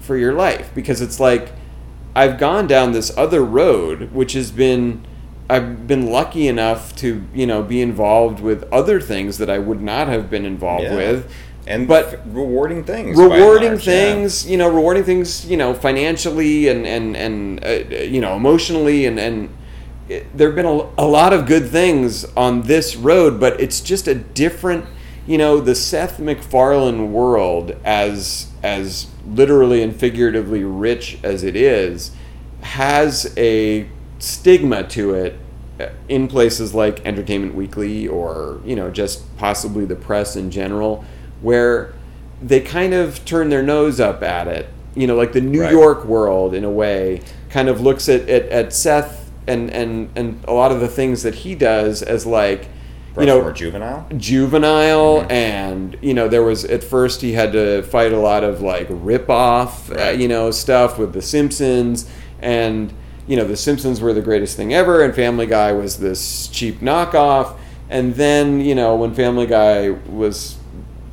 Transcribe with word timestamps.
for 0.00 0.16
your 0.16 0.32
life 0.32 0.70
because 0.74 1.00
it's 1.00 1.18
like 1.18 1.52
I've 2.14 2.38
gone 2.38 2.66
down 2.66 2.92
this 2.92 3.16
other 3.16 3.44
road 3.44 4.12
which 4.12 4.32
has 4.34 4.50
been 4.50 5.04
I've 5.48 5.86
been 5.86 6.06
lucky 6.10 6.48
enough 6.48 6.96
to, 6.96 7.22
you 7.34 7.46
know, 7.46 7.62
be 7.62 7.82
involved 7.82 8.40
with 8.40 8.64
other 8.72 8.98
things 8.98 9.36
that 9.38 9.50
I 9.50 9.58
would 9.58 9.82
not 9.82 10.08
have 10.08 10.30
been 10.30 10.46
involved 10.46 10.84
Yeah. 10.84 10.96
with. 10.96 11.30
And 11.66 11.86
But- 11.86 12.06
f- 12.14 12.18
rewarding 12.32 12.82
things. 12.84 13.16
rewarding 13.18 13.68
large, 13.72 13.86
yeah. 13.86 13.92
things 14.14 14.46
you 14.46 14.56
know 14.58 14.68
rewarding 14.68 15.04
things 15.04 15.46
you 15.46 15.56
know 15.56 15.74
financially 15.74 16.68
and 16.68 16.86
and 16.86 17.16
and 17.16 17.64
uh, 17.64 17.68
you 18.02 18.20
know 18.20 18.36
emotionally 18.36 19.06
and 19.06 19.18
and 19.18 19.48
there 20.34 20.48
have 20.48 20.54
been 20.56 20.66
a, 20.66 20.86
a 20.98 21.06
lot 21.06 21.32
of 21.32 21.46
good 21.46 21.68
things 21.70 22.26
on 22.36 22.62
this 22.62 22.94
road 22.96 23.40
but 23.40 23.58
it's 23.60 23.80
just 23.80 24.06
a 24.06 24.14
different 24.14 24.84
you 25.26 25.38
know 25.38 25.60
the 25.60 25.74
Seth 25.74 26.18
MacFarlane 26.18 27.12
world 27.12 27.76
as 27.84 28.50
as 28.62 29.06
literally 29.26 29.82
and 29.82 29.94
figuratively 29.94 30.64
rich 30.64 31.18
as 31.22 31.42
it 31.42 31.56
is 31.56 32.12
has 32.60 33.32
a 33.36 33.88
stigma 34.18 34.84
to 34.84 35.14
it 35.14 35.38
uh, 35.80 35.88
in 36.08 36.28
places 36.28 36.74
like 36.74 37.04
Entertainment 37.06 37.54
Weekly 37.54 38.06
or 38.06 38.60
you 38.64 38.76
know 38.76 38.90
just 38.90 39.36
possibly 39.36 39.84
the 39.84 39.96
press 39.96 40.36
in 40.36 40.50
general 40.50 41.04
where 41.40 41.94
they 42.42 42.60
kind 42.60 42.94
of 42.94 43.24
turn 43.24 43.48
their 43.48 43.62
nose 43.62 44.00
up 44.00 44.22
at 44.22 44.46
it 44.46 44.68
you 44.94 45.06
know 45.06 45.16
like 45.16 45.32
the 45.32 45.40
New 45.40 45.62
Right. 45.62 45.72
York 45.72 46.04
world 46.04 46.54
in 46.54 46.64
a 46.64 46.70
way 46.70 47.22
kind 47.48 47.68
of 47.68 47.80
looks 47.80 48.08
at, 48.08 48.28
at, 48.28 48.48
at 48.48 48.72
Seth 48.72 49.30
and, 49.46 49.70
and 49.70 50.10
and 50.16 50.42
a 50.46 50.52
lot 50.52 50.72
of 50.72 50.80
the 50.80 50.88
things 50.88 51.22
that 51.22 51.34
he 51.34 51.54
does 51.54 52.02
as 52.02 52.26
like 52.26 52.68
you 53.18 53.26
know 53.26 53.52
juvenile. 53.52 54.06
juvenile 54.16 55.26
and 55.30 55.96
you 56.02 56.12
know 56.14 56.28
there 56.28 56.42
was 56.42 56.64
at 56.64 56.82
first 56.82 57.20
he 57.20 57.32
had 57.32 57.52
to 57.52 57.82
fight 57.84 58.12
a 58.12 58.18
lot 58.18 58.42
of 58.44 58.60
like 58.60 58.86
rip 58.90 59.30
off 59.30 59.90
uh, 59.92 60.08
you 60.10 60.26
know 60.28 60.50
stuff 60.50 60.98
with 60.98 61.12
the 61.12 61.22
simpsons 61.22 62.10
and 62.40 62.92
you 63.26 63.36
know 63.36 63.44
the 63.44 63.56
simpsons 63.56 64.00
were 64.00 64.12
the 64.12 64.20
greatest 64.20 64.56
thing 64.56 64.74
ever 64.74 65.02
and 65.04 65.14
family 65.14 65.46
guy 65.46 65.72
was 65.72 65.98
this 65.98 66.48
cheap 66.48 66.80
knockoff 66.80 67.56
and 67.88 68.14
then 68.16 68.60
you 68.60 68.74
know 68.74 68.96
when 68.96 69.14
family 69.14 69.46
guy 69.46 69.90
was 69.90 70.56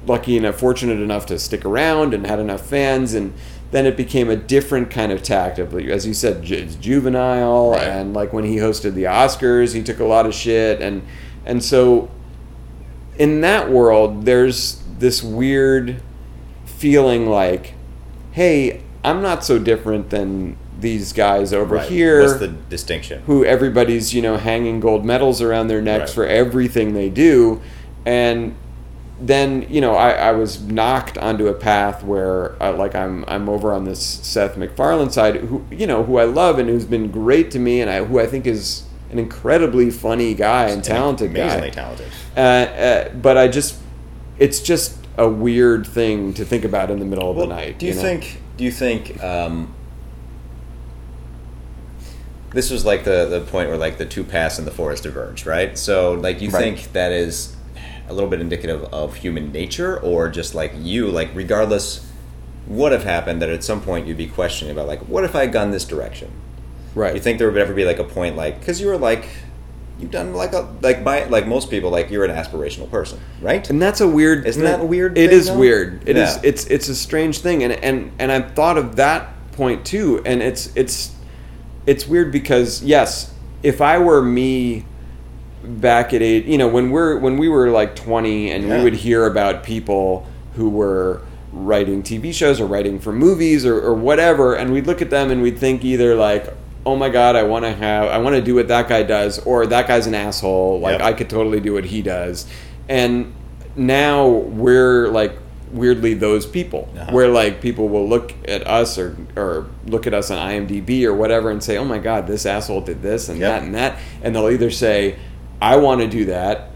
lucky 0.08 0.36
enough 0.38 0.56
fortunate 0.56 1.00
enough 1.00 1.26
to 1.28 1.38
stick 1.38 1.64
around 1.64 2.14
and 2.14 2.26
had 2.26 2.40
enough 2.40 2.66
fans 2.66 3.14
and 3.14 3.32
then 3.70 3.86
it 3.86 3.96
became 3.96 4.30
a 4.30 4.36
different 4.36 4.90
kind 4.90 5.12
of 5.12 5.22
tact 5.24 5.58
of 5.60 5.74
as 5.76 6.06
you 6.06 6.14
said 6.14 6.44
ju- 6.44 6.56
it's 6.56 6.76
juvenile 6.76 7.72
Right. 7.72 7.84
and 7.84 8.14
like 8.14 8.34
when 8.34 8.44
he 8.44 8.58
hosted 8.58 8.96
the 8.96 9.04
oscars 9.04 9.74
he 9.76 9.84
took 9.84 10.00
a 10.00 10.04
lot 10.06 10.26
of 10.26 10.34
shit 10.34 10.82
and 10.82 11.04
and 11.46 11.64
so 11.64 12.10
in 13.18 13.42
that 13.42 13.70
world, 13.70 14.26
there's 14.26 14.82
this 15.00 15.22
weird 15.24 16.02
feeling 16.66 17.28
like, 17.28 17.74
hey, 18.32 18.82
I'm 19.04 19.22
not 19.22 19.44
so 19.44 19.60
different 19.60 20.10
than 20.10 20.58
these 20.80 21.14
guys 21.14 21.54
over 21.54 21.76
Right. 21.76 21.88
here 21.90 22.22
What's 22.22 22.40
the 22.40 22.48
distinction? 22.48 23.22
who 23.28 23.46
everybody's, 23.46 24.14
you 24.14 24.22
know, 24.22 24.38
hanging 24.38 24.80
gold 24.80 25.06
medals 25.06 25.42
around 25.42 25.68
their 25.68 25.82
necks 25.82 26.10
Right. 26.12 26.16
for 26.16 26.26
everything 26.26 26.94
they 26.94 27.10
do. 27.10 27.62
And 28.06 28.56
then, 29.20 29.68
you 29.70 29.82
know, 29.82 29.94
I, 29.94 30.12
I 30.14 30.32
was 30.32 30.60
knocked 30.62 31.18
onto 31.20 31.48
a 31.48 31.54
path 31.54 32.04
where, 32.04 32.60
uh, 32.64 32.74
like, 32.74 32.96
I'm 32.96 33.24
I'm 33.28 33.48
over 33.48 33.72
on 33.74 33.84
this 33.86 34.00
Seth 34.04 34.58
MacFarlane 34.58 35.12
side, 35.12 35.36
who 35.36 35.64
you 35.70 35.86
know, 35.86 36.04
who 36.04 36.18
I 36.18 36.24
love 36.24 36.58
and 36.58 36.68
who's 36.68 36.86
been 36.86 37.12
great 37.12 37.52
to 37.52 37.60
me, 37.60 37.82
and 37.82 37.92
I, 37.92 38.04
who 38.04 38.20
I 38.20 38.26
think 38.26 38.48
is 38.48 38.84
an 39.12 39.20
incredibly 39.20 39.90
funny 39.92 40.34
guy 40.34 40.70
and 40.70 40.84
talented 40.84 41.34
guy. 41.34 41.42
amazingly 41.42 41.70
guy. 41.70 41.76
talented. 41.76 42.08
Uh, 42.36 42.40
uh, 42.40 43.10
but 43.16 43.38
I 43.38 43.48
just, 43.48 43.78
it's 44.40 44.62
just 44.62 44.98
a 45.18 45.28
weird 45.28 45.86
thing 45.86 46.34
to 46.36 46.46
think 46.46 46.64
about 46.64 46.90
in 46.90 47.00
the 47.00 47.06
middle 47.06 47.30
of 47.30 47.36
Well, 47.38 47.48
the 47.48 47.54
night. 47.56 47.78
do 47.80 47.86
you, 47.88 47.94
know? 47.94 48.02
think? 48.02 48.42
Do 48.58 48.64
you 48.64 48.72
think? 48.72 49.22
Um, 49.24 49.74
this 52.54 52.70
was 52.70 52.84
like 52.86 53.04
the 53.06 53.28
the 53.30 53.42
point 53.42 53.70
where 53.70 53.78
like 53.78 53.98
the 53.98 54.06
two 54.06 54.24
paths 54.24 54.60
in 54.60 54.66
the 54.66 54.72
forest 54.72 55.04
diverged, 55.04 55.46
right? 55.46 55.78
So 55.78 56.14
like 56.14 56.42
you 56.42 56.50
Right. 56.50 56.62
think 56.78 56.92
that 56.94 57.12
is 57.12 57.56
a 58.10 58.14
little 58.14 58.30
bit 58.30 58.42
indicative 58.42 58.84
of 58.94 59.16
human 59.16 59.52
nature, 59.54 59.98
or 60.00 60.28
just 60.30 60.54
like 60.54 60.74
you, 60.78 61.08
like 61.08 61.30
regardless 61.34 62.06
what 62.66 62.92
have 62.92 63.04
happened, 63.04 63.42
that 63.42 63.50
at 63.50 63.64
some 63.64 63.82
point 63.82 64.06
you'd 64.06 64.18
be 64.18 64.28
questioning 64.28 64.72
about 64.72 64.88
like, 64.88 65.00
what 65.02 65.24
if 65.24 65.34
I 65.36 65.42
had 65.42 65.54
gone 65.54 65.72
this 65.72 65.86
direction? 65.86 66.30
Right. 66.96 67.16
You 67.16 67.22
think 67.22 67.38
there 67.38 67.50
would 67.50 67.58
ever 67.62 67.74
be 67.74 67.86
like 67.86 68.00
a 68.00 68.04
point 68.04 68.36
like 68.36 68.60
because 68.60 68.82
you 68.82 68.88
were 68.88 68.98
like 68.98 69.28
you've 70.00 70.12
done 70.12 70.34
like 70.34 70.52
a 70.54 70.68
like 70.82 71.04
by 71.04 71.26
like 71.26 71.48
most 71.48 71.70
people 71.70 71.90
like 71.92 72.10
you're 72.10 72.26
an 72.26 72.32
aspirational 72.32 72.90
person, 72.90 73.20
right? 73.42 73.70
and 73.70 73.82
that's 73.82 74.02
a 74.02 74.08
weird 74.08 74.46
Isn't 74.48 74.64
that 74.64 74.82
a 74.82 74.86
weird 74.86 75.18
It 75.18 75.32
is 75.32 75.48
though? 75.48 75.58
weird 75.60 76.02
It 76.10 76.18
is. 76.18 76.36
Yeah. 76.36 76.42
it's 76.44 76.66
it's 76.66 76.88
a 76.90 76.96
strange 76.96 77.40
thing 77.40 77.64
and 77.64 77.72
and 77.74 78.12
and 78.20 78.32
i've 78.32 78.54
thought 78.56 78.78
of 78.78 78.96
that 78.96 79.30
point 79.54 79.86
too 79.86 80.22
and 80.26 80.42
it's 80.42 80.72
it's 80.76 81.14
it's 81.86 82.08
weird 82.08 82.32
because 82.32 82.82
yes 82.84 83.34
if 83.64 83.80
i 83.82 84.00
were 84.00 84.22
me 84.24 84.86
back 85.64 86.14
at 86.14 86.22
eight 86.24 86.46
you 86.46 86.58
know 86.58 86.68
when 86.68 86.90
we're 86.90 87.18
when 87.20 87.38
we 87.38 87.48
were 87.48 87.70
like 87.70 87.96
20 87.96 88.50
and 88.52 88.68
Yeah. 88.68 88.78
we 88.80 88.84
would 88.84 88.96
hear 88.96 89.26
about 89.28 89.64
people 89.64 90.26
who 90.56 90.68
were 90.70 91.22
writing 91.54 92.02
tv 92.02 92.34
shows 92.34 92.60
or 92.60 92.66
writing 92.66 93.00
for 93.00 93.12
movies 93.14 93.66
or, 93.66 93.80
or 93.80 93.94
whatever 93.94 94.56
and 94.56 94.74
we'd 94.74 94.88
look 94.88 95.02
at 95.02 95.10
them 95.12 95.30
and 95.30 95.42
we'd 95.44 95.60
think 95.60 95.84
either 95.86 96.16
like 96.16 96.52
oh 96.86 96.96
my 96.96 97.10
god 97.10 97.36
i 97.36 97.44
want 97.44 97.64
to 97.66 97.72
have 97.72 98.08
i 98.10 98.18
want 98.18 98.36
to 98.36 98.42
do 98.42 98.56
what 98.56 98.68
that 98.68 98.88
guy 98.90 99.04
does 99.04 99.40
or 99.46 99.68
that 99.68 99.88
guy's 99.88 100.08
an 100.08 100.16
asshole 100.16 100.80
like 100.80 101.00
Yep. 101.00 101.02
i 101.02 101.14
could 101.14 101.30
totally 101.30 101.60
do 101.60 101.74
what 101.74 101.86
he 101.86 102.02
does 102.02 102.48
and 102.90 103.34
now 103.76 104.28
we're 104.28 105.08
like 105.10 105.38
weirdly 105.72 106.14
those 106.14 106.46
people 106.46 106.90
Uh-huh. 106.98 107.12
where 107.14 107.28
like 107.30 107.62
people 107.62 107.88
will 107.88 108.08
look 108.10 108.34
at 108.48 108.66
us 108.68 108.98
or 108.98 109.16
or 109.38 109.68
look 109.86 110.06
at 110.08 110.14
us 110.14 110.30
on 110.30 110.38
IMDb 110.38 111.06
or 111.06 111.14
whatever 111.14 111.50
and 111.50 111.64
say, 111.64 111.78
"Oh 111.78 111.86
my 111.86 111.98
god, 111.98 112.28
this 112.28 112.46
asshole 112.46 112.82
did 112.82 113.02
this 113.02 113.30
and 113.30 113.40
Yep. 113.40 113.50
that 113.50 113.64
and 113.64 113.76
that." 113.76 113.98
And 114.22 114.36
they'll 114.36 114.50
either 114.50 114.70
say, 114.70 115.16
"I 115.62 115.78
want 115.78 116.02
to 116.02 116.08
do 116.08 116.26
that." 116.26 116.72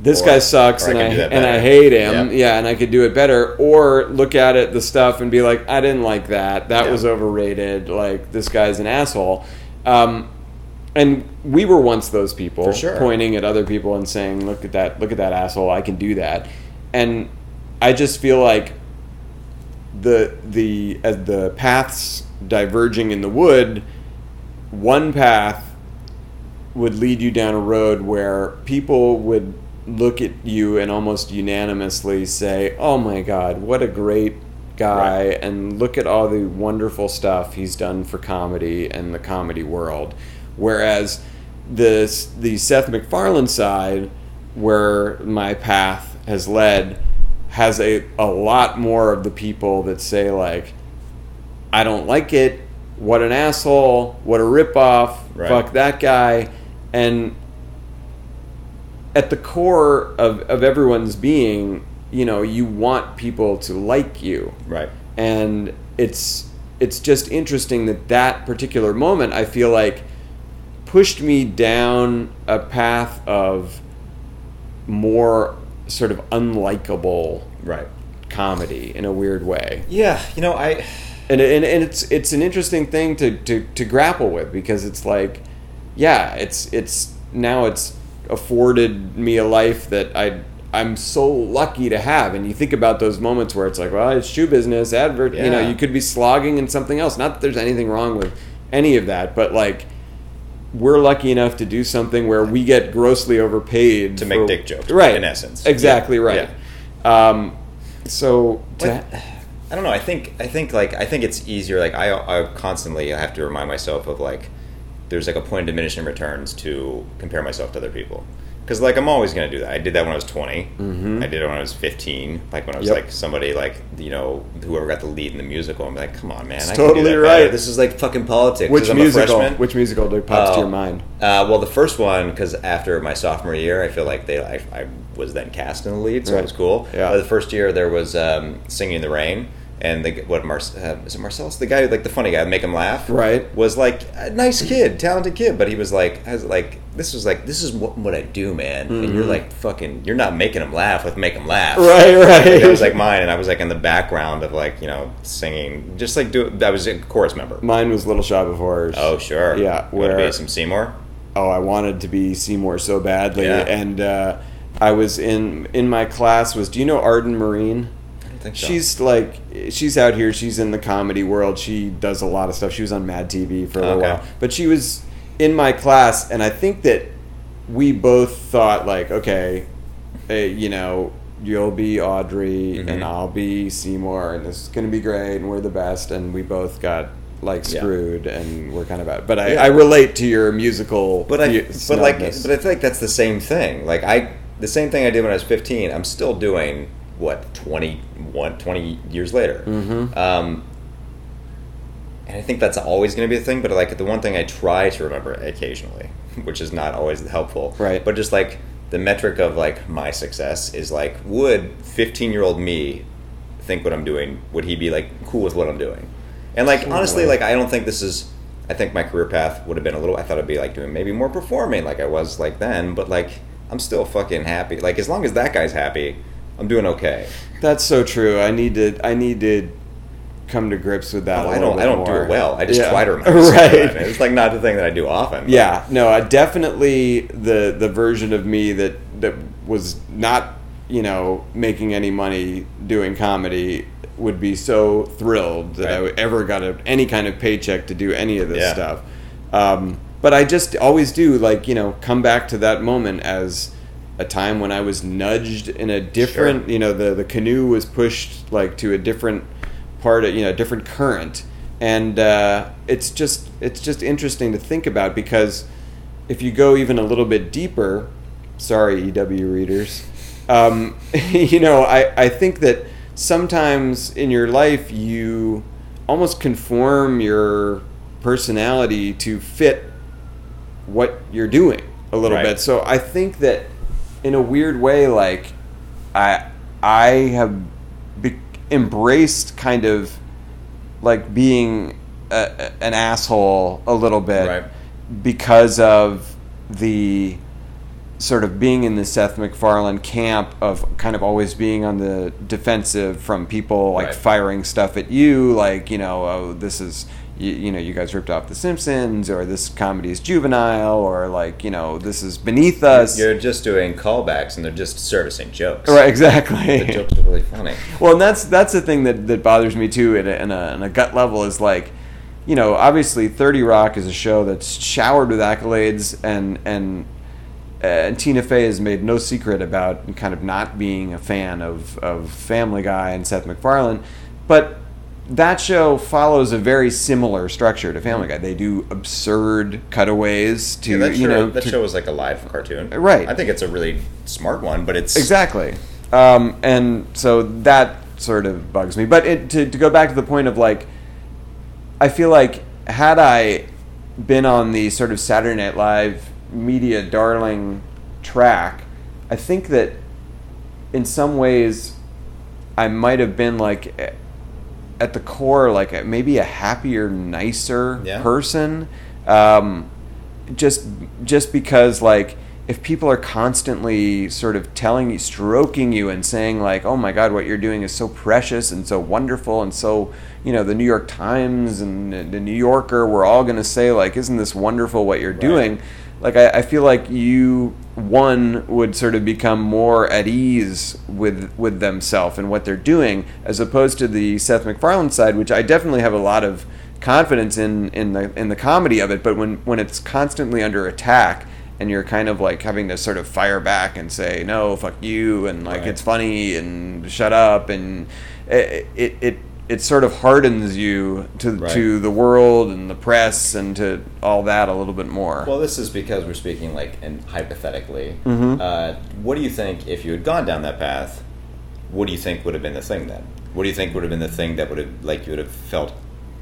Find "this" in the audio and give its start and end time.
0.00-0.22, 8.30-8.48, 41.70-42.26, 127.50-127.66, 146.96-147.14, 147.46-147.62, 184.46-184.62, 217.86-218.02, 248.48-248.58, 306.52-306.80, 309.44-309.68, 311.98-312.22, 384.38-384.54, 415.58-415.76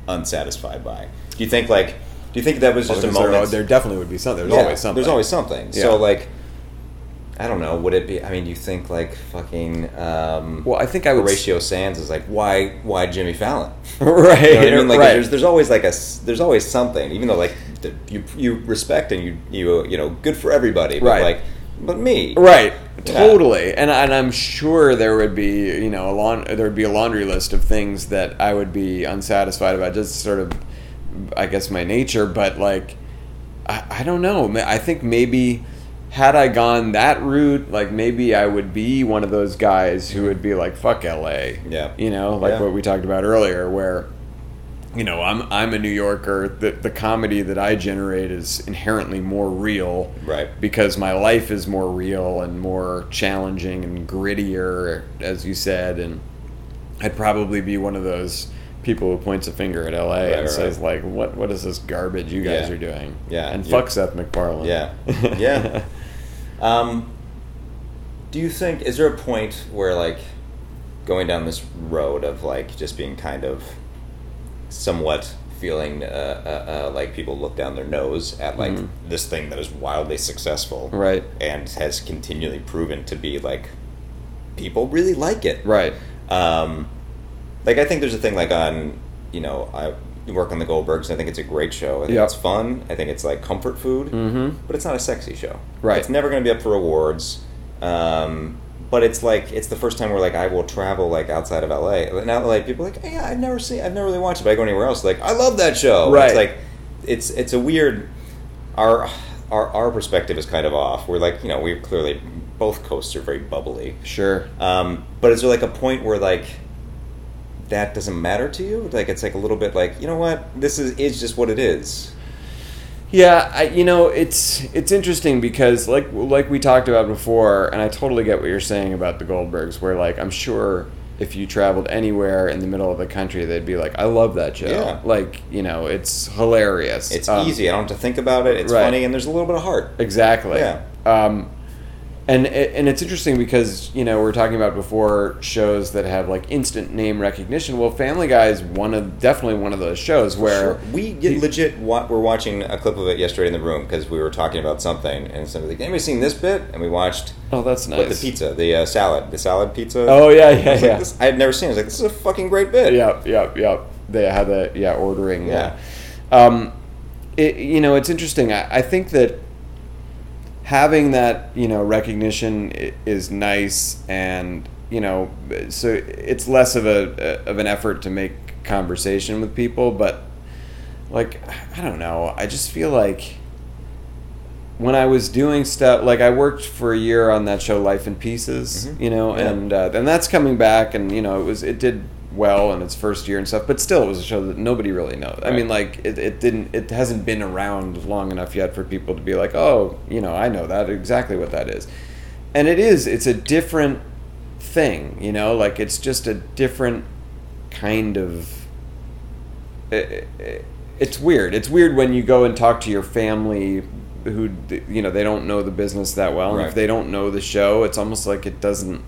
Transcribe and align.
unsatisfied 0.09 0.85
by? 0.85 1.07
Do 1.37 1.43
you 1.45 1.51
think 1.51 1.69
like 1.69 1.95
do 2.33 2.41
you 2.41 2.43
think 2.45 2.61
that 2.61 2.75
was 2.75 2.87
just 2.89 2.99
a 3.03 3.07
Because 3.07 3.19
there, 3.19 3.31
moment? 3.33 3.51
there 3.51 3.63
definitely 3.65 3.99
would 3.99 4.11
be 4.11 4.19
something 4.19 4.45
there's 4.49 4.57
Yeah, 4.57 4.65
always 4.65 4.81
something 4.81 4.95
There's 4.97 5.09
always 5.09 5.27
something. 5.27 5.69
Yeah. 5.73 5.83
So 5.83 5.97
like, 5.97 6.29
I 7.39 7.49
don't 7.49 7.61
know. 7.61 7.77
Would 7.77 7.93
it 7.93 8.07
be? 8.07 8.23
I 8.25 8.31
mean, 8.31 8.47
you 8.47 8.55
think 8.55 8.89
like 8.89 9.15
fucking. 9.15 9.95
Um, 9.97 10.63
well 10.65 10.81
i 10.81 10.87
think 10.87 11.07
i 11.07 11.13
would 11.13 11.25
s- 11.25 11.31
Horatio 11.31 11.59
Sanz 11.59 11.99
is 11.99 12.09
like, 12.09 12.25
why, 12.27 12.71
why 12.83 13.07
Jimmy 13.07 13.35
Fallon? 13.35 13.73
right 14.01 14.43
You 14.65 14.71
know 14.71 14.77
I 14.77 14.77
mean? 14.79 14.89
Like, 14.89 14.99
right 15.01 15.13
there's, 15.15 15.29
there's 15.31 15.43
always 15.43 15.69
like 15.69 15.85
a 15.85 15.93
there's 16.25 16.41
always 16.41 16.67
something. 16.67 17.11
Even 17.13 17.29
though 17.29 17.37
like 17.37 17.55
the, 17.83 17.93
you, 18.09 18.25
you 18.37 18.55
respect 18.65 19.13
and 19.13 19.23
you, 19.23 19.37
you, 19.51 19.87
you 19.87 19.97
know, 19.99 20.11
good 20.11 20.37
for 20.37 20.51
everybody. 20.51 20.99
But 20.99 21.07
Right. 21.09 21.23
like, 21.23 21.41
but 21.79 21.99
me. 21.99 22.33
Right, 22.39 22.73
Yeah. 23.05 23.13
totally, 23.27 23.75
and 23.75 23.91
and 23.91 24.15
I'm 24.15 24.31
sure 24.31 24.97
there 24.97 25.15
would 25.19 25.35
be 25.35 25.67
you 25.85 25.91
know 25.91 26.09
a 26.09 26.15
laun- 26.15 26.45
there 26.49 26.65
would 26.65 26.75
be 26.75 26.85
a 26.85 26.89
laundry 26.91 27.27
list 27.27 27.53
of 27.53 27.63
things 27.63 28.07
that 28.07 28.41
I 28.41 28.55
would 28.55 28.73
be 28.73 29.05
unsatisfied 29.05 29.75
about, 29.75 29.93
just 29.93 30.23
sort 30.23 30.39
of, 30.41 30.53
I 31.37 31.45
guess 31.47 31.71
my 31.71 31.85
nature. 31.85 32.25
But 32.25 32.59
like, 32.59 32.97
I, 33.69 33.85
I 33.91 34.03
don't 34.05 34.23
know. 34.23 34.51
I 34.57 34.79
think 34.79 35.03
maybe 35.03 35.65
had 36.17 36.35
I 36.35 36.49
gone 36.49 36.93
that 36.93 37.21
route, 37.23 37.71
like 37.71 37.93
maybe 37.93 38.35
I 38.35 38.47
would 38.47 38.73
be 38.73 39.05
one 39.05 39.23
of 39.23 39.31
those 39.31 39.55
guys 39.55 40.11
who 40.11 40.23
would 40.25 40.41
be 40.41 40.55
like, 40.55 40.75
"Fuck 40.77 41.05
L.A." 41.05 41.61
Yeah. 41.69 41.91
you 41.99 42.09
know, 42.11 42.37
like 42.37 42.53
Yeah. 42.53 42.61
what 42.63 42.73
we 42.73 42.81
talked 42.81 43.05
about 43.05 43.23
earlier, 43.23 43.69
where 43.69 44.07
you 44.95 45.05
know, 45.05 45.21
I'm 45.23 45.43
I'm 45.53 45.75
a 45.75 45.79
New 45.79 45.91
Yorker. 45.91 46.49
The 46.49 46.71
the 46.71 46.89
comedy 46.89 47.43
that 47.43 47.59
I 47.59 47.75
generate 47.77 48.31
is 48.31 48.67
inherently 48.67 49.21
more 49.21 49.51
real, 49.51 50.11
Right. 50.25 50.49
Because 50.59 50.97
my 50.97 51.13
life 51.13 51.51
is 51.51 51.67
more 51.67 51.91
real 51.91 52.41
and 52.41 52.59
more 52.61 53.05
challenging 53.11 53.85
and 53.85 54.09
grittier, 54.09 55.03
as 55.21 55.45
you 55.45 55.53
said. 55.53 55.99
And 55.99 56.21
I'd 57.03 57.15
probably 57.15 57.61
be 57.61 57.77
one 57.77 57.95
of 57.95 58.05
those 58.05 58.47
people 58.83 59.11
who 59.15 59.19
points 59.23 59.47
a 59.49 59.53
finger 59.53 59.87
at 59.87 59.93
LA 59.93 60.15
Right, 60.15 60.33
and 60.33 60.41
right, 60.43 60.49
says 60.51 60.79
like, 60.79 61.03
"What 61.03 61.37
what 61.37 61.51
is 61.51 61.63
this 61.65 61.77
garbage 61.79 62.33
you 62.33 62.43
guys 62.43 62.69
Yeah. 62.71 62.75
are 62.75 62.79
doing?" 62.79 63.17
Yeah, 63.29 63.51
and 63.51 63.67
fuck 63.67 63.91
Seth 63.91 64.15
MacFarlane. 64.15 64.65
Yeah. 64.65 64.93
Yeah. 65.37 65.83
Um, 66.61 67.11
do 68.31 68.39
you 68.41 68.49
think 68.49 68.83
is 68.83 68.97
there 68.97 69.07
a 69.07 69.17
point 69.17 69.65
where 69.73 69.95
like 69.95 70.19
going 71.05 71.27
down 71.27 71.45
this 71.47 71.65
road 71.89 72.25
of 72.25 72.43
like 72.43 72.77
just 72.77 72.97
being 72.97 73.17
kind 73.17 73.45
of 73.45 73.63
somewhat 74.69 75.35
feeling 75.61 76.03
uh, 76.03 76.07
uh, 76.07 76.71
uh, 76.89 76.91
like 76.93 77.15
people 77.15 77.39
look 77.39 77.57
down 77.57 77.77
their 77.77 77.85
nose 77.87 78.39
at 78.41 78.59
like 78.59 78.73
Mhm. 78.73 78.89
this 79.09 79.27
thing 79.27 79.49
that 79.51 79.59
is 79.59 79.71
wildly 79.71 80.19
successful, 80.19 80.91
Right. 80.93 81.25
and 81.41 81.69
has 81.71 82.01
continually 82.01 82.59
proven 82.59 83.05
to 83.05 83.17
be 83.17 83.39
like 83.39 83.71
people 84.57 84.87
really 84.89 85.15
like 85.15 85.45
it, 85.45 85.65
Right. 85.65 85.95
um, 86.29 86.89
like 87.65 87.79
I 87.79 87.85
think 87.85 88.01
there's 88.01 88.15
a 88.15 88.19
thing 88.19 88.35
like 88.35 88.51
on 88.51 88.99
you 89.33 89.41
know 89.41 89.71
I 89.73 89.95
work 90.27 90.51
on 90.53 90.59
the 90.59 90.67
Goldbergs. 90.67 91.11
I 91.11 91.17
think 91.17 91.29
it's 91.29 91.39
a 91.39 91.43
great 91.45 91.73
show. 91.73 92.03
I 92.03 92.07
think 92.07 92.17
Yep. 92.17 92.25
it's 92.25 92.35
fun. 92.35 92.85
I 92.91 92.95
think 92.95 93.11
it's 93.11 93.25
like 93.25 93.43
comfort 93.43 93.79
food, 93.79 94.09
Mm-hmm. 94.09 94.57
but 94.67 94.75
it's 94.77 94.85
not 94.85 94.95
a 94.97 94.99
sexy 94.99 95.35
show. 95.35 95.59
Right. 95.83 95.99
It's 95.99 96.09
never 96.09 96.29
going 96.31 96.43
to 96.43 96.49
be 96.51 96.55
up 96.57 96.63
for 96.63 96.75
awards. 96.75 97.41
Um, 97.83 98.59
but 98.91 99.03
it's 99.03 99.23
like 99.23 99.53
it's 99.53 99.67
the 99.67 99.77
first 99.77 99.99
time 99.99 100.11
where 100.11 100.21
like 100.21 100.35
I 100.35 100.47
will 100.47 100.65
travel 100.65 101.09
like 101.09 101.29
outside 101.29 101.65
of 101.65 101.71
LA. 101.71 102.23
Now 102.25 102.45
like 102.47 102.67
people 102.67 102.87
are 102.87 102.91
like, 102.91 103.01
hey, 103.03 103.13
yeah, 103.15 103.27
I've 103.27 103.39
never 103.39 103.59
seen, 103.59 103.81
I've 103.83 103.93
never 103.93 104.07
really 104.07 104.19
watched 104.19 104.41
it. 104.41 104.45
But 104.45 104.51
I 104.51 104.55
go 104.55 104.63
anywhere 104.63 104.87
else, 104.87 105.03
like 105.05 105.21
I 105.21 105.33
love 105.33 105.57
that 105.59 105.77
show. 105.77 106.11
Right. 106.13 106.27
It's 106.27 106.35
like 106.37 106.57
it's 107.05 107.31
it's 107.31 107.53
a 107.53 107.59
weird. 107.61 108.09
Our 108.77 109.09
our 109.51 109.69
our 109.69 109.91
perspective 109.91 110.39
is 110.39 110.47
kind 110.47 110.67
of 110.67 110.75
off. 110.75 111.09
We're 111.09 111.19
like 111.19 111.43
you 111.43 111.49
know 111.49 111.61
we're 111.61 111.81
clearly 111.81 112.21
both 112.59 112.85
coasts 112.85 113.15
are 113.17 113.21
very 113.21 113.39
bubbly. 113.39 113.97
Sure. 114.05 114.49
Um, 114.61 115.05
but 115.21 115.33
is 115.33 115.41
there 115.43 115.51
like 115.51 115.63
a 115.63 115.69
point 115.69 116.05
where 116.05 116.19
like 116.19 116.45
that 117.69 117.95
doesn't 117.95 118.21
matter 118.21 118.49
to 118.49 118.63
you? 118.63 118.89
Like 118.93 119.09
it's 119.09 119.23
like 119.23 119.35
a 119.35 119.39
little 119.39 119.57
bit 119.57 119.75
like 119.75 120.01
you 120.01 120.07
know 120.07 120.17
what 120.17 120.49
this 120.61 120.79
is 120.79 120.99
is 120.99 121.21
just 121.21 121.37
what 121.37 121.51
it 121.51 121.59
is. 121.59 122.13
Yeah, 123.13 123.53
I, 123.55 123.65
you 123.65 123.85
know, 123.85 124.09
it's 124.09 124.65
it's 124.75 124.91
interesting 124.91 125.41
because 125.41 125.87
like 125.89 126.09
like 126.13 126.51
we 126.51 126.59
talked 126.59 126.89
about 126.89 127.07
before, 127.07 127.69
and 127.69 127.81
I 127.81 127.89
totally 127.89 128.25
get 128.25 128.41
what 128.41 128.49
you're 128.49 128.61
saying 128.61 128.93
about 128.93 129.19
the 129.19 129.25
Goldbergs. 129.25 129.81
Where 129.81 129.95
like 129.97 130.19
I'm 130.19 130.31
sure 130.31 130.87
if 131.19 131.35
you 131.37 131.47
traveled 131.47 131.87
anywhere 131.89 132.49
in 132.49 132.59
the 132.59 132.67
middle 132.67 132.91
of 132.91 132.99
the 132.99 133.07
country, 133.07 133.45
they'd 133.45 133.65
be 133.65 133.77
like, 133.77 133.97
"I 133.99 134.05
love 134.05 134.35
that 134.35 134.57
show." 134.57 134.67
Yeah. 134.67 135.01
Like 135.05 135.41
you 135.53 135.63
know, 135.63 135.87
it's 135.87 136.27
hilarious. 136.27 137.13
It's 137.13 137.29
Um, 137.29 137.47
easy. 137.47 137.69
I 137.69 137.73
don't 137.73 137.89
have 137.89 137.97
to 137.97 138.03
think 138.03 138.19
about 138.19 138.47
it. 138.49 138.57
It's 138.57 138.73
right. 138.73 138.83
funny 138.83 139.05
and 139.05 139.15
there's 139.15 139.27
a 139.27 139.31
little 139.31 139.47
bit 139.47 139.57
of 139.57 139.63
heart. 139.63 139.93
Exactly. 139.99 140.59
Yeah. 140.59 140.83
Um, 141.07 141.49
and 142.29 142.45
and 142.47 142.89
it's 142.89 143.03
interesting 143.03 143.39
because 143.39 143.95
you 143.95 144.05
know 144.05 144.21
we 144.21 144.29
are 144.29 144.33
talking 144.33 144.57
about 144.57 144.75
before 144.75 145.37
shows 145.41 145.93
that 145.93 146.05
have 146.05 146.29
like 146.29 146.51
instant 146.51 146.93
name 146.93 147.21
recognition. 147.21 147.79
Well, 147.79 147.91
Family 147.93 148.27
Guy 148.27 148.47
is 148.49 148.63
one 148.63 148.95
of 148.95 149.21
definitely 149.21 149.61
one 149.61 149.73
of 149.73 149.79
those 149.79 149.99
shows 149.99 150.37
where 150.37 150.61
Sure. 150.61 150.81
we 150.93 151.13
get 151.13 151.41
legit 151.41 151.79
wa- 151.79 152.07
were 152.07 152.21
watching 152.21 152.63
a 152.65 152.77
clip 152.79 152.97
of 152.97 153.07
it 153.07 153.19
yesterday 153.19 153.47
in 153.47 153.53
the 153.53 153.61
room 153.61 153.83
because 153.83 154.11
we 154.11 154.19
were 154.19 154.31
talking 154.31 154.59
about 154.59 154.83
something 154.83 155.27
and 155.29 155.47
somebody 155.49 155.75
like 155.75 155.81
anybody 155.81 156.01
seen 156.01 156.19
this 156.21 156.35
bit 156.35 156.63
and 156.73 156.83
we 156.83 156.89
watched 156.89 157.33
oh 157.53 157.63
that's 157.63 157.87
nice 157.87 157.99
what 158.01 158.09
the 158.09 158.15
pizza 158.17 158.55
the 158.55 158.75
uh, 158.75 158.85
salad 158.87 159.31
the 159.31 159.39
salad 159.39 159.73
pizza 159.73 160.07
Oh 160.09 160.29
yeah 160.31 160.47
I 160.49 160.51
yeah 160.51 160.71
like, 160.73 160.83
yeah. 160.83 160.99
this- 160.99 161.21
I 161.21 161.27
had 161.27 161.39
never 161.39 161.53
seen 161.53 161.69
it. 161.69 161.73
I 161.73 161.75
was 161.75 161.77
like 161.77 161.87
this 161.87 161.95
is 162.01 162.07
a 162.07 162.11
fucking 162.11 162.49
great 162.49 162.73
bit 162.73 162.93
Yep, 162.93 163.27
yep, 163.27 163.57
yep. 163.57 163.83
They 164.09 164.25
had 164.25 164.49
the 164.49 164.73
yeah 164.75 164.95
ordering. 164.95 165.47
Yeah. 165.47 165.77
Um, 166.33 166.73
it, 167.37 167.57
you 167.57 167.81
know, 167.81 167.95
it's 167.97 168.09
interesting. 168.09 168.53
I, 168.53 168.77
I 168.79 168.83
think 168.83 169.11
that 169.11 169.39
having 170.67 171.13
that 171.13 171.51
you 171.55 171.69
know 171.69 171.83
recognition 171.83 172.71
is 173.07 173.31
nice, 173.31 174.03
and 174.09 174.69
you 174.91 175.01
know, 175.01 175.31
so 175.69 175.89
it's 175.95 176.47
less 176.49 176.77
of 176.77 176.87
a 176.87 177.41
of 177.49 177.59
an 177.59 177.67
effort 177.67 178.03
to 178.03 178.11
make 178.11 178.33
conversation 178.65 179.41
with 179.41 179.55
people, 179.55 179.91
but 179.93 180.23
like 181.11 181.41
I 181.79 181.81
don't 181.83 181.99
know. 181.99 182.35
I 182.37 182.47
just 182.47 182.71
feel 182.71 182.91
like 182.91 183.37
when 184.79 184.95
I 184.95 185.07
was 185.07 185.29
doing 185.29 185.65
stuff, 185.65 186.05
like 186.05 186.21
I 186.21 186.31
worked 186.31 186.65
for 186.65 186.93
a 186.93 186.99
year 186.99 187.31
on 187.31 187.47
that 187.47 187.63
show 187.63 187.81
Life 187.81 188.07
in 188.07 188.15
Pieces, 188.17 188.87
Mhm. 188.89 189.01
you 189.01 189.11
know, 189.11 189.37
Yeah. 189.37 189.49
and 189.51 189.73
uh, 189.73 189.91
and 189.95 190.07
that's 190.07 190.29
coming 190.29 190.57
back, 190.57 190.95
and 190.95 191.11
you 191.13 191.23
know, 191.23 191.41
it 191.41 191.45
was 191.45 191.63
it 191.63 191.79
did 191.79 192.03
well 192.37 192.73
in 192.73 192.83
its 192.83 192.95
first 192.95 193.27
year 193.29 193.39
and 193.39 193.49
stuff, 193.49 193.65
but 193.67 193.81
still, 193.81 194.03
it 194.03 194.07
was 194.07 194.19
a 194.19 194.23
show 194.23 194.45
that 194.47 194.59
nobody 194.59 194.93
really 194.93 195.17
knows. 195.17 195.41
I 195.43 195.51
mean, 195.51 195.69
like 195.69 196.01
it, 196.05 196.19
it 196.19 196.39
didn't, 196.41 196.75
it 196.75 196.91
hasn't 196.91 197.25
been 197.25 197.43
around 197.43 198.05
long 198.05 198.31
enough 198.31 198.55
yet 198.55 198.75
for 198.75 198.85
people 198.85 199.15
to 199.15 199.23
be 199.23 199.35
like, 199.35 199.55
oh, 199.55 199.99
you 200.09 200.21
know, 200.21 200.35
I 200.35 200.49
know 200.49 200.67
that 200.67 200.91
exactly 200.91 201.37
what 201.37 201.51
that 201.53 201.69
is, 201.71 201.89
and 202.55 202.69
it 202.69 202.79
is. 202.79 203.07
It's 203.07 203.27
a 203.27 203.35
different 203.35 204.01
thing, 204.61 205.17
you 205.21 205.33
know, 205.33 205.57
like 205.57 205.81
it's 205.81 205.99
just 205.99 206.27
a 206.27 206.35
different 206.35 207.05
kind 207.71 208.17
of 208.17 208.67
it, 209.91 210.29
it- 210.39 210.65
it's 210.99 211.21
weird. 211.21 211.55
It's 211.55 211.69
weird 211.69 211.95
when 211.95 212.15
you 212.15 212.23
go 212.23 212.45
and 212.45 212.57
talk 212.57 212.81
to 212.83 212.91
your 212.91 213.03
family 213.03 213.83
who 214.25 214.49
you 214.89 215.03
know 215.03 215.11
they 215.11 215.23
don't 215.23 215.47
know 215.47 215.63
the 215.63 215.71
business 215.71 216.15
that 216.15 216.35
well, 216.35 216.49
and 216.53 216.59
Right. 216.61 216.69
if 216.69 216.75
they 216.75 216.87
don't 216.87 217.11
know 217.11 217.31
the 217.31 217.41
show, 217.43 217.85
it's 217.85 217.99
almost 217.99 218.27
like 218.27 218.47
it 218.47 218.63
doesn't 218.63 219.03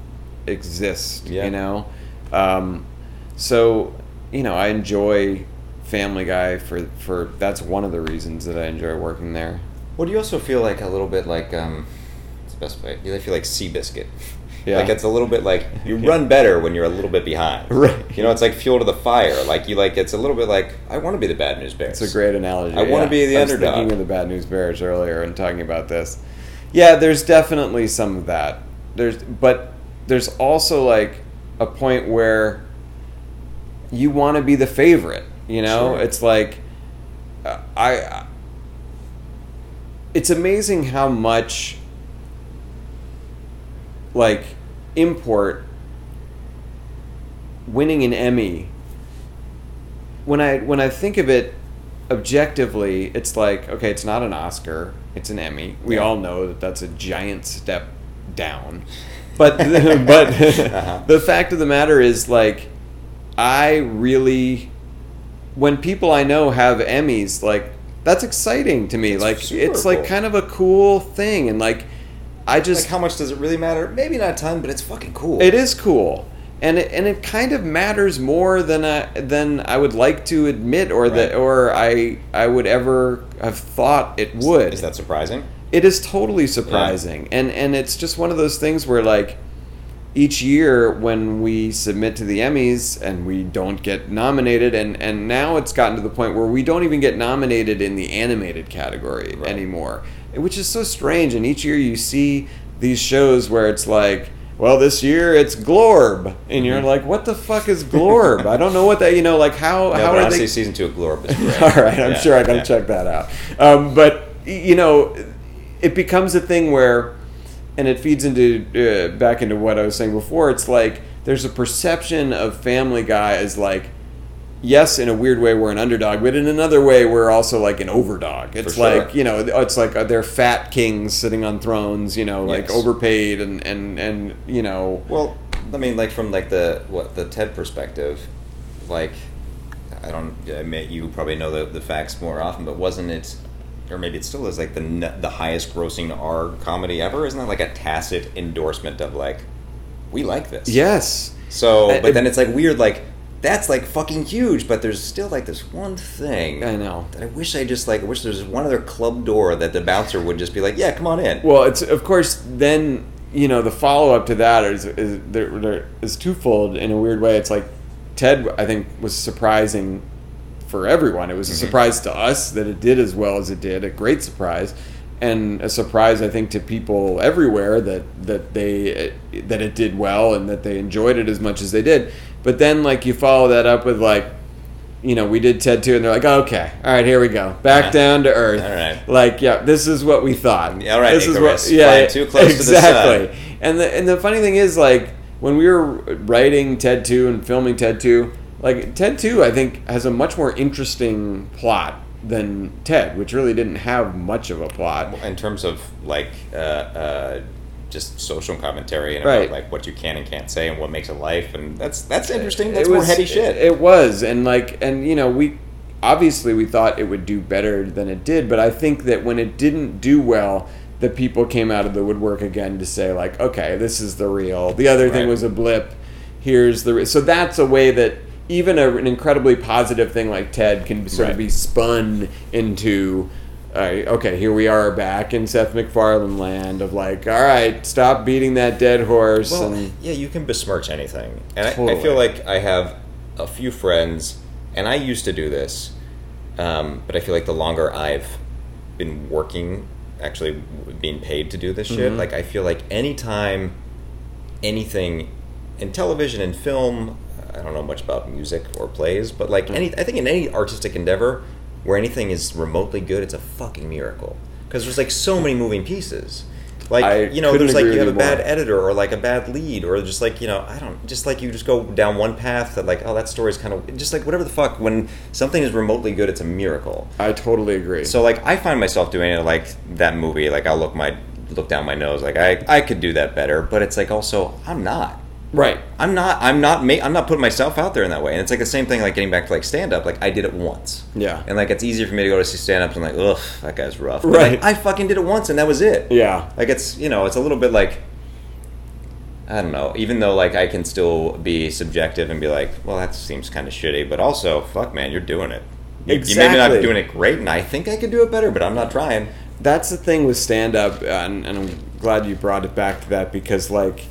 exist. 0.46 1.26
Yeah. 1.28 1.46
You 1.46 1.50
know, 1.50 1.86
um, 2.30 2.84
so 3.38 3.94
you 4.30 4.42
know 4.42 4.54
I 4.54 4.68
enjoy 4.68 5.46
Family 5.84 6.26
Guy 6.26 6.58
for 6.58 6.84
for 6.98 7.30
that's 7.38 7.62
one 7.62 7.84
of 7.84 7.92
the 7.92 8.00
reasons 8.02 8.44
that 8.44 8.58
I 8.58 8.66
enjoy 8.66 8.94
working 8.96 9.32
there. 9.32 9.60
Well, 9.96 10.04
do 10.06 10.12
you 10.12 10.18
also 10.18 10.38
feel 10.38 10.60
like 10.60 10.80
a 10.82 10.88
little 10.88 11.08
bit 11.08 11.26
like 11.26 11.54
um, 11.54 11.86
what's 12.42 12.54
the 12.54 12.60
best 12.60 12.82
way? 12.82 12.98
You 13.02 13.18
feel 13.18 13.32
like 13.32 13.44
Seabiscuit. 13.44 14.06
Yeah. 14.66 14.80
Like 14.80 14.90
it's 14.90 15.04
a 15.04 15.08
little 15.08 15.28
bit 15.28 15.44
like 15.44 15.66
you 15.86 15.96
Yeah. 15.98 16.10
run 16.10 16.28
better 16.28 16.60
when 16.60 16.74
you're 16.74 16.84
a 16.84 16.88
little 16.90 17.10
bit 17.10 17.24
behind. 17.24 17.70
Right. 17.70 18.04
You 18.16 18.22
know, 18.22 18.30
it's 18.30 18.42
like 18.42 18.52
fuel 18.52 18.78
to 18.80 18.84
the 18.84 18.92
fire. 18.92 19.42
Like 19.44 19.66
you 19.68 19.76
like 19.76 19.96
it's 19.96 20.12
a 20.12 20.18
little 20.18 20.36
bit 20.36 20.46
like 20.48 20.74
I 20.90 20.98
want 20.98 21.14
to 21.14 21.18
be 21.18 21.26
the 21.26 21.34
bad 21.34 21.58
news 21.58 21.72
bears. 21.72 22.02
It's 22.02 22.10
a 22.10 22.14
great 22.14 22.34
analogy. 22.34 22.76
I 22.76 22.82
wanna 22.82 23.08
be 23.08 23.24
the 23.24 23.38
I 23.38 23.42
was 23.44 23.52
underdog. 23.52 23.74
thinking 23.76 23.92
of 23.92 23.98
the 23.98 24.04
Bad 24.04 24.28
News 24.28 24.44
Bears 24.44 24.82
earlier 24.82 25.22
and 25.22 25.34
talking 25.36 25.62
about 25.62 25.88
this. 25.88 26.18
Yeah, 26.72 26.96
there's 26.96 27.22
definitely 27.24 27.86
some 27.88 28.16
of 28.18 28.26
that. 28.26 28.58
There's, 28.94 29.16
but 29.22 29.72
there's 30.06 30.28
also 30.36 30.84
like 30.84 31.14
a 31.60 31.66
point 31.66 32.08
where 32.08 32.62
you 33.90 34.10
want 34.10 34.36
to 34.36 34.42
be 34.42 34.54
the 34.54 34.66
favorite. 34.66 35.24
You 35.48 35.62
know, 35.62 35.94
Sure. 35.94 36.00
it's 36.02 36.22
like 36.22 36.58
uh, 37.44 37.58
I. 37.76 38.26
It's 40.14 40.30
amazing 40.30 40.84
how 40.84 41.08
much 41.08 41.76
like 44.14 44.44
import 44.96 45.64
winning 47.66 48.02
an 48.02 48.12
Emmy 48.14 48.68
when 50.24 50.40
I 50.40 50.58
when 50.58 50.80
I 50.80 50.88
think 50.88 51.16
of 51.18 51.28
it 51.30 51.54
objectively, 52.10 53.06
it's 53.14 53.36
like 53.36 53.68
okay, 53.68 53.90
it's 53.90 54.04
not 54.04 54.22
an 54.22 54.32
Oscar, 54.32 54.92
it's 55.14 55.30
an 55.30 55.38
Emmy. 55.38 55.76
We 55.84 55.94
Yeah. 55.96 56.02
all 56.02 56.16
know 56.16 56.46
that 56.48 56.60
that's 56.60 56.82
a 56.82 56.88
giant 56.88 57.46
step 57.46 57.84
down, 58.34 58.84
but 59.38 59.56
but 60.06 60.28
Uh-huh. 60.28 61.02
the 61.06 61.20
fact 61.20 61.52
of 61.52 61.58
the 61.58 61.66
matter 61.66 62.00
is 62.00 62.28
like 62.28 62.68
I 63.38 63.76
really 63.76 64.68
when 65.54 65.76
people 65.76 66.10
I 66.10 66.24
know 66.24 66.50
have 66.50 66.78
Emmys, 66.78 67.42
like 67.42 67.72
that's 68.02 68.24
exciting 68.24 68.88
to 68.88 68.98
me. 68.98 69.12
It's 69.12 69.22
like 69.22 69.52
it's 69.52 69.84
like 69.84 70.04
kind 70.04 70.26
of 70.26 70.34
a 70.34 70.42
cool 70.42 70.98
thing, 70.98 71.48
and 71.48 71.58
like 71.58 71.84
I 72.48 72.60
just 72.60 72.82
like 72.82 72.90
how 72.90 72.98
much 72.98 73.16
does 73.16 73.30
it 73.30 73.38
really 73.38 73.56
matter? 73.56 73.88
Maybe 73.88 74.18
not 74.18 74.30
a 74.30 74.34
ton, 74.34 74.60
but 74.60 74.70
it's 74.70 74.82
fucking 74.82 75.14
cool. 75.14 75.40
it 75.40 75.54
is 75.54 75.72
cool, 75.72 76.28
and 76.60 76.78
it, 76.78 76.90
and 76.90 77.06
it 77.06 77.22
kind 77.22 77.52
of 77.52 77.62
matters 77.62 78.18
more 78.18 78.60
than 78.60 78.84
I 78.84 79.06
than 79.20 79.60
I 79.66 79.76
would 79.76 79.94
like 79.94 80.24
to 80.26 80.46
admit, 80.46 80.90
or 80.90 81.08
that 81.08 81.36
or 81.36 81.72
I 81.72 82.18
I 82.34 82.48
would 82.48 82.66
ever 82.66 83.24
have 83.40 83.56
thought 83.56 84.18
it 84.18 84.34
would. 84.34 84.74
Is 84.74 84.80
that 84.80 84.96
surprising? 84.96 85.44
It 85.70 85.84
is 85.84 86.00
totally 86.00 86.48
surprising, 86.48 87.28
and 87.30 87.52
and 87.52 87.76
it's 87.76 87.96
just 87.96 88.18
one 88.18 88.32
of 88.32 88.36
those 88.36 88.58
things 88.58 88.84
where 88.84 89.02
like 89.02 89.36
each 90.14 90.42
year 90.42 90.90
when 90.90 91.42
we 91.42 91.70
submit 91.70 92.16
to 92.16 92.24
the 92.24 92.38
Emmys 92.40 93.00
and 93.00 93.26
we 93.26 93.42
don't 93.44 93.82
get 93.82 94.10
nominated, 94.10 94.74
and 94.74 95.00
and 95.02 95.28
now 95.28 95.56
it's 95.56 95.72
gotten 95.72 95.96
to 95.96 96.02
the 96.02 96.08
point 96.08 96.34
where 96.34 96.46
we 96.46 96.62
don't 96.62 96.82
even 96.84 97.00
get 97.00 97.16
nominated 97.16 97.80
in 97.82 97.94
the 97.96 98.10
animated 98.12 98.68
category 98.68 99.34
Right. 99.36 99.48
anymore, 99.48 100.02
which 100.34 100.56
is 100.58 100.66
so 100.66 100.82
strange. 100.82 101.34
And 101.34 101.44
each 101.46 101.64
year 101.64 101.76
you 101.76 101.94
see 101.96 102.48
these 102.80 102.98
shows 103.00 103.48
where 103.50 103.68
it's 103.68 103.86
like. 103.86 104.30
Well, 104.56 104.76
this 104.76 105.04
year 105.04 105.34
it's 105.36 105.54
Glorb, 105.54 106.34
and 106.50 106.66
you're 106.66 106.80
Mhm. 106.80 106.84
like, 106.84 107.06
"What 107.06 107.24
the 107.24 107.36
fuck 107.36 107.68
is 107.68 107.84
Glorb?" 107.84 108.44
I 108.44 108.56
don't 108.56 108.72
know 108.72 108.86
what 108.86 108.98
that. 108.98 109.14
You 109.14 109.22
know, 109.22 109.36
like 109.36 109.54
how 109.54 109.90
No, 109.90 109.94
how 109.94 110.12
are 110.14 110.16
honestly, 110.22 110.40
they? 110.40 110.46
season 110.48 110.72
two 110.72 110.86
of 110.86 110.96
Glorb 110.96 111.30
is 111.30 111.36
great. 111.36 111.62
All 111.76 111.84
right, 111.84 111.96
I'm 112.00 112.10
Yeah, 112.10 112.18
sure 112.18 112.34
I 112.34 112.42
gotta 112.42 112.58
yeah. 112.58 112.64
check 112.64 112.88
that 112.88 113.06
out. 113.06 113.28
Um, 113.60 113.94
but 113.94 114.30
you 114.44 114.74
know, 114.74 115.14
it 115.80 115.94
becomes 115.94 116.34
a 116.34 116.40
thing 116.40 116.72
where, 116.72 117.12
and 117.78 117.86
it 117.86 118.00
feeds 118.00 118.24
into 118.24 118.66
uh, 118.74 119.16
back 119.16 119.40
into 119.40 119.56
what 119.56 119.78
I 119.78 119.82
was 119.82 119.94
saying 119.96 120.12
before. 120.12 120.50
It's 120.50 120.68
like 120.68 121.00
there's 121.24 121.44
a 121.44 121.48
perception 121.48 122.32
of 122.32 122.60
Family 122.60 123.04
Guy 123.04 123.36
as 123.36 123.56
like, 123.56 123.90
yes, 124.60 124.98
in 124.98 125.08
a 125.08 125.14
weird 125.14 125.38
way 125.38 125.54
we're 125.54 125.70
an 125.70 125.78
underdog, 125.78 126.20
but 126.20 126.34
in 126.34 126.46
another 126.48 126.84
way 126.84 127.06
we're 127.06 127.30
also 127.30 127.60
like 127.60 127.78
an 127.78 127.86
overdog. 127.86 128.56
It's 128.56 128.74
sure. 128.74 128.98
like 128.98 129.14
you 129.14 129.22
know, 129.22 129.38
it's 129.38 129.76
like 129.76 129.94
uh, 129.94 130.02
they're 130.04 130.24
fat 130.24 130.72
kings 130.72 131.14
sitting 131.14 131.44
on 131.44 131.60
thrones. 131.60 132.16
You 132.18 132.24
know, 132.24 132.44
like 132.44 132.68
Yes. 132.68 132.72
overpaid 132.72 133.40
and 133.40 133.64
and 133.64 133.98
and 133.98 134.34
you 134.48 134.62
know. 134.62 135.02
Well, 135.08 135.38
I 135.72 135.76
mean, 135.76 135.96
like 135.96 136.10
from 136.10 136.32
like 136.32 136.50
the 136.50 136.82
what 136.88 137.14
the 137.14 137.26
TED 137.26 137.54
perspective, 137.54 138.26
like 138.88 139.12
I 140.02 140.10
don't, 140.10 140.34
I 140.50 140.64
mean, 140.64 140.90
you 140.90 141.08
probably 141.08 141.36
know 141.36 141.50
the, 141.50 141.64
the 141.64 141.80
facts 141.80 142.20
more 142.20 142.40
often, 142.42 142.64
but 142.64 142.76
wasn't 142.76 143.10
it, 143.10 143.36
or 143.90 143.98
maybe 143.98 144.18
it 144.18 144.24
still 144.24 144.46
is 144.46 144.58
like 144.58 144.74
the 144.74 144.80
the 145.20 145.30
highest 145.30 145.74
grossing 145.74 146.16
R 146.16 146.50
comedy 146.64 147.00
ever? 147.00 147.26
Isn't 147.26 147.38
that 147.38 147.46
like 147.48 147.60
a 147.60 147.72
tacit 147.72 148.30
endorsement 148.36 149.00
of 149.00 149.14
like 149.14 149.40
we 150.12 150.24
like 150.24 150.50
this? 150.50 150.68
Yes. 150.68 151.34
So, 151.48 151.88
but 151.88 152.04
it- 152.10 152.12
then 152.14 152.26
it's 152.26 152.36
like 152.36 152.48
weird, 152.54 152.78
like 152.78 153.02
that's 153.40 153.68
like 153.68 153.84
fucking 153.84 154.24
huge, 154.24 154.66
but 154.66 154.82
there's 154.82 155.00
still 155.02 155.28
like 155.28 155.46
this 155.46 155.72
one 155.72 155.96
thing. 155.96 156.64
I 156.64 156.74
know. 156.76 157.06
That 157.12 157.22
I 157.22 157.26
wish 157.26 157.54
I 157.54 157.64
just 157.64 157.86
like 157.86 158.00
I 158.02 158.04
wish 158.04 158.22
there's 158.22 158.42
one 158.42 158.66
other 158.66 158.80
club 158.80 159.24
door 159.24 159.54
that 159.56 159.72
the 159.72 159.80
bouncer 159.80 160.20
would 160.20 160.38
just 160.38 160.52
be 160.54 160.60
like, 160.60 160.76
yeah, 160.76 160.90
come 160.92 161.06
on 161.06 161.20
in. 161.20 161.40
Well, 161.42 161.62
it's 161.62 161.80
of 161.82 162.02
course 162.04 162.42
then 162.46 163.04
you 163.32 163.46
know 163.46 163.62
the 163.62 163.70
follow 163.70 164.14
up 164.14 164.26
to 164.26 164.34
that 164.36 164.64
is 164.64 164.84
is 164.84 165.20
there, 165.30 165.50
there 165.60 165.88
is 166.02 166.16
twofold 166.16 166.76
in 166.76 166.90
a 166.90 166.96
weird 166.96 167.20
way. 167.20 167.36
It's 167.36 167.50
like 167.50 167.64
Ted 168.16 168.48
I 168.58 168.66
think 168.66 168.86
was 169.00 169.14
surprising 169.16 170.02
for 170.68 170.86
everyone. 170.86 171.30
It 171.30 171.36
was 171.36 171.48
a 171.50 171.52
Mm-hmm. 171.52 171.66
surprise 171.66 172.00
to 172.00 172.14
us 172.16 172.52
that 172.52 172.66
it 172.66 172.80
did 172.80 172.98
as 172.98 173.14
well 173.14 173.38
as 173.38 173.50
it 173.50 173.60
did. 173.60 173.82
A 173.84 173.90
great 173.90 174.22
surprise, 174.22 174.74
and 175.20 175.60
a 175.60 175.68
surprise 175.68 176.22
I 176.22 176.28
think 176.28 176.50
to 176.50 176.60
people 176.60 177.20
everywhere 177.20 177.80
that 177.80 178.02
that 178.24 178.54
they 178.54 179.12
that 179.46 179.60
it 179.60 179.74
did 179.74 179.98
well 179.98 180.34
and 180.34 180.48
that 180.48 180.62
they 180.62 180.78
enjoyed 180.78 181.16
it 181.18 181.28
as 181.28 181.40
much 181.40 181.60
as 181.60 181.72
they 181.72 181.82
did. 181.82 182.12
But 182.44 182.58
then 182.58 182.82
like 182.84 183.04
you 183.06 183.14
follow 183.14 183.48
that 183.48 183.66
up 183.66 183.84
with 183.84 184.00
like. 184.00 184.26
You 185.00 185.14
know, 185.14 185.28
we 185.28 185.38
did 185.38 185.60
Ted 185.60 185.84
2, 185.84 185.94
and 185.94 186.04
they're 186.04 186.10
like, 186.10 186.24
okay, 186.24 186.72
all 186.84 186.92
right, 186.92 187.06
here 187.06 187.20
we 187.20 187.28
go. 187.28 187.54
Back 187.62 187.84
Yeah. 187.84 187.90
down 187.92 188.22
to 188.24 188.34
earth. 188.34 188.60
All 188.60 188.68
right. 188.68 189.00
Like, 189.08 189.40
yeah, 189.40 189.58
this 189.62 189.86
is 189.86 190.04
what 190.04 190.24
we 190.24 190.34
thought. 190.34 190.82
Yeah, 190.82 190.96
all 190.96 191.00
right, 191.00 191.14
this 191.14 191.28
Icarus, 191.28 191.70
flying 191.72 192.10
too 192.10 192.26
close 192.26 192.50
to 192.50 192.58
the 192.58 192.64
sun. 192.64 192.74
exactly. 192.74 193.38
And 193.60 193.78
the 193.78 193.94
and 193.96 194.08
the 194.08 194.16
funny 194.16 194.40
thing 194.40 194.56
is, 194.56 194.76
like, 194.76 195.10
when 195.38 195.56
we 195.56 195.68
were 195.68 195.84
writing 195.84 196.78
Ted 196.78 197.04
Two 197.04 197.28
and 197.28 197.46
filming 197.46 197.76
Ted 197.76 198.00
Two, 198.00 198.32
like 198.60 198.94
Ted 198.94 199.18
Two, 199.18 199.42
I 199.44 199.50
think 199.50 199.86
has 199.88 200.04
a 200.06 200.10
much 200.10 200.36
more 200.36 200.52
interesting 200.56 201.48
plot 201.56 202.02
than 202.24 202.72
Ted, 202.84 203.16
which 203.16 203.32
really 203.32 203.54
didn't 203.54 203.76
have 203.76 204.16
much 204.16 204.50
of 204.50 204.60
a 204.60 204.68
plot. 204.68 205.14
in 205.22 205.36
terms 205.36 205.64
of 205.64 205.80
like 206.04 206.28
uh, 206.52 206.56
uh, 206.56 207.40
just 207.90 208.18
social 208.20 208.56
commentary 208.56 209.16
and 209.16 209.24
Right. 209.24 209.48
about 209.48 209.50
like 209.52 209.72
what 209.72 209.86
you 209.86 209.92
can 209.92 210.16
and 210.16 210.26
can't 210.26 210.50
say 210.50 210.68
and 210.68 210.78
what 210.78 210.90
makes 210.90 211.08
a 211.08 211.14
life 211.14 211.54
and 211.54 211.78
that's 211.78 212.02
that's 212.02 212.28
interesting 212.28 212.68
It 212.68 212.74
that's 212.74 212.88
more 212.88 212.98
was- 212.98 213.06
heady 213.08 213.24
shit 213.24 213.56
It 213.56 213.78
was, 213.78 214.22
and 214.22 214.44
like, 214.44 214.78
and 214.82 215.06
you 215.06 215.14
know, 215.14 215.30
we 215.30 215.58
obviously 216.02 216.52
we 216.54 216.66
thought 216.66 216.98
it 216.98 217.04
would 217.04 217.24
do 217.26 217.40
better 217.40 217.88
than 217.88 218.08
it 218.08 218.24
did, 218.24 218.48
but 218.48 218.58
I 218.58 218.70
think 218.70 219.04
that 219.04 219.24
when 219.24 219.38
it 219.38 219.56
didn't 219.56 220.00
do 220.00 220.20
well, 220.20 220.68
the 221.00 221.08
people 221.08 221.46
came 221.46 221.70
out 221.70 221.86
of 221.86 221.94
the 221.94 222.04
woodwork 222.04 222.42
again 222.42 222.78
to 222.80 222.84
say 222.86 223.12
like, 223.12 223.38
okay, 223.40 223.76
this 223.76 224.00
is 224.00 224.16
the 224.16 224.26
real. 224.28 224.74
The 224.74 224.88
other 224.88 225.08
thing 225.10 225.28
was 225.28 225.42
a 225.44 225.48
blip. 225.48 225.94
Here's 226.40 226.82
the 226.82 226.94
re-. 226.94 227.04
so 227.04 227.20
that's 227.20 227.58
a 227.58 227.66
way 227.66 227.90
that 227.92 228.14
even 228.48 228.78
a, 228.78 228.96
an 228.96 229.06
incredibly 229.06 229.56
positive 229.56 230.12
thing 230.12 230.30
like 230.30 230.52
Ted 230.52 230.86
can 230.86 231.08
sort 231.08 231.26
Right. 231.26 231.32
of 231.32 231.38
be 231.38 231.48
spun 231.50 232.28
into. 232.52 233.28
Uh, 233.74 234.02
okay, 234.06 234.38
here 234.38 234.52
we 234.52 234.66
are 234.66 234.90
back 234.90 235.34
in 235.34 235.46
Seth 235.46 235.74
MacFarlane 235.74 236.38
land 236.38 236.80
of 236.80 236.94
like, 236.94 237.26
all 237.26 237.40
right, 237.42 237.84
stop 237.86 238.24
beating 238.24 238.54
that 238.54 238.78
dead 238.78 239.02
horse. 239.02 239.50
well 239.52 239.72
and 239.74 239.92
yeah 240.00 240.12
you 240.12 240.28
can 240.28 240.46
besmirch 240.46 240.88
anything 240.88 241.40
and 241.54 241.66
I, 241.66 241.70
I 241.92 242.00
feel 242.02 242.14
like 242.16 242.44
i 242.46 242.58
have 242.60 242.96
a 243.38 243.46
few 243.46 243.70
friends 243.70 244.38
and 244.74 244.88
i 244.88 244.94
used 244.94 245.24
to 245.26 245.32
do 245.34 245.50
this 245.50 245.92
um, 246.58 247.02
but 247.06 247.14
i 247.14 247.20
feel 247.20 247.34
like 247.34 247.44
the 247.44 247.52
longer 247.54 247.92
i've 247.94 248.38
been 248.96 249.28
working 249.28 249.86
actually 250.20 250.60
being 251.00 251.20
paid 251.20 251.50
to 251.50 251.58
do 251.58 251.72
this 251.74 251.86
shit 251.88 252.10
Mhm. 252.12 252.16
like 252.16 252.32
i 252.32 252.42
feel 252.42 252.62
like 252.64 252.80
anytime 252.90 253.72
anything 254.62 255.30
in 255.78 255.92
television 255.92 256.40
and 256.40 256.56
film 256.56 257.16
i 257.54 257.62
don't 257.62 257.74
know 257.74 257.82
much 257.82 258.02
about 258.02 258.30
music 258.30 258.64
or 258.78 258.88
plays 258.88 259.32
but 259.32 259.50
like 259.50 259.70
any 259.70 259.94
i 259.98 260.04
think 260.04 260.18
in 260.18 260.26
any 260.26 260.48
artistic 260.50 260.94
endeavor 260.94 261.42
where 261.84 261.96
anything 261.96 262.30
is 262.30 262.54
remotely 262.54 263.00
good 263.00 263.22
it's 263.22 263.34
a 263.34 263.38
fucking 263.38 263.88
miracle 263.88 264.36
because 264.66 264.84
there's 264.84 264.98
like 264.98 265.10
so 265.10 265.40
many 265.40 265.54
moving 265.54 265.84
pieces 265.84 266.44
like 266.90 267.04
I 267.04 267.24
you 267.24 267.42
know 267.42 267.56
there's 267.56 267.74
like 267.74 267.84
you 267.84 267.98
have 267.98 268.08
a 268.08 268.12
you 268.12 268.16
bad 268.16 268.38
more. 268.38 268.46
editor 268.46 268.80
or 268.80 268.94
like 268.94 269.12
a 269.12 269.16
bad 269.16 269.48
lead 269.48 269.84
or 269.84 270.00
just 270.00 270.22
like 270.22 270.40
you 270.40 270.46
know 270.46 270.64
i 270.68 270.78
don't 270.78 271.06
just 271.06 271.26
like 271.26 271.42
you 271.42 271.52
just 271.52 271.66
go 271.66 271.84
down 271.84 272.16
one 272.16 272.34
path 272.34 272.76
that 272.76 272.86
like 272.86 273.02
oh 273.04 273.14
that 273.14 273.28
story's 273.28 273.58
kind 273.58 273.74
of 273.74 273.96
just 273.98 274.12
like 274.12 274.24
whatever 274.24 274.42
the 274.42 274.50
fuck 274.50 274.80
when 274.80 275.06
something 275.32 275.62
is 275.62 275.72
remotely 275.72 276.14
good 276.14 276.30
it's 276.30 276.40
a 276.40 276.44
miracle 276.44 277.06
I 277.18 277.32
totally 277.32 277.74
agree. 277.76 278.04
so 278.04 278.22
like 278.22 278.44
I 278.46 278.56
find 278.56 278.80
myself 278.80 279.10
doing 279.10 279.32
it 279.32 279.44
like 279.44 279.66
that 279.96 280.16
movie. 280.16 280.48
Like 280.48 280.66
I'll 280.66 280.78
look 280.78 280.94
my 280.94 281.16
look 281.50 281.68
down 281.68 281.84
my 281.84 281.94
nose. 281.94 282.22
Like 282.22 282.36
I 282.36 282.64
I 282.68 282.80
could 282.80 283.00
do 283.00 283.12
that 283.14 283.34
better, 283.34 283.62
but 283.62 283.82
it's 283.82 283.96
like 283.96 284.10
also 284.10 284.58
I'm 284.66 284.82
not. 284.84 285.18
Right. 285.52 285.78
I'm 285.98 286.14
not. 286.14 286.42
I'm 286.42 286.60
not. 286.60 286.84
Ma- 286.84 287.00
I'm 287.02 287.12
not 287.12 287.26
putting 287.26 287.40
myself 287.40 287.78
out 287.78 287.94
there 287.94 288.02
in 288.04 288.10
that 288.10 288.22
way. 288.22 288.32
And 288.32 288.40
it's 288.40 288.50
like 288.50 288.60
the 288.60 288.66
same 288.66 288.86
thing. 288.86 289.00
Like 289.00 289.14
getting 289.14 289.30
back 289.30 289.46
to 289.46 289.52
like 289.52 289.64
stand 289.64 289.92
up. 289.92 290.04
Like 290.04 290.22
I 290.22 290.30
did 290.30 290.44
it 290.44 290.52
once. 290.54 291.04
Yeah. 291.14 291.42
And 291.46 291.56
like 291.56 291.70
it's 291.70 291.82
easier 291.84 292.06
for 292.06 292.14
me 292.14 292.22
to 292.24 292.28
go 292.28 292.38
to 292.38 292.44
see 292.44 292.56
stand 292.58 292.84
ups 292.84 292.94
and 292.96 293.04
like 293.04 293.14
ugh 293.16 293.38
that 293.62 293.76
guy's 293.76 293.98
rough. 293.98 294.22
But, 294.22 294.28
Right. 294.28 294.52
like, 294.52 294.64
I 294.64 294.74
fucking 294.74 295.08
did 295.08 295.16
it 295.16 295.24
once 295.24 295.48
and 295.50 295.58
that 295.58 295.66
was 295.66 295.80
it. 295.80 296.10
Yeah. 296.12 296.50
Like 296.56 296.68
it's 296.68 296.96
you 296.98 297.08
know 297.08 297.26
it's 297.26 297.36
a 297.36 297.40
little 297.40 297.58
bit 297.58 297.72
like. 297.72 297.98
I 299.48 299.62
don't 299.62 299.72
know. 299.72 299.94
Even 299.96 300.20
though 300.20 300.34
like 300.34 300.54
I 300.54 300.66
can 300.66 300.84
still 300.84 301.32
be 301.38 301.70
subjective 301.70 302.28
and 302.28 302.38
be 302.40 302.48
like, 302.48 302.70
well, 302.84 302.98
that 302.98 303.14
seems 303.14 303.48
kind 303.48 303.66
of 303.66 303.72
shitty, 303.72 304.08
but 304.08 304.20
also, 304.20 304.60
fuck, 304.60 304.92
man, 304.92 305.10
you're 305.10 305.22
doing 305.22 305.50
it. 305.50 305.62
You, 306.04 306.14
you 306.16 306.20
maybe 306.36 306.56
not 306.58 306.70
Exactly. 306.70 306.82
doing 306.82 306.96
it 306.98 307.08
great, 307.08 307.38
and 307.38 307.48
I 307.48 307.62
think 307.62 307.88
I 307.88 307.96
could 307.96 308.10
do 308.10 308.22
it 308.22 308.30
better, 308.30 308.50
but 308.50 308.62
I'm 308.62 308.74
not 308.74 308.90
trying. 308.90 309.28
That's 309.60 309.88
the 309.90 309.96
thing 309.96 310.24
with 310.26 310.36
stand 310.36 310.76
up, 310.76 311.02
and, 311.02 311.46
and 311.46 311.58
I'm 311.58 311.78
glad 311.98 312.26
you 312.26 312.34
brought 312.34 312.64
it 312.66 312.74
back 312.74 313.00
to 313.02 313.08
that 313.08 313.32
because, 313.32 313.70
like, 313.70 314.04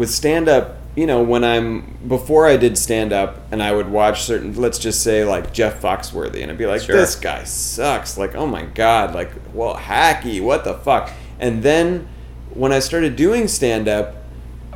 with 0.00 0.10
stand 0.10 0.48
up, 0.48 0.76
you 0.96 1.06
know, 1.06 1.22
when 1.22 1.44
I'm 1.44 1.98
before 2.08 2.46
I 2.46 2.56
did 2.56 2.78
stand 2.78 3.12
up 3.12 3.36
and 3.52 3.62
I 3.62 3.70
would 3.72 3.88
watch 3.90 4.22
certain, 4.22 4.54
let's 4.56 4.78
just 4.78 5.02
say, 5.02 5.24
like 5.24 5.52
Jeff 5.52 5.80
Foxworthy, 5.82 6.40
and 6.42 6.50
I'd 6.50 6.56
be 6.58 6.66
like, 6.66 6.80
Sure. 6.82 6.96
this 6.96 7.14
guy 7.16 7.44
sucks. 7.44 8.16
Like, 8.18 8.34
oh 8.34 8.46
my 8.46 8.62
God, 8.64 9.14
like, 9.14 9.30
well, 9.52 9.76
hacky, 9.76 10.42
what 10.42 10.64
the 10.64 10.74
fuck? 10.74 11.10
And 11.38 11.62
then 11.62 12.08
when 12.54 12.72
I 12.72 12.78
started 12.80 13.14
doing 13.16 13.46
stand 13.46 13.88
up, 13.88 14.16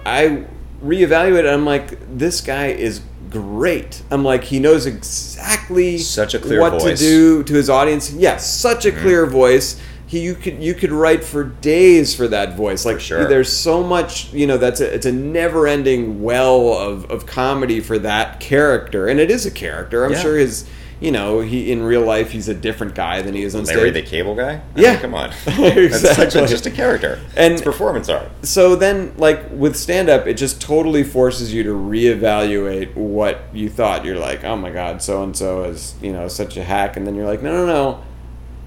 I 0.07 0.45
reevaluated. 0.85 1.51
I'm 1.53 1.65
like, 1.65 1.99
this 2.17 2.41
guy 2.43 2.67
is 2.69 3.01
great. 3.31 4.03
I'm 4.11 4.23
like, 4.25 4.45
he 4.45 4.61
knows 4.61 4.87
exactly 4.87 5.99
Such 5.99 6.35
a 6.35 6.39
clear 6.39 6.61
what 6.61 6.81
voice. 6.81 6.99
to 7.01 7.05
do 7.05 7.43
to 7.45 7.55
his 7.55 7.69
audience. 7.71 8.13
Yes, 8.13 8.49
such 8.49 8.85
a 8.87 8.91
Mm-hmm. 8.93 9.01
clear 9.03 9.27
voice. 9.27 9.81
He, 10.07 10.21
you 10.21 10.35
could 10.35 10.63
you 10.63 10.75
could 10.75 10.93
write 10.93 11.25
for 11.25 11.45
days 11.45 12.15
for 12.15 12.29
that 12.29 12.57
voice. 12.57 12.85
Like 12.85 13.01
sure. 13.01 13.27
there's 13.27 13.51
so 13.53 13.83
much, 13.83 14.33
you 14.33 14.47
know, 14.47 14.59
that's 14.59 14.81
a, 14.81 14.95
it's 14.95 15.07
a 15.07 15.13
never-ending 15.13 16.23
well 16.23 16.75
of, 16.75 17.11
of 17.11 17.27
comedy 17.27 17.81
for 17.81 17.99
that 18.01 18.39
character, 18.41 19.09
and 19.09 19.19
it 19.21 19.31
is 19.31 19.47
a 19.47 19.51
character. 19.51 20.05
I'm 20.05 20.13
Yeah. 20.13 20.21
sure 20.21 20.37
his, 20.37 20.67
you 21.01 21.11
know, 21.11 21.41
he 21.41 21.73
in 21.73 21.83
real 21.83 22.03
life 22.03 22.31
he's 22.33 22.49
a 22.49 22.55
different 22.55 22.95
guy 22.95 23.23
than 23.23 23.35
he 23.35 23.43
is 23.43 23.55
on 23.55 23.65
Larry 23.65 23.91
stage. 23.91 23.95
the 24.05 24.11
Cable 24.11 24.35
Guy? 24.35 24.61
I 24.77 24.81
Yeah. 24.81 24.93
mean, 24.93 25.01
come 25.01 25.15
on. 25.15 25.31
That's 25.47 26.01
such 26.17 26.35
a, 26.37 26.47
just 26.47 26.67
a 26.67 26.71
character. 26.71 27.19
And- 27.37 27.55
it's 27.55 27.63
performance 27.63 28.09
art. 28.09 28.31
so 28.43 28.77
then 28.77 29.15
like 29.17 29.43
with 29.51 29.75
stand 29.77 30.09
up 30.09 30.27
it 30.27 30.35
just 30.35 30.61
totally 30.61 31.03
forces 31.03 31.53
you 31.53 31.63
to 31.63 31.71
reevaluate 31.71 32.95
what 32.95 33.41
you 33.53 33.69
thought 33.69 34.05
you're 34.05 34.19
like 34.19 34.45
oh 34.45 34.57
my 34.57 34.71
god 34.71 35.03
so 35.03 35.23
and 35.23 35.37
so 35.37 35.65
is 35.65 35.95
you 36.03 36.13
know 36.13 36.29
such 36.29 36.57
a 36.57 36.65
hack 36.65 36.97
and 36.97 37.07
then 37.07 37.15
you're 37.15 37.27
like 37.27 37.43
no 37.43 37.51
no 37.53 37.67
no 37.67 38.03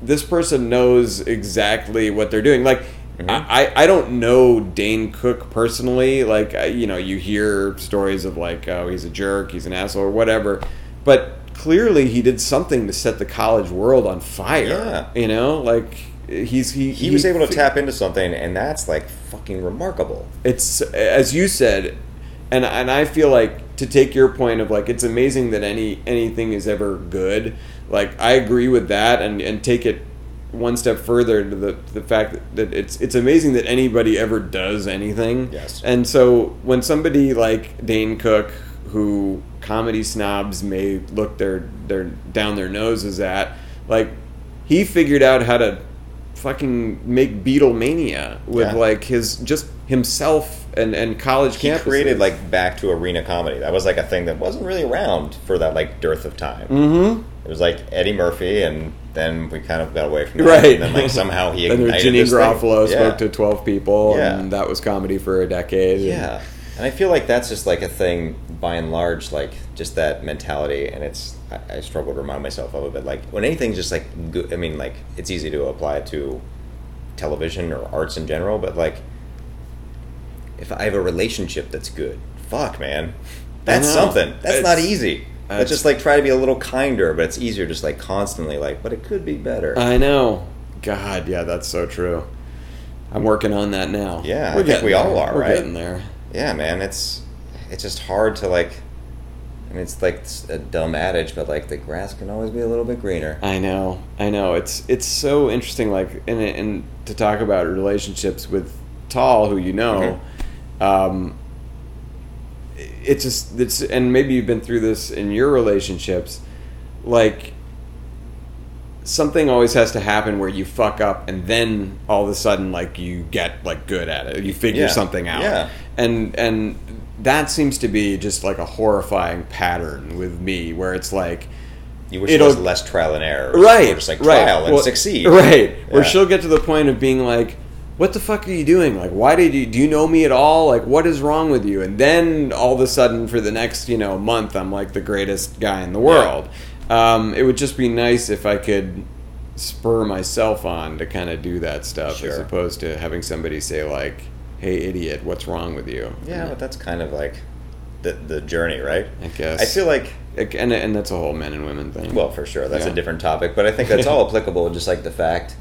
this 0.02 0.24
person 0.24 0.70
knows 0.70 1.22
exactly 1.22 2.10
what 2.10 2.32
they're 2.32 2.42
doing 2.42 2.64
like 2.64 2.82
mm-hmm. 3.18 3.30
I, 3.30 3.74
I 3.76 3.88
don't 3.88 4.20
know 4.20 4.60
Dane 4.60 5.12
Cook 5.12 5.50
personally. 5.50 6.24
Like, 6.24 6.54
I, 6.54 6.66
you 6.66 6.86
know, 6.86 6.98
you 6.98 7.18
hear 7.18 7.76
stories 7.80 8.26
of 8.26 8.38
like, 8.38 8.68
oh, 8.68 8.90
he's 8.90 9.06
a 9.06 9.10
jerk, 9.10 9.52
he's 9.52 9.66
an 9.66 9.74
asshole, 9.74 10.04
or 10.04 10.12
whatever. 10.12 10.62
But 11.04 11.40
clearly, 11.56 12.08
he 12.08 12.22
did 12.22 12.40
something 12.40 12.86
to 12.86 12.94
set 12.94 13.18
the 13.18 13.26
college 13.26 13.72
world 13.72 14.06
on 14.06 14.20
fire. 14.20 14.68
Yeah. 14.68 15.10
You 15.16 15.28
know, 15.28 15.60
like 15.62 15.96
he's 16.28 16.72
he 16.72 16.92
He 16.92 17.10
was 17.10 17.26
able 17.26 17.46
to 17.46 17.52
tap 17.52 17.76
into 17.76 17.92
something, 17.92 18.34
and 18.34 18.56
that's 18.56 18.88
like 18.88 19.10
fucking 19.10 19.64
remarkable. 19.64 20.28
it's 20.44 20.82
as 20.82 21.34
you 21.34 21.48
said 21.48 21.98
and 22.52 22.66
and 22.66 22.90
I 22.90 23.06
feel 23.06 23.30
like 23.30 23.76
to 23.78 23.86
take 23.86 24.16
your 24.16 24.30
point 24.30 24.62
of 24.62 24.72
like 24.72 24.90
it's 24.90 25.04
amazing 25.04 25.52
that 25.52 25.64
any 25.64 26.02
anything 26.06 26.54
is 26.54 26.68
ever 26.68 26.98
good 26.98 27.56
like 27.90 28.20
I 28.20 28.32
agree 28.34 28.68
with 28.68 28.88
that 28.90 29.22
and 29.22 29.42
and 29.42 29.64
take 29.64 29.86
it 29.86 30.02
one 30.52 30.78
step 30.78 30.98
further 30.98 31.44
to 31.48 31.56
the 31.56 31.74
the 31.94 32.02
fact 32.02 32.34
that, 32.34 32.56
that 32.56 32.74
it's 32.74 33.00
it's 33.02 33.16
amazing 33.16 33.54
that 33.54 33.66
anybody 33.66 34.18
ever 34.18 34.40
does 34.40 34.88
anything 34.88 35.50
Yes. 35.52 35.82
and 35.84 36.08
so 36.08 36.56
when 36.64 36.82
somebody 36.82 37.34
like 37.34 37.86
Dane 37.86 38.18
Cook 38.18 38.52
who 38.90 39.42
comedy 39.62 40.04
snobs 40.04 40.64
may 40.64 41.00
look 41.12 41.38
their 41.38 41.70
their 41.88 42.06
down 42.32 42.56
their 42.56 42.70
noses 42.70 43.20
at 43.20 43.58
like 43.90 44.10
he 44.66 44.84
figured 44.86 45.22
out 45.22 45.44
how 45.44 45.58
to 45.58 45.80
fucking 46.36 47.00
make 47.04 47.44
Beatlemania 47.44 48.40
with 48.48 48.68
Yeah. 48.68 48.74
like 48.76 49.04
his 49.04 49.38
just 49.38 49.66
himself 49.88 50.66
and 50.78 50.96
and 50.96 51.20
college 51.20 51.56
He 51.58 51.68
campuses. 51.70 51.82
created 51.82 52.20
like 52.20 52.50
back 52.52 52.78
to 52.80 52.90
arena 52.92 53.24
comedy. 53.24 53.60
That 53.60 53.74
was 53.74 53.86
like 53.86 53.98
a 53.98 54.04
thing 54.04 54.26
that 54.26 54.38
wasn't 54.40 54.66
really 54.66 54.84
around 54.84 55.36
for 55.46 55.58
that 55.58 55.74
like 55.74 56.00
dearth 56.02 56.26
of 56.26 56.38
time. 56.38 56.68
Mm-hmm. 56.68 57.24
It 57.46 57.50
was 57.50 57.60
like 57.62 57.80
Eddie 57.92 58.14
Murphy, 58.14 58.62
and 58.64 58.94
then 59.14 59.50
we 59.50 59.60
kind 59.62 59.82
of 59.82 59.94
got 59.94 60.06
away 60.08 60.26
from 60.26 60.40
that. 60.40 60.48
Right. 60.48 60.74
And 60.76 60.84
then 60.84 60.94
like 60.94 61.10
somehow 61.10 61.52
he 61.52 61.68
and 61.70 61.82
ignited 61.82 62.14
then 62.14 62.26
Janeane. 62.26 62.60
Garofalo 62.60 62.88
Yeah. 62.90 62.96
spoke 62.96 63.18
to 63.20 63.30
twelve 63.30 63.66
people, 63.66 64.16
Yeah. 64.18 64.38
and 64.40 64.52
that 64.52 64.68
was 64.70 64.80
comedy 64.82 65.18
for 65.18 65.42
a 65.42 65.48
decade. 65.48 66.02
Yeah, 66.02 66.42
and 66.78 66.86
I 66.86 66.92
feel 66.92 67.10
like 67.10 67.26
that's 67.28 67.50
just 67.50 67.66
like 67.66 67.82
a 67.82 67.88
thing 67.88 68.36
by 68.60 68.76
and 68.76 68.92
large, 68.92 69.32
like 69.32 69.52
just 69.76 69.96
that 69.96 70.24
mentality, 70.24 70.88
and 70.90 71.04
it's 71.04 71.36
I, 71.52 71.78
I 71.78 71.80
struggle 71.82 72.14
to 72.14 72.20
remind 72.20 72.44
myself 72.44 72.74
of 72.74 72.84
it. 72.86 72.94
But 72.94 73.06
like 73.06 73.24
when 73.30 73.44
anything's 73.46 73.76
just 73.78 73.92
like 73.92 74.06
good, 74.32 74.52
I 74.52 74.58
mean, 74.58 74.78
like 74.78 74.96
it's 75.16 75.32
easy 75.32 75.50
to 75.52 75.66
apply 75.68 75.98
it 75.98 76.06
to 76.08 76.42
television 77.16 77.72
or 77.72 77.86
arts 77.94 78.18
in 78.18 78.28
general, 78.28 78.60
but 78.60 78.76
like 78.76 78.98
if 80.58 80.72
I 80.72 80.84
have 80.84 80.94
a 80.94 81.02
relationship 81.02 81.70
that's 81.72 81.90
good, 81.90 82.20
fuck, 82.50 82.80
man, 82.80 83.14
that's 83.66 83.88
something. 83.88 84.34
That's 84.42 84.64
not 84.64 84.78
It's- 84.78 84.86
easy. 84.92 85.14
it's- 85.16 85.28
Let's 85.50 85.70
just 85.70 85.86
like 85.86 86.00
try 86.00 86.18
to 86.18 86.24
be 86.24 86.30
a 86.30 86.36
little 86.36 86.56
kinder, 86.58 87.14
but 87.14 87.26
it's 87.26 87.38
easier 87.38 87.66
just 87.66 87.84
like 87.84 87.98
constantly 87.98 88.58
like, 88.58 88.82
but 88.84 88.92
it 88.94 89.04
could 89.04 89.24
be 89.26 89.36
better. 89.36 89.78
I 89.78 89.98
know. 89.98 90.44
God, 90.82 91.28
yeah, 91.28 91.44
that's 91.44 91.68
so 91.68 91.86
true. 91.86 92.24
I'm 93.12 93.24
working 93.24 93.54
on 93.54 93.72
that 93.72 93.90
now. 93.90 94.22
Yeah, 94.26 94.52
I 94.52 94.56
We're 94.56 94.64
think 94.64 94.68
getting 94.68 94.86
we 94.86 94.94
all 94.94 95.16
there. 95.16 95.28
are, 95.28 95.34
We're 95.36 95.42
right? 95.42 95.56
getting 95.56 95.74
there. 95.74 96.02
yeah 96.34 96.52
man 96.54 96.82
it's 96.82 97.22
it's 97.72 97.82
just 97.82 98.00
hard 98.00 98.36
to 98.38 98.48
like 98.50 98.72
I 99.70 99.74
mean, 99.74 99.82
it's 99.84 100.02
like 100.02 100.24
a 100.50 100.58
dumb 100.58 100.94
adage, 100.96 101.36
but 101.36 101.48
like 101.50 101.68
the 101.68 101.76
grass 101.78 102.14
can 102.14 102.30
always 102.30 102.50
be 102.52 102.60
a 102.62 102.68
little 102.68 102.86
bit 102.86 103.02
greener. 103.02 103.38
I 103.42 103.60
know, 103.60 104.02
I 104.20 104.30
know. 104.30 104.54
It's 104.54 104.84
it's 104.88 105.06
so 105.06 105.50
interesting. 105.50 105.92
Like, 105.92 106.24
and 106.28 106.40
and 106.42 106.84
to 107.06 107.14
talk 107.14 107.42
about 107.42 107.68
relationships 107.68 108.50
with 108.50 108.74
Tall, 109.10 109.50
who 109.50 109.58
you 109.58 109.74
know, 109.74 110.00
Mm-hmm. 110.00 110.37
Um, 110.82 111.38
it's 112.78 113.24
just 113.24 113.60
it's 113.60 113.82
and 113.82 114.12
maybe 114.14 114.34
you've 114.34 114.46
been 114.46 114.62
through 114.62 114.82
this 114.82 115.12
in 115.12 115.32
your 115.32 115.52
relationships, 115.52 116.42
like. 117.04 117.54
Something 119.04 119.50
always 119.50 119.74
has 119.74 119.94
to 119.94 120.02
happen 120.02 120.38
where 120.38 120.50
you 120.50 120.66
fuck 120.66 121.00
up, 121.00 121.30
and 121.30 121.48
then 121.48 121.98
all 122.10 122.24
of 122.26 122.30
a 122.30 122.36
sudden, 122.36 122.74
like 122.74 123.00
you 123.00 123.24
get 123.32 123.64
like 123.64 123.88
good 123.88 124.10
at 124.10 124.28
it. 124.28 124.44
You 124.44 124.54
figure 124.54 124.82
Yeah. 124.82 124.88
something 124.90 125.30
out, 125.30 125.44
Yeah. 125.44 125.70
and 125.96 126.38
and 126.38 126.76
that 127.24 127.50
seems 127.50 127.78
to 127.78 127.88
be 127.88 128.18
just 128.18 128.44
like 128.44 128.58
a 128.58 128.66
horrifying 128.66 129.44
pattern 129.44 130.18
with 130.18 130.42
me, 130.42 130.74
where 130.74 130.94
it's 130.94 131.14
like, 131.14 131.48
You 132.12 132.20
wish 132.20 132.32
there 132.32 132.44
was 132.44 132.58
less 132.58 132.84
trial 132.86 133.16
and 133.16 133.24
error, 133.24 133.54
right 133.58 133.92
Or 133.92 133.96
just 133.96 134.10
like 134.10 134.20
right. 134.20 134.40
and 134.46 134.74
Well, 134.74 134.84
succeed, 134.84 135.26
right 135.26 135.78
where 135.90 136.04
she'll 136.04 136.26
get 136.26 136.42
to 136.42 136.50
the 136.50 136.60
point 136.60 136.90
of 136.90 137.00
being 137.00 137.20
like 137.26 137.56
what 137.98 138.14
the 138.14 138.20
fuck 138.20 138.48
are 138.48 138.52
you 138.52 138.64
doing? 138.66 138.96
Like 138.98 139.12
why 139.12 139.36
did 139.36 139.54
you 139.54 139.66
do 139.66 139.80
you 139.80 139.88
know 139.88 140.08
me 140.08 140.24
at 140.26 140.32
all? 140.32 140.68
Like 140.68 140.86
what 140.86 141.06
is 141.08 141.22
wrong 141.22 141.50
with 141.50 141.66
you? 141.66 141.82
And 141.82 141.98
then 141.98 142.54
all 142.54 142.74
of 142.76 142.80
a 142.82 142.88
sudden 142.88 143.28
for 143.28 143.42
the 143.42 143.52
next 143.52 143.90
you 143.90 143.98
know 143.98 144.18
month 144.18 144.56
i'm 144.56 144.72
like 144.72 144.94
the 144.94 145.02
greatest 145.02 145.60
guy 145.60 145.82
in 145.82 145.94
the 145.94 146.00
world. 146.00 146.48
Um, 146.90 147.34
it 147.34 147.44
would 147.44 147.58
just 147.58 147.76
be 147.76 147.90
nice 147.90 148.30
if 148.30 148.46
i 148.46 148.56
could 148.58 149.04
spur 149.56 150.06
myself 150.06 150.66
on 150.66 150.98
to 151.00 151.06
kind 151.06 151.30
of 151.30 151.42
do 151.42 151.60
that 151.60 151.84
stuff 151.86 152.24
as 152.24 152.38
opposed 152.38 152.80
to 152.82 152.98
having 152.98 153.22
somebody 153.24 153.60
say 153.60 153.84
like 153.84 154.22
hey 154.60 154.78
idiot 154.84 155.24
what's 155.24 155.48
wrong 155.48 155.76
with 155.76 155.88
you? 155.90 156.16
Yeah, 156.26 156.48
but 156.50 156.60
that's 156.60 156.78
kind 156.78 157.02
of 157.02 157.12
like 157.12 157.42
the 158.04 158.14
the 158.14 158.42
journey, 158.42 158.80
right? 158.80 159.08
i 159.24 159.28
guess. 159.28 159.60
I 159.62 159.66
feel 159.66 159.88
like 159.88 160.14
Like, 160.38 160.54
and, 160.54 160.72
and 160.72 160.96
that's 160.96 161.10
a 161.10 161.18
whole 161.18 161.34
men 161.34 161.54
and 161.54 161.66
women 161.66 161.92
thing. 161.92 162.14
Well, 162.14 162.30
for 162.32 162.46
sure, 162.46 162.68
that's 162.70 162.86
Yeah. 162.86 162.92
a 162.92 162.96
different 162.96 163.20
topic, 163.20 163.56
but 163.56 163.66
I 163.66 163.72
think 163.72 163.90
that's 163.90 164.06
all 164.12 164.28
applicable. 164.28 164.70
Just 164.70 164.88
like 164.88 165.02
the 165.04 165.10
fact 165.12 165.56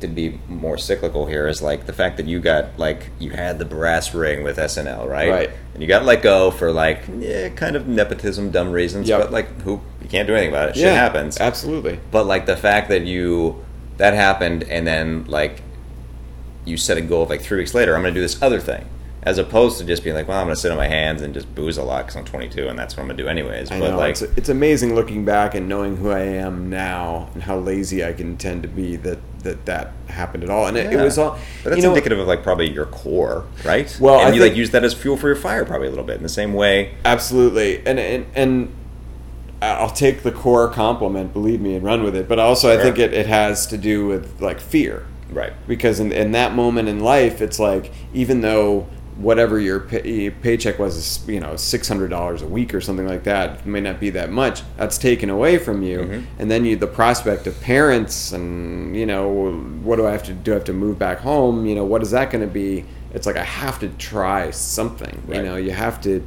to 0.00 0.08
be 0.08 0.38
more 0.48 0.78
cyclical 0.78 1.26
here 1.26 1.48
is 1.48 1.60
like 1.62 1.86
the 1.86 1.92
fact 1.92 2.16
that 2.18 2.26
you 2.26 2.40
got 2.40 2.78
like 2.78 3.10
you 3.18 3.30
had 3.30 3.58
the 3.58 3.64
brass 3.64 4.14
ring 4.14 4.42
with 4.44 4.56
SNL, 4.56 5.06
right? 5.08 5.30
Right. 5.30 5.50
And 5.74 5.82
you 5.82 5.88
got 5.88 6.04
let 6.04 6.22
go 6.22 6.50
for 6.50 6.72
like 6.72 7.02
yeah, 7.18 7.48
kind 7.50 7.76
of 7.76 7.86
nepotism, 7.88 8.50
dumb 8.50 8.70
reasons, 8.72 9.08
Yep. 9.08 9.20
but 9.20 9.32
like 9.32 9.60
who 9.62 9.80
you 10.02 10.08
can't 10.08 10.26
do 10.26 10.34
anything 10.34 10.50
about 10.54 10.70
it. 10.70 10.74
Shit 10.76 10.84
yeah 10.84 10.94
happens. 10.94 11.38
absolutely 11.40 11.98
But 12.10 12.26
like 12.26 12.46
the 12.46 12.56
fact 12.56 12.88
that 12.90 13.02
you 13.02 13.64
that 13.96 14.14
happened 14.14 14.62
and 14.64 14.86
then 14.86 15.24
like 15.26 15.62
you 16.64 16.76
set 16.76 16.96
a 16.98 17.00
goal 17.00 17.22
of 17.22 17.30
like 17.30 17.40
three 17.42 17.58
weeks 17.58 17.74
later, 17.74 17.94
I'm 17.96 18.02
going 18.02 18.12
to 18.14 18.18
do 18.18 18.22
this 18.22 18.40
other 18.42 18.60
thing. 18.60 18.84
As 19.28 19.38
opposed 19.38 19.78
to 19.78 19.84
just 19.84 20.02
being 20.02 20.16
like, 20.16 20.26
well, 20.26 20.38
I'm 20.38 20.46
going 20.46 20.54
to 20.54 20.60
sit 20.60 20.70
on 20.70 20.78
my 20.78 20.88
hands 20.88 21.20
and 21.20 21.34
just 21.34 21.54
booze 21.54 21.76
a 21.76 21.82
lot 21.82 22.06
because 22.06 22.16
I'm 22.16 22.24
22 22.24 22.68
and 22.68 22.78
that's 22.78 22.96
what 22.96 23.02
I'm 23.02 23.08
going 23.08 23.18
to 23.18 23.22
do 23.22 23.28
anyways. 23.28 23.70
I 23.70 23.78
but 23.78 23.90
know 23.90 23.96
like, 23.98 24.12
it's, 24.12 24.22
it's 24.22 24.48
amazing 24.48 24.94
looking 24.94 25.24
back 25.24 25.54
and 25.54 25.68
knowing 25.68 25.96
who 25.96 26.10
I 26.10 26.20
am 26.20 26.70
now 26.70 27.28
and 27.34 27.42
how 27.42 27.58
lazy 27.58 28.04
I 28.04 28.14
can 28.14 28.38
tend 28.38 28.62
to 28.62 28.68
be 28.68 28.96
that 28.96 29.18
that, 29.42 29.66
that 29.66 29.92
happened 30.08 30.44
at 30.44 30.50
all. 30.50 30.66
And 30.66 30.76
it, 30.76 30.92
it 30.92 31.02
was 31.02 31.18
all. 31.18 31.38
But 31.62 31.70
that's 31.70 31.76
you 31.76 31.82
know, 31.82 31.90
indicative 31.90 32.18
of 32.18 32.26
like 32.26 32.42
probably 32.42 32.70
your 32.70 32.86
core, 32.86 33.46
right? 33.64 33.96
Well, 34.00 34.20
and 34.20 34.32
I 34.32 34.34
you 34.34 34.42
like 34.42 34.56
use 34.56 34.70
that 34.70 34.84
as 34.84 34.94
fuel 34.94 35.16
for 35.16 35.28
your 35.28 35.36
fire, 35.36 35.64
probably 35.64 35.86
a 35.86 35.90
little 35.90 36.04
bit 36.04 36.16
in 36.16 36.22
the 36.22 36.28
same 36.28 36.54
way. 36.54 36.94
Absolutely, 37.04 37.86
and 37.86 37.98
and 37.98 38.26
and 38.34 38.74
I'll 39.60 39.90
take 39.90 40.22
the 40.22 40.32
core 40.32 40.68
compliment, 40.68 41.32
believe 41.32 41.60
me, 41.60 41.74
and 41.74 41.84
run 41.84 42.02
with 42.02 42.16
it. 42.16 42.28
But 42.28 42.38
also, 42.38 42.72
I 42.72 42.80
think 42.80 42.98
it, 42.98 43.12
it 43.12 43.26
has 43.26 43.66
to 43.68 43.78
do 43.78 44.06
with 44.06 44.40
like 44.40 44.60
fear. 44.60 45.06
Right. 45.30 45.52
because 45.66 46.00
in, 46.00 46.10
in 46.10 46.32
that 46.32 46.54
moment 46.54 46.88
in 46.88 47.00
life 47.00 47.42
it's 47.42 47.58
like 47.58 47.92
even 48.14 48.40
though 48.40 48.88
whatever 49.18 49.58
your 49.58 49.80
pay, 49.80 50.30
paycheck 50.30 50.78
was 50.78 51.26
you 51.28 51.40
know 51.40 51.54
$600 51.54 52.42
a 52.42 52.46
week 52.46 52.72
or 52.72 52.80
something 52.80 53.06
like 53.06 53.24
that 53.24 53.60
it 53.60 53.66
may 53.66 53.80
not 53.80 53.98
be 53.98 54.10
that 54.10 54.30
much. 54.30 54.62
That's 54.76 54.96
taken 54.96 55.28
away 55.28 55.58
from 55.58 55.82
you. 55.82 55.98
Mhm. 55.98 56.24
and 56.38 56.50
then 56.50 56.64
you 56.64 56.76
the 56.76 56.86
prospect 56.86 57.46
of 57.48 57.60
parents 57.60 58.32
and 58.32 58.94
you 58.96 59.04
know 59.06 59.28
what 59.82 59.96
do 59.96 60.06
i 60.06 60.12
have 60.12 60.22
to 60.24 60.32
do 60.32 60.52
i 60.52 60.54
have 60.54 60.64
to 60.64 60.72
move 60.72 60.98
back 60.98 61.18
home? 61.18 61.66
You 61.66 61.74
know 61.74 61.84
what 61.84 62.00
is 62.02 62.12
that 62.12 62.30
going 62.30 62.42
to 62.46 62.52
be? 62.52 62.84
It's 63.12 63.26
like 63.26 63.36
i 63.36 63.42
have 63.44 63.78
to 63.80 63.88
try 63.98 64.50
something 64.52 65.22
you 65.28 65.42
know 65.42 65.56
you 65.56 65.72
have 65.72 66.00
to 66.02 66.22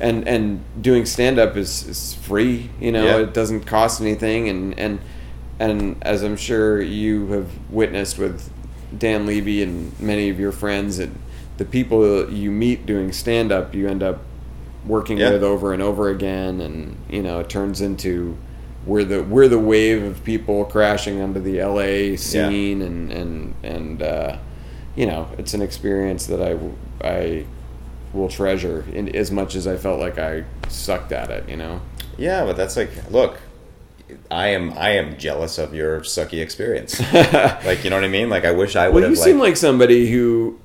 and 0.00 0.28
and 0.28 0.60
doing 0.80 1.06
stand 1.06 1.38
up 1.38 1.56
is, 1.56 1.86
is 1.88 2.14
free 2.14 2.68
you 2.80 2.92
know 2.92 3.04
Yeah. 3.04 3.16
it 3.24 3.32
doesn't 3.34 3.62
cost 3.66 4.00
anything. 4.00 4.48
And 4.48 4.78
and 4.78 4.98
and 5.60 5.96
as 6.02 6.22
i'm 6.22 6.36
sure 6.36 6.80
you 6.82 7.26
have 7.28 7.48
witnessed 7.70 8.18
with 8.18 8.50
dan 8.96 9.26
levy 9.26 9.62
and 9.62 9.98
many 9.98 10.28
of 10.28 10.38
your 10.38 10.52
friends 10.52 10.98
and 10.98 11.18
the 11.58 11.64
people 11.64 12.30
you 12.32 12.50
meet 12.50 12.86
doing 12.86 13.12
stand 13.12 13.52
up 13.52 13.74
you 13.74 13.86
end 13.88 14.02
up 14.02 14.20
working 14.86 15.18
Yeah. 15.18 15.32
with 15.32 15.42
over 15.42 15.72
and 15.72 15.82
over 15.82 16.08
again 16.08 16.60
and 16.60 16.96
you 17.10 17.22
know 17.22 17.40
it 17.40 17.48
turns 17.50 17.80
into 17.80 18.36
we're 18.86 19.04
the 19.04 19.22
we're 19.22 19.48
the 19.48 19.58
wave 19.58 20.02
of 20.02 20.24
people 20.24 20.64
crashing 20.64 21.20
onto 21.20 21.40
the 21.40 21.60
LA 21.62 22.16
scene 22.16 22.80
and 22.80 23.12
and 23.12 23.54
and 23.62 24.02
uh, 24.02 24.36
you 24.96 25.04
know 25.06 25.28
it's 25.36 25.52
an 25.52 25.60
experience 25.62 26.26
that 26.26 26.40
I 26.40 26.56
I 27.06 27.44
will 28.14 28.28
treasure 28.28 28.84
in 28.92 29.14
as 29.14 29.30
much 29.30 29.54
as 29.54 29.66
I 29.66 29.76
felt 29.76 30.00
like 30.00 30.18
I 30.18 30.44
sucked 30.68 31.12
at 31.12 31.30
it 31.30 31.48
you 31.48 31.56
know 31.56 31.80
Yeah, 32.16 32.44
but 32.46 32.56
that's 32.56 32.76
like, 32.76 32.90
look, 33.10 33.36
I 34.30 34.48
am 34.48 34.72
I 34.78 34.90
am 34.90 35.18
jealous 35.18 35.58
of 35.58 35.74
your 35.74 36.00
sucky 36.00 36.40
experience. 36.40 36.98
like, 37.12 37.84
you 37.84 37.90
know 37.90 37.96
what 37.96 38.04
I 38.04 38.08
mean? 38.08 38.30
Like, 38.30 38.44
I 38.46 38.52
wish 38.52 38.74
I 38.76 38.88
would 38.88 38.94
well 38.94 39.02
have 39.02 39.10
you 39.10 39.16
seem 39.16 39.38
like 39.38 39.56
somebody 39.56 40.10
who 40.10 40.58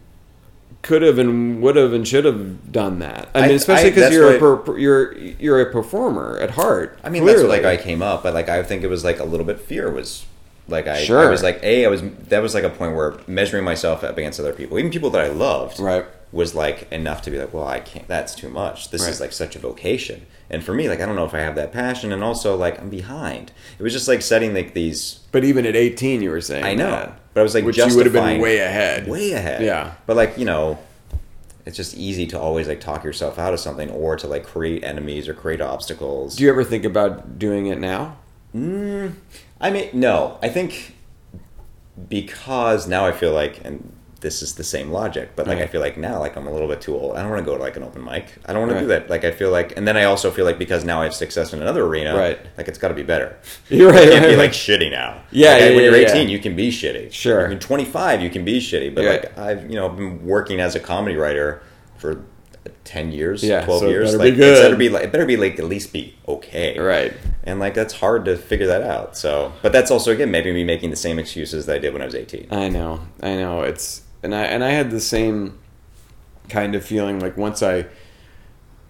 could 0.84 1.02
have 1.02 1.18
and 1.18 1.62
would 1.62 1.76
have 1.76 1.92
and 1.94 2.08
should 2.08 2.26
have 2.26 2.72
done 2.72 3.00
that 3.00 3.30
I 3.34 3.40
I- 3.40 3.48
mean 3.48 3.56
especially 3.56 3.90
because 3.90 4.14
you're 4.14 4.36
a 4.36 4.40
per, 4.40 4.78
you're 4.78 5.18
you're 5.18 5.60
a 5.62 5.72
performer 5.72 6.38
at 6.40 6.52
heart 6.52 7.00
I 7.04 7.10
mean, 7.10 7.26
that's 7.26 7.42
what, 7.42 7.50
like. 7.50 7.66
I 7.66 7.78
came 7.78 8.02
up, 8.04 8.22
but 8.24 8.34
like 8.36 8.50
I 8.50 8.62
think 8.64 8.84
it 8.84 8.88
was 8.90 9.04
like 9.04 9.20
a 9.20 9.24
little 9.24 9.46
bit 9.46 9.60
fear 9.60 9.90
was 9.90 10.26
like 10.68 10.88
I, 10.88 11.06
I 11.10 11.30
was 11.30 11.42
like 11.44 11.60
a 11.64 11.86
I 11.86 11.90
was 11.90 12.02
that 12.30 12.42
was 12.42 12.54
like 12.54 12.64
a 12.64 12.70
point 12.70 12.96
where 12.96 13.18
measuring 13.28 13.64
myself 13.66 14.04
up 14.04 14.18
against 14.18 14.40
other 14.40 14.54
people, 14.54 14.78
even 14.80 14.92
people 14.92 15.10
that 15.10 15.22
I 15.26 15.28
loved, 15.30 15.78
Right. 15.80 16.06
was 16.32 16.56
like 16.56 16.90
enough 16.92 17.22
to 17.24 17.32
be 17.32 17.38
like, 17.38 17.54
well, 17.54 17.68
I 17.68 17.80
can't. 17.80 18.08
That's 18.08 18.34
too 18.34 18.48
much. 18.50 18.90
This 18.90 19.06
is 19.08 19.20
like 19.20 19.34
such 19.34 19.58
a 19.58 19.60
vocation, 19.60 20.26
and 20.50 20.64
for 20.64 20.74
me, 20.74 20.88
like 20.88 21.02
I 21.02 21.06
don't 21.06 21.18
know 21.18 21.26
if 21.26 21.34
I 21.34 21.40
have 21.40 21.56
that 21.56 21.74
passion, 21.74 22.14
and 22.14 22.24
also 22.24 22.56
like 22.56 22.80
I'm 22.80 22.90
behind. 22.90 23.52
It 23.78 23.84
was 23.84 23.92
just 23.94 24.08
like 24.08 24.22
setting 24.22 24.54
like 24.54 24.74
these. 24.74 25.20
but 25.34 25.44
even 25.44 25.66
at 25.66 25.76
18 25.76 26.22
you 26.22 26.30
were 26.30 26.40
saying 26.42 26.64
I 26.64 26.76
know, 26.76 26.90
that, 26.92 27.20
but 27.34 27.42
I 27.42 27.44
was 27.44 27.54
like 27.54 27.66
which 27.66 27.78
you 27.78 27.96
would 27.96 28.06
have 28.06 28.14
been 28.14 28.42
way 28.42 28.60
ahead 28.60 29.08
way 29.08 29.32
ahead. 29.32 29.64
Yeah. 29.64 29.94
But 30.06 30.16
like, 30.16 30.38
you 30.38 30.46
know, 30.46 30.80
it's 31.66 31.78
just 31.78 31.96
easy 31.96 32.28
to 32.28 32.40
always 32.40 32.68
like 32.68 32.82
talk 32.82 33.04
yourself 33.04 33.40
out 33.40 33.54
of 33.54 33.60
something 33.60 33.90
or 33.90 34.16
to 34.18 34.28
like 34.28 34.46
create 34.46 34.84
enemies 34.84 35.28
or 35.28 35.34
create 35.34 35.62
obstacles. 35.62 36.36
Do 36.36 36.44
you 36.44 36.50
ever 36.50 36.64
think 36.64 36.86
about 36.86 37.40
doing 37.40 37.68
it 37.68 37.80
now? 37.80 38.18
Mm, 38.54 39.14
I 39.60 39.72
mean, 39.72 39.90
no. 39.94 40.38
I 40.42 40.50
think 40.50 40.96
because 42.10 42.88
now 42.88 43.06
I 43.06 43.12
feel 43.12 43.34
like, 43.34 43.64
and 43.64 43.92
this 44.24 44.42
is 44.42 44.56
the 44.56 44.64
same 44.64 44.90
logic, 44.90 45.30
but 45.36 45.46
like 45.46 45.60
I 45.60 45.68
feel 45.68 45.80
like 45.82 45.96
now, 45.98 46.20
like 46.20 46.36
I'm 46.36 46.48
a 46.48 46.52
little 46.52 46.68
bit 46.68 46.82
too 46.82 46.96
old. 46.96 47.16
I 47.16 47.22
don't 47.22 47.30
want 47.30 47.46
to 47.46 47.46
go 47.46 47.56
to 47.56 47.62
like 47.62 47.78
an 47.78 47.84
open 47.84 48.04
mic. 48.04 48.26
I 48.46 48.54
don't 48.54 48.62
want 48.66 48.74
to 48.74 48.80
do 48.80 48.88
that. 48.88 49.08
Like 49.12 49.24
I 49.24 49.30
feel 49.32 49.52
like, 49.52 49.78
and 49.78 49.88
then 49.88 49.96
I 49.96 50.06
also 50.06 50.32
feel 50.32 50.46
like 50.46 50.58
because 50.58 50.84
now 50.84 51.02
I 51.02 51.04
have 51.04 51.14
success 51.14 51.54
in 51.54 51.62
another 51.62 51.86
arena, 51.86 52.16
Right. 52.18 52.40
Like 52.58 52.68
it's 52.68 52.80
got 52.80 52.88
to 52.88 52.96
be 52.96 53.04
better. 53.04 53.38
You're 53.70 53.92
right, 53.92 54.06
You 54.06 54.12
can't 54.12 54.26
right, 54.26 54.32
be 54.32 54.36
like 54.38 54.52
shitty 54.52 54.90
now. 54.90 55.22
Yeah, 55.30 55.52
Like, 55.52 55.60
yeah, 55.62 55.66
when 55.76 55.84
you're 55.84 55.98
yeah. 55.98 56.12
18, 56.12 56.30
you 56.30 56.40
can 56.40 56.56
be 56.56 56.72
shitty. 56.72 57.12
Sure. 57.12 57.48
When 57.50 57.60
25, 57.60 58.22
you 58.24 58.32
can 58.32 58.44
be 58.44 58.60
shitty. 58.60 58.96
But 58.96 59.04
Yeah. 59.04 59.10
like 59.12 59.38
I've 59.38 59.70
you 59.70 59.76
know 59.76 59.90
been 59.90 60.26
working 60.26 60.60
as 60.60 60.74
a 60.74 60.80
comedy 60.80 61.16
writer 61.16 61.62
for. 61.98 62.24
10 62.86 63.12
years 63.12 63.44
Yeah, 63.44 63.66
12 63.66 63.80
so 63.82 63.90
years 63.90 64.16
better 64.16 64.24
be 64.24 64.30
like 64.32 64.34
it 64.38 64.62
better 64.62 64.76
be 64.78 64.90
like 64.90 65.04
it 65.04 65.12
better 65.12 65.26
be 65.26 65.36
like 65.38 65.60
at 65.60 65.66
least 65.66 65.92
be 65.92 66.16
okay 66.28 66.80
Right. 66.80 67.14
and 67.44 67.60
like 67.60 67.74
that's 67.74 67.94
hard 67.94 68.24
to 68.26 68.38
figure 68.38 68.68
that 68.68 68.82
out 68.84 69.18
so 69.18 69.52
but 69.62 69.74
that's 69.74 69.92
also 69.92 70.12
again 70.12 70.32
maybe 70.32 70.54
me 70.54 70.64
making 70.64 70.90
the 70.90 70.96
same 70.96 71.20
excuses 71.20 71.66
that 71.66 71.76
i 71.76 71.80
did 71.80 71.92
when 71.92 72.02
i 72.02 72.06
was 72.06 72.16
18 72.16 72.48
I 72.52 72.70
know, 72.70 73.02
I 73.22 73.36
know. 73.36 73.64
It's 73.64 74.04
and 74.24 74.34
I 74.34 74.44
and 74.44 74.64
I 74.64 74.70
had 74.72 74.90
the 74.92 75.00
same 75.02 75.60
kind 76.50 76.74
of 76.76 76.84
feeling 76.86 77.20
like 77.20 77.38
once 77.38 77.62
I 77.62 77.86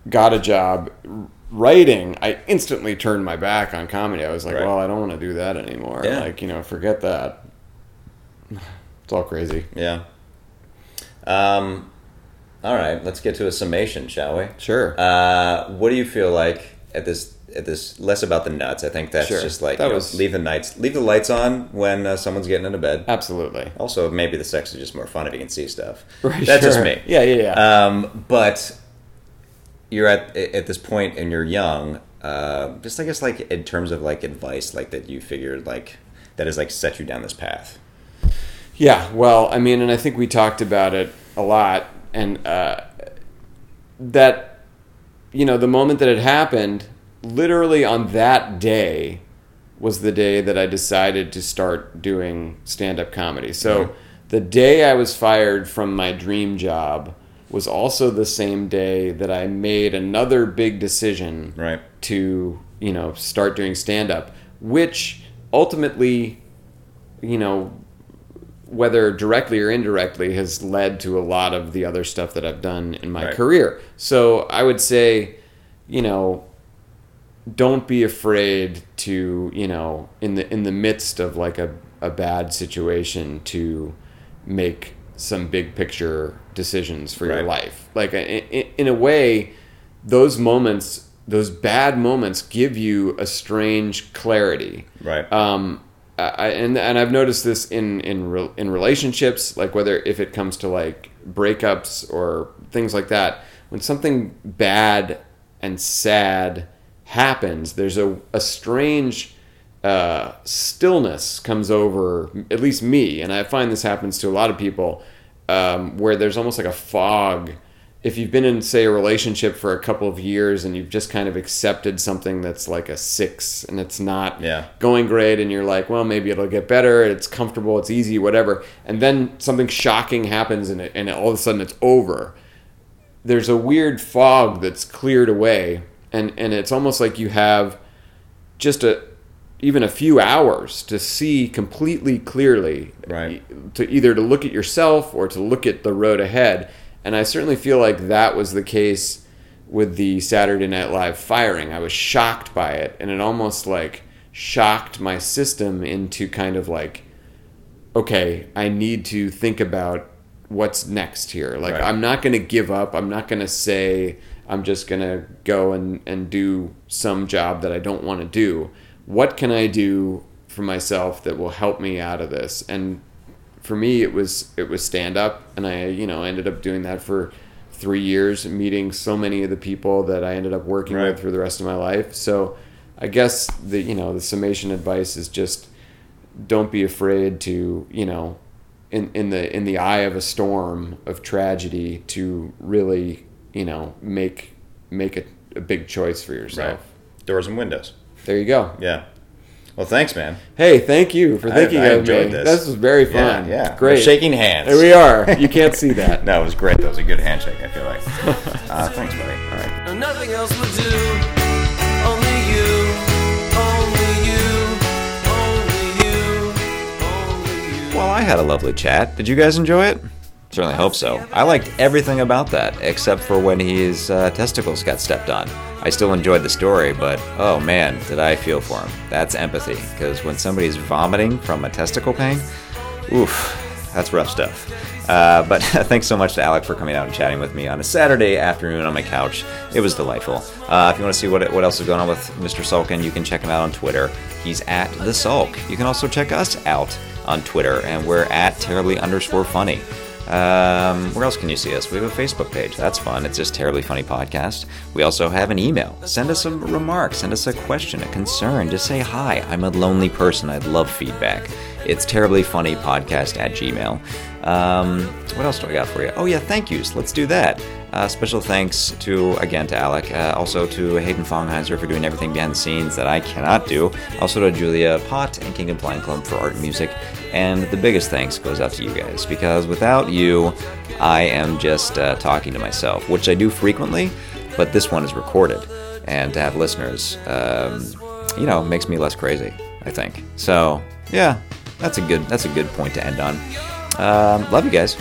got 0.10 0.34
a 0.34 0.40
job 0.40 0.92
writing, 1.52 2.16
I 2.22 2.40
instantly 2.48 2.96
turned 2.96 3.24
my 3.26 3.36
back 3.36 3.74
on 3.74 3.88
comedy. 3.88 4.24
I 4.26 4.32
was 4.32 4.46
like, 4.46 4.56
Right. 4.56 4.66
well, 4.66 4.80
I 4.80 4.88
don't 4.88 5.00
want 5.00 5.12
to 5.12 5.18
do 5.20 5.34
that 5.34 5.56
anymore. 5.58 6.02
Yeah. 6.04 6.20
Like, 6.20 6.42
you 6.42 6.48
know, 6.48 6.64
forget 6.64 7.02
that. 7.02 7.46
It's 9.04 9.12
all 9.14 9.24
crazy. 9.24 9.66
yeah 9.76 10.04
um 11.26 11.90
all 12.64 12.76
right 12.76 13.04
let's 13.04 13.20
get 13.22 13.36
to 13.36 13.48
a 13.48 13.52
summation 13.52 14.08
shall 14.10 14.38
we 14.38 14.48
Sure. 14.58 14.94
uh 15.00 15.70
what 15.72 15.90
do 15.90 15.96
you 15.96 16.04
feel 16.06 16.32
like 16.32 16.62
at 16.94 17.06
this 17.06 17.36
this 17.62 18.00
less 18.00 18.24
about 18.24 18.44
the 18.44 18.50
nuts 18.50 18.84
i 18.84 18.90
think 18.90 19.12
that's 19.12 19.28
Sure. 19.28 19.42
just 19.42 19.62
like 19.62 19.78
That 19.78 19.88
you 19.88 19.94
know, 19.94 20.06
leave 20.16 20.32
the 20.32 20.40
nights 20.40 20.78
leave 20.80 20.94
the 20.94 21.00
lights 21.02 21.30
on 21.30 21.70
when 21.72 22.06
uh, 22.06 22.16
someone's 22.18 22.48
getting 22.48 22.66
into 22.66 22.78
bed 22.78 23.06
Absolutely. 23.08 23.72
also 23.80 24.10
maybe 24.10 24.38
the 24.38 24.44
sex 24.44 24.74
is 24.74 24.80
just 24.80 24.96
more 24.96 25.08
fun 25.08 25.28
if 25.28 25.34
you 25.34 25.40
can 25.40 25.50
see 25.50 25.68
stuff 25.68 26.04
Right, 26.24 26.46
that's 26.46 26.64
just 26.64 26.82
me 26.82 27.02
Yeah, 27.06 27.24
yeah, 27.24 27.36
yeah. 27.56 27.86
Um, 27.86 28.26
but 28.28 28.78
you're 29.90 30.08
at 30.08 30.36
at 30.36 30.66
this 30.66 30.78
point 30.80 31.18
and 31.20 31.30
you're 31.32 31.44
young. 31.44 32.00
Uh, 32.24 32.78
just 32.80 33.00
I 33.00 33.04
guess 33.04 33.22
like 33.22 33.42
in 33.52 33.64
terms 33.64 33.92
of 33.92 34.02
like 34.02 34.24
advice, 34.24 34.74
like 34.74 34.90
that 34.90 35.08
you 35.08 35.22
figured 35.22 35.68
like 35.68 35.98
that 36.38 36.48
has 36.48 36.58
like 36.58 36.72
set 36.72 36.98
you 37.00 37.06
down 37.06 37.22
this 37.22 37.34
path. 37.34 37.78
Yeah, 38.76 39.12
well, 39.14 39.50
I 39.52 39.60
mean, 39.60 39.82
and 39.82 39.92
I 39.92 39.98
think 39.98 40.18
we 40.18 40.26
talked 40.26 40.62
about 40.62 40.96
it 40.96 41.14
a 41.38 41.44
lot, 41.44 41.86
and 42.12 42.40
uh, 42.48 42.80
that 44.00 44.62
you 45.32 45.46
know, 45.46 45.58
the 45.58 45.68
moment 45.68 46.00
that 46.00 46.10
it 46.10 46.18
happened, 46.18 46.86
literally 47.24 47.84
on 47.86 48.12
that 48.12 48.60
day 48.60 49.22
was 49.80 50.02
the 50.02 50.12
day 50.12 50.42
that 50.42 50.58
I 50.58 50.66
decided 50.68 51.32
to 51.34 51.42
start 51.42 52.02
doing 52.02 52.58
stand 52.64 53.00
up 53.00 53.12
comedy. 53.12 53.54
So 53.54 53.94
the 54.30 54.40
day 54.40 54.84
I 54.90 54.94
was 54.94 55.16
fired 55.16 55.68
from 55.68 55.96
my 55.96 56.12
dream 56.12 56.58
job 56.58 57.16
was 57.50 57.68
also 57.68 58.10
the 58.10 58.26
same 58.26 58.68
day 58.68 59.12
that 59.12 59.30
I 59.32 59.48
made 59.48 59.94
another 59.94 60.46
big 60.46 60.80
decision 60.80 61.54
Right. 61.56 61.80
to, 62.02 62.60
you 62.80 62.94
know, 62.94 63.14
start 63.14 63.56
doing 63.56 63.76
stand 63.76 64.10
up, 64.10 64.32
which 64.60 65.22
ultimately, 65.52 66.42
you 67.22 67.38
know, 67.38 67.74
whether 68.66 69.12
directly 69.12 69.60
or 69.60 69.70
indirectly 69.70 70.34
has 70.34 70.64
led 70.64 71.00
to 71.02 71.20
a 71.20 71.22
lot 71.22 71.54
of 71.54 71.74
the 71.74 71.86
other 71.86 72.04
stuff 72.04 72.34
that 72.34 72.44
I've 72.44 72.62
done 72.62 72.96
in 73.04 73.12
my 73.12 73.26
Right. 73.26 73.36
career. 73.36 73.80
So 73.98 74.42
I 74.50 74.64
would 74.64 74.82
say, 74.82 75.36
you 75.88 76.02
know, 76.02 76.44
don't 77.56 77.88
be 77.88 78.04
afraid 78.04 78.84
to, 78.98 79.52
you 79.54 79.68
know, 79.68 80.10
in 80.22 80.36
the 80.36 80.52
in 80.52 80.64
the 80.64 80.72
midst 80.72 81.20
of 81.20 81.36
like 81.36 81.58
a, 81.58 81.76
a 82.02 82.10
bad 82.10 82.54
situation 82.54 83.42
to 83.46 83.94
make 84.46 84.96
some 85.16 85.48
big 85.48 85.76
picture 85.76 86.40
decisions 86.54 87.14
for 87.14 87.26
your 87.26 87.44
life. 87.44 87.90
Like 87.96 88.14
in, 88.14 88.26
in, 88.48 88.68
in 88.78 88.88
a 88.88 88.94
way, 88.94 89.54
those 90.04 90.38
moments, 90.38 91.10
those 91.28 91.50
bad 91.50 91.98
moments 91.98 92.42
give 92.42 92.76
you 92.78 93.18
a 93.20 93.26
strange 93.26 94.12
clarity 94.14 94.86
Right. 95.02 95.32
um, 95.32 95.84
I, 96.18 96.50
and 96.50 96.78
and 96.78 97.00
I've 97.00 97.12
noticed 97.12 97.44
this 97.44 97.70
in 97.72 98.00
in 98.02 98.30
re, 98.30 98.50
in 98.56 98.70
relationships, 98.70 99.58
like 99.58 99.74
whether 99.74 99.98
if 100.00 100.20
it 100.20 100.32
comes 100.32 100.58
to 100.58 100.68
like 100.68 101.10
breakups 101.28 102.12
or 102.14 102.52
things 102.72 102.94
like 102.94 103.08
that, 103.08 103.44
when 103.70 103.82
something 103.82 104.36
bad 104.46 105.20
and 105.62 105.80
sad 105.82 106.68
happens, 107.14 107.74
there's 107.74 107.98
a 107.98 108.18
a 108.34 108.40
strange 108.40 109.34
uh, 109.84 110.34
stillness 110.44 111.40
comes 111.40 111.70
over 111.72 112.30
at 112.52 112.60
least 112.60 112.82
me, 112.84 113.22
and 113.22 113.32
I 113.34 113.44
find 113.44 113.72
this 113.72 113.84
happens 113.84 114.18
to 114.20 114.28
a 114.30 114.32
lot 114.40 114.50
of 114.50 114.58
people, 114.58 115.02
um, 115.50 115.98
where 115.98 116.16
there's 116.16 116.38
almost 116.38 116.58
like 116.58 116.68
a 116.68 116.72
fog 116.74 117.52
if 118.04 118.18
you've 118.18 118.32
been 118.32 118.44
in 118.44 118.62
say 118.62 118.84
a 118.84 118.92
relationship 118.92 119.56
for 119.56 119.72
a 119.74 119.80
couple 119.82 120.10
of 120.10 120.20
years 120.20 120.66
and 120.66 120.76
you've 120.76 120.90
just 120.90 121.10
kind 121.10 121.30
of 121.30 121.38
accepted 121.38 122.02
something 122.02 122.42
that's 122.42 122.68
like 122.68 122.90
a 122.90 122.98
six 122.98 123.64
and 123.64 123.80
it's 123.80 123.98
not 123.98 124.42
Yeah. 124.42 124.66
going 124.80 125.08
great 125.08 125.40
and 125.40 125.50
you're 125.50 125.64
like 125.64 125.90
well 125.90 126.04
maybe 126.04 126.30
it'll 126.30 126.48
get 126.50 126.68
better 126.68 127.02
it's 127.04 127.28
comfortable 127.28 127.80
it's 127.80 127.90
easy 127.90 128.20
whatever 128.20 128.62
and 128.86 129.02
then 129.02 129.40
something 129.40 129.68
shocking 129.70 130.26
happens 130.26 130.70
and, 130.70 130.82
it, 130.82 130.92
and 130.94 131.10
all 131.10 131.30
of 131.30 131.36
a 131.36 131.38
sudden 131.38 131.62
it's 131.62 131.76
over 131.82 132.36
there's 133.24 133.48
a 133.48 133.56
weird 133.56 134.02
fog 134.02 134.62
that's 134.62 134.84
cleared 134.84 135.30
away 135.30 135.84
and 136.14 136.32
and 136.38 136.54
it's 136.54 136.72
almost 136.72 137.02
like 137.02 137.20
you 137.20 137.30
have 137.30 137.78
just 138.58 138.84
a 138.84 139.04
even 139.60 139.82
a 139.84 139.88
few 139.90 140.20
hours 140.20 140.84
to 140.84 141.00
see 141.00 141.48
completely 141.48 142.20
clearly 142.20 142.92
Right. 143.08 143.42
to 143.76 143.90
either 143.90 144.14
to 144.14 144.22
look 144.22 144.46
at 144.46 144.52
yourself 144.52 145.14
or 145.14 145.28
to 145.30 145.42
look 145.42 145.66
at 145.66 145.84
the 145.84 145.94
road 145.94 146.20
ahead 146.20 146.70
and 147.04 147.16
i 147.16 147.24
certainly 147.24 147.56
feel 147.56 147.80
like 147.80 148.08
that 148.08 148.36
was 148.36 148.52
the 148.54 148.64
case 148.64 149.26
with 149.68 149.96
the 149.96 150.20
saturday 150.20 150.68
night 150.68 150.92
live 150.92 151.18
firing 151.18 151.72
i 151.74 151.80
was 151.80 151.92
shocked 151.92 152.54
by 152.54 152.72
it 152.74 152.96
and 153.00 153.10
it 153.10 153.20
almost 153.22 153.66
like 153.66 154.04
shocked 154.32 155.00
my 155.00 155.18
system 155.18 155.84
into 155.84 156.28
kind 156.28 156.56
of 156.56 156.68
like 156.68 157.04
okay 157.96 158.48
i 158.56 158.68
need 158.68 159.06
to 159.06 159.30
think 159.30 159.60
about 159.60 160.10
what's 160.50 160.86
next 160.88 161.32
here 161.32 161.58
like 161.58 161.74
Right. 161.74 161.84
i'm 161.84 162.02
not 162.02 162.22
going 162.22 162.34
to 162.34 162.40
give 162.40 162.70
up 162.70 162.94
i'm 162.94 163.10
not 163.10 163.28
going 163.28 163.40
to 163.40 163.48
say 163.48 164.18
i'm 164.48 164.64
just 164.64 164.88
going 164.88 165.02
to 165.02 165.26
go 165.44 165.72
and, 165.74 166.02
and 166.06 166.30
do 166.30 166.74
some 166.88 167.28
job 167.28 167.62
that 167.62 167.72
i 167.72 167.80
don't 167.80 168.04
want 168.04 168.20
to 168.20 168.26
do. 168.28 168.70
What 169.06 169.36
can 169.38 169.52
i 169.52 169.68
do 169.68 170.24
for 170.48 170.62
myself 170.62 171.24
that 171.24 171.38
will 171.38 171.50
help 171.50 171.80
me 171.82 172.00
out 172.00 172.22
of 172.22 172.30
this? 172.30 172.64
And 172.70 173.02
for 173.62 173.76
me 173.76 174.02
it 174.02 174.14
was 174.14 174.52
it 174.58 174.68
was 174.70 174.84
stand 174.84 175.16
up 175.16 175.42
and 175.56 175.66
i 175.66 175.86
you 175.88 176.06
know 176.06 176.24
ended 176.24 176.48
up 176.48 176.62
doing 176.62 176.82
that 176.82 177.02
for 177.02 177.32
three 177.72 178.02
years 178.02 178.46
meeting 178.46 178.92
so 178.92 179.16
many 179.18 179.42
of 179.44 179.50
the 179.50 179.56
people 179.56 180.04
that 180.04 180.22
i 180.24 180.36
ended 180.36 180.52
up 180.54 180.66
working 180.66 180.96
Right. 180.98 181.12
with 181.12 181.20
for 181.22 181.32
the 181.32 181.40
rest 181.40 181.60
of 181.62 181.66
my 181.66 181.76
life. 181.76 182.14
So 182.14 182.58
i 182.98 183.08
guess 183.08 183.48
the 183.48 183.82
you 183.82 183.96
know 183.96 184.14
the 184.14 184.20
summation 184.22 184.70
advice 184.72 185.16
is 185.16 185.28
just 185.30 185.68
don't 186.48 186.72
be 186.72 186.84
afraid 186.84 187.40
to 187.42 187.88
you 187.90 188.06
know 188.06 188.38
in, 188.92 189.10
in 189.14 189.30
the 189.30 189.56
in 189.56 189.64
the 189.64 189.78
eye 189.78 190.00
of 190.00 190.16
a 190.16 190.22
storm 190.22 190.98
of 191.06 191.22
tragedy 191.22 192.04
to 192.08 192.52
really 192.60 193.26
you 193.54 193.66
know 193.66 193.94
make 194.02 194.54
make 194.90 195.16
a, 195.18 195.24
a 195.56 195.62
big 195.62 195.88
choice 195.88 196.24
for 196.24 196.34
yourself 196.34 196.80
Right. 196.80 197.26
Doors 197.26 197.48
and 197.48 197.58
windows. 197.58 197.94
there 198.26 198.38
you 198.38 198.46
go 198.46 198.76
Yeah. 198.80 199.06
Well, 199.76 199.88
thanks, 199.88 200.16
man. 200.16 200.38
hey 200.56 200.78
thank 200.80 201.14
you 201.16 201.38
for 201.40 201.50
I- 201.50 201.56
thinking 201.56 201.80
I 201.80 201.86
of 201.88 202.00
enjoyed 202.02 202.28
me 202.28 202.34
this. 202.34 202.66
was 202.68 202.76
very 202.76 203.06
Yeah, 203.12 203.42
fun 203.42 203.50
yeah. 203.50 203.76
great 203.78 203.96
We're 203.98 204.02
shaking 204.04 204.34
hands. 204.34 204.68
there 204.68 204.78
we 204.78 204.92
are 204.94 205.32
you 205.40 205.48
can't 205.50 205.76
see 205.84 205.92
that 205.94 206.26
No, 206.26 206.42
it 206.42 206.46
was 206.46 206.56
great. 206.56 206.78
That 206.78 206.90
was 206.90 206.98
a 207.00 207.04
good 207.04 207.20
handshake. 207.20 207.60
I 207.62 207.68
feel 207.70 207.84
like. 207.86 208.02
Uh, 208.70 208.90
thanks, 208.90 209.14
buddy. 209.16 209.32
all 209.32 209.58
right 209.58 209.90
And 209.90 210.00
nothing 210.00 210.30
else 210.32 210.52
would 210.60 210.74
do. 210.76 210.90
Only 212.06 212.38
you, 212.54 212.70
only 213.58 214.12
you, 214.30 214.44
only 215.26 215.82
you, 216.00 216.16
only 217.02 217.90
you. 217.90 217.98
Well, 217.98 218.10
I 218.10 218.22
had 218.22 218.40
a 218.40 218.44
lovely 218.44 218.74
chat. 218.74 219.16
Did 219.16 219.28
you 219.28 219.36
guys 219.36 219.58
enjoy 219.58 219.86
it? 219.88 220.00
Certainly 220.54 220.76
hope 220.76 220.94
so. 220.94 221.28
I 221.34 221.42
liked 221.42 221.72
everything 221.80 222.20
about 222.20 222.52
that, 222.52 222.80
except 222.80 223.24
for 223.24 223.40
when 223.40 223.60
his 223.60 224.12
uh, 224.12 224.30
testicles 224.30 224.84
got 224.84 225.00
stepped 225.00 225.32
on. 225.32 225.50
I 225.82 225.90
still 225.90 226.14
enjoyed 226.14 226.44
the 226.44 226.50
story, 226.50 226.94
but 226.94 227.20
oh 227.40 227.60
man, 227.60 227.98
did 228.08 228.20
I 228.20 228.36
feel 228.36 228.62
for 228.62 228.80
him. 228.80 228.92
That's 229.10 229.34
empathy, 229.34 229.74
because 229.94 230.24
when 230.24 230.38
somebody's 230.38 230.76
vomiting 230.76 231.40
from 231.40 231.66
a 231.66 231.72
testicle 231.72 232.14
pain, 232.14 232.38
oof, 233.12 233.90
that's 233.96 234.14
rough 234.14 234.30
stuff. 234.30 235.10
Uh, 235.10 235.42
but 235.50 235.64
thanks 235.64 236.06
so 236.06 236.16
much 236.16 236.36
to 236.36 236.44
Alec 236.44 236.66
for 236.66 236.76
coming 236.76 236.96
out 236.96 237.08
and 237.08 237.16
chatting 237.16 237.40
with 237.40 237.56
me 237.56 237.68
on 237.68 237.80
a 237.80 237.84
Saturday 237.84 238.38
afternoon 238.38 238.86
on 238.86 238.94
my 238.94 239.02
couch. 239.02 239.44
It 239.74 239.82
was 239.82 239.96
delightful. 239.96 240.44
Uh, 240.68 240.92
if 240.94 241.00
you 241.00 241.04
want 241.04 241.16
to 241.16 241.20
see 241.20 241.30
what, 241.30 241.52
what 241.52 241.64
else 241.64 241.80
is 241.80 241.88
going 241.88 242.00
on 242.00 242.08
with 242.08 242.30
Mr. 242.38 242.62
Sulkin, 242.62 243.04
you 243.04 243.10
can 243.10 243.24
check 243.24 243.42
him 243.42 243.50
out 243.50 243.64
on 243.64 243.72
Twitter. 243.72 244.12
He's 244.44 244.62
at 244.68 244.92
The 245.00 245.16
Sulk. 245.16 245.58
You 245.68 245.78
can 245.78 245.88
also 245.88 246.08
check 246.08 246.32
us 246.32 246.64
out 246.68 246.96
on 247.26 247.42
Twitter, 247.42 247.82
and 247.86 248.06
we're 248.06 248.26
at 248.26 248.60
terribly 248.60 249.00
underscore 249.00 249.46
funny. 249.46 249.82
Um, 250.28 251.14
where 251.14 251.26
else 251.26 251.36
can 251.38 251.50
you 251.50 251.58
see 251.58 251.76
us? 251.76 251.92
We 251.92 251.98
have 252.00 252.12
a 252.12 252.16
Facebook 252.16 252.52
page. 252.52 252.76
That's 252.78 252.98
fun. 252.98 253.26
It's 253.26 253.38
just 253.38 253.54
Terribly 253.54 253.82
Funny 253.82 254.04
Podcast. 254.04 254.66
We 254.94 255.04
also 255.04 255.28
have 255.30 255.52
an 255.52 255.60
email. 255.60 255.98
Send 256.06 256.30
us 256.30 256.46
a 256.46 256.52
remark, 256.52 257.14
Send 257.14 257.34
us 257.34 257.46
a 257.48 257.54
question, 257.54 258.02
a 258.02 258.08
concern. 258.08 258.70
Just 258.70 258.86
say 258.86 259.00
hi. 259.00 259.42
I'm 259.50 259.64
a 259.64 259.70
lonely 259.70 260.10
person. 260.10 260.50
I'd 260.50 260.66
love 260.66 260.90
feedback. 260.90 261.50
It's 261.86 262.06
Terribly 262.06 262.44
Funny 262.44 262.76
Podcast 262.76 263.38
at 263.38 263.52
Gmail. 263.52 264.00
Um, 264.48 265.04
what 265.36 265.46
else 265.46 265.60
do 265.60 265.68
I 265.68 265.74
got 265.74 265.88
for 265.88 266.02
you? 266.04 266.12
Oh, 266.16 266.26
yeah, 266.26 266.40
thank 266.40 266.72
yous. 266.72 266.96
Let's 266.96 267.12
do 267.12 267.26
that. 267.28 267.62
Uh, 267.94 268.08
special 268.08 268.42
thanks 268.42 268.90
to, 269.00 269.34
again, 269.36 269.68
to 269.68 269.78
Alec. 269.78 270.12
Uh, 270.12 270.34
also 270.36 270.66
to 270.66 270.96
Hayden 270.96 271.24
Fongheiser 271.24 271.78
for 271.78 271.86
doing 271.86 272.04
everything 272.04 272.34
behind 272.34 272.52
the 272.52 272.56
scenes 272.56 272.96
that 272.96 273.06
I 273.06 273.20
cannot 273.20 273.68
do. 273.68 273.92
Also 274.20 274.40
to 274.40 274.52
Julia 274.52 275.00
Pott 275.08 275.38
and 275.44 275.54
King 275.54 275.70
and 275.70 275.80
Blind 275.80 276.02
Club 276.02 276.26
for 276.26 276.36
art 276.38 276.54
and 276.54 276.62
music. 276.62 276.90
And 277.34 277.64
the 277.70 277.78
biggest 277.78 278.10
thanks 278.10 278.40
goes 278.40 278.60
out 278.60 278.72
to 278.74 278.84
you 278.84 278.92
guys 278.96 279.28
because 279.28 279.68
without 279.68 280.12
you, 280.12 280.54
I 281.00 281.22
am 281.22 281.60
just 281.60 282.00
uh, 282.00 282.16
talking 282.16 282.52
to 282.54 282.60
myself, 282.60 283.08
which 283.10 283.30
I 283.30 283.36
do 283.36 283.52
frequently, 283.52 284.10
but 284.58 284.74
this 284.74 284.92
one 284.92 285.04
is 285.04 285.14
recorded. 285.14 285.64
And 286.06 286.34
to 286.34 286.42
have 286.42 286.56
listeners, 286.56 287.20
um, 287.28 287.86
you 288.40 288.48
know, 288.48 288.64
makes 288.64 288.90
me 288.90 288.98
less 288.98 289.14
crazy, 289.14 289.54
I 289.84 289.92
think. 289.92 290.24
So, 290.36 290.82
yeah, 291.12 291.40
that's 291.78 292.00
a 292.00 292.02
good 292.02 292.26
that's 292.28 292.46
a 292.46 292.50
good 292.50 292.68
point 292.70 292.96
to 292.96 293.06
end 293.06 293.20
on. 293.20 293.36
Um, 294.00 294.52
love 294.52 294.66
you 294.66 294.72
guys. 294.72 294.98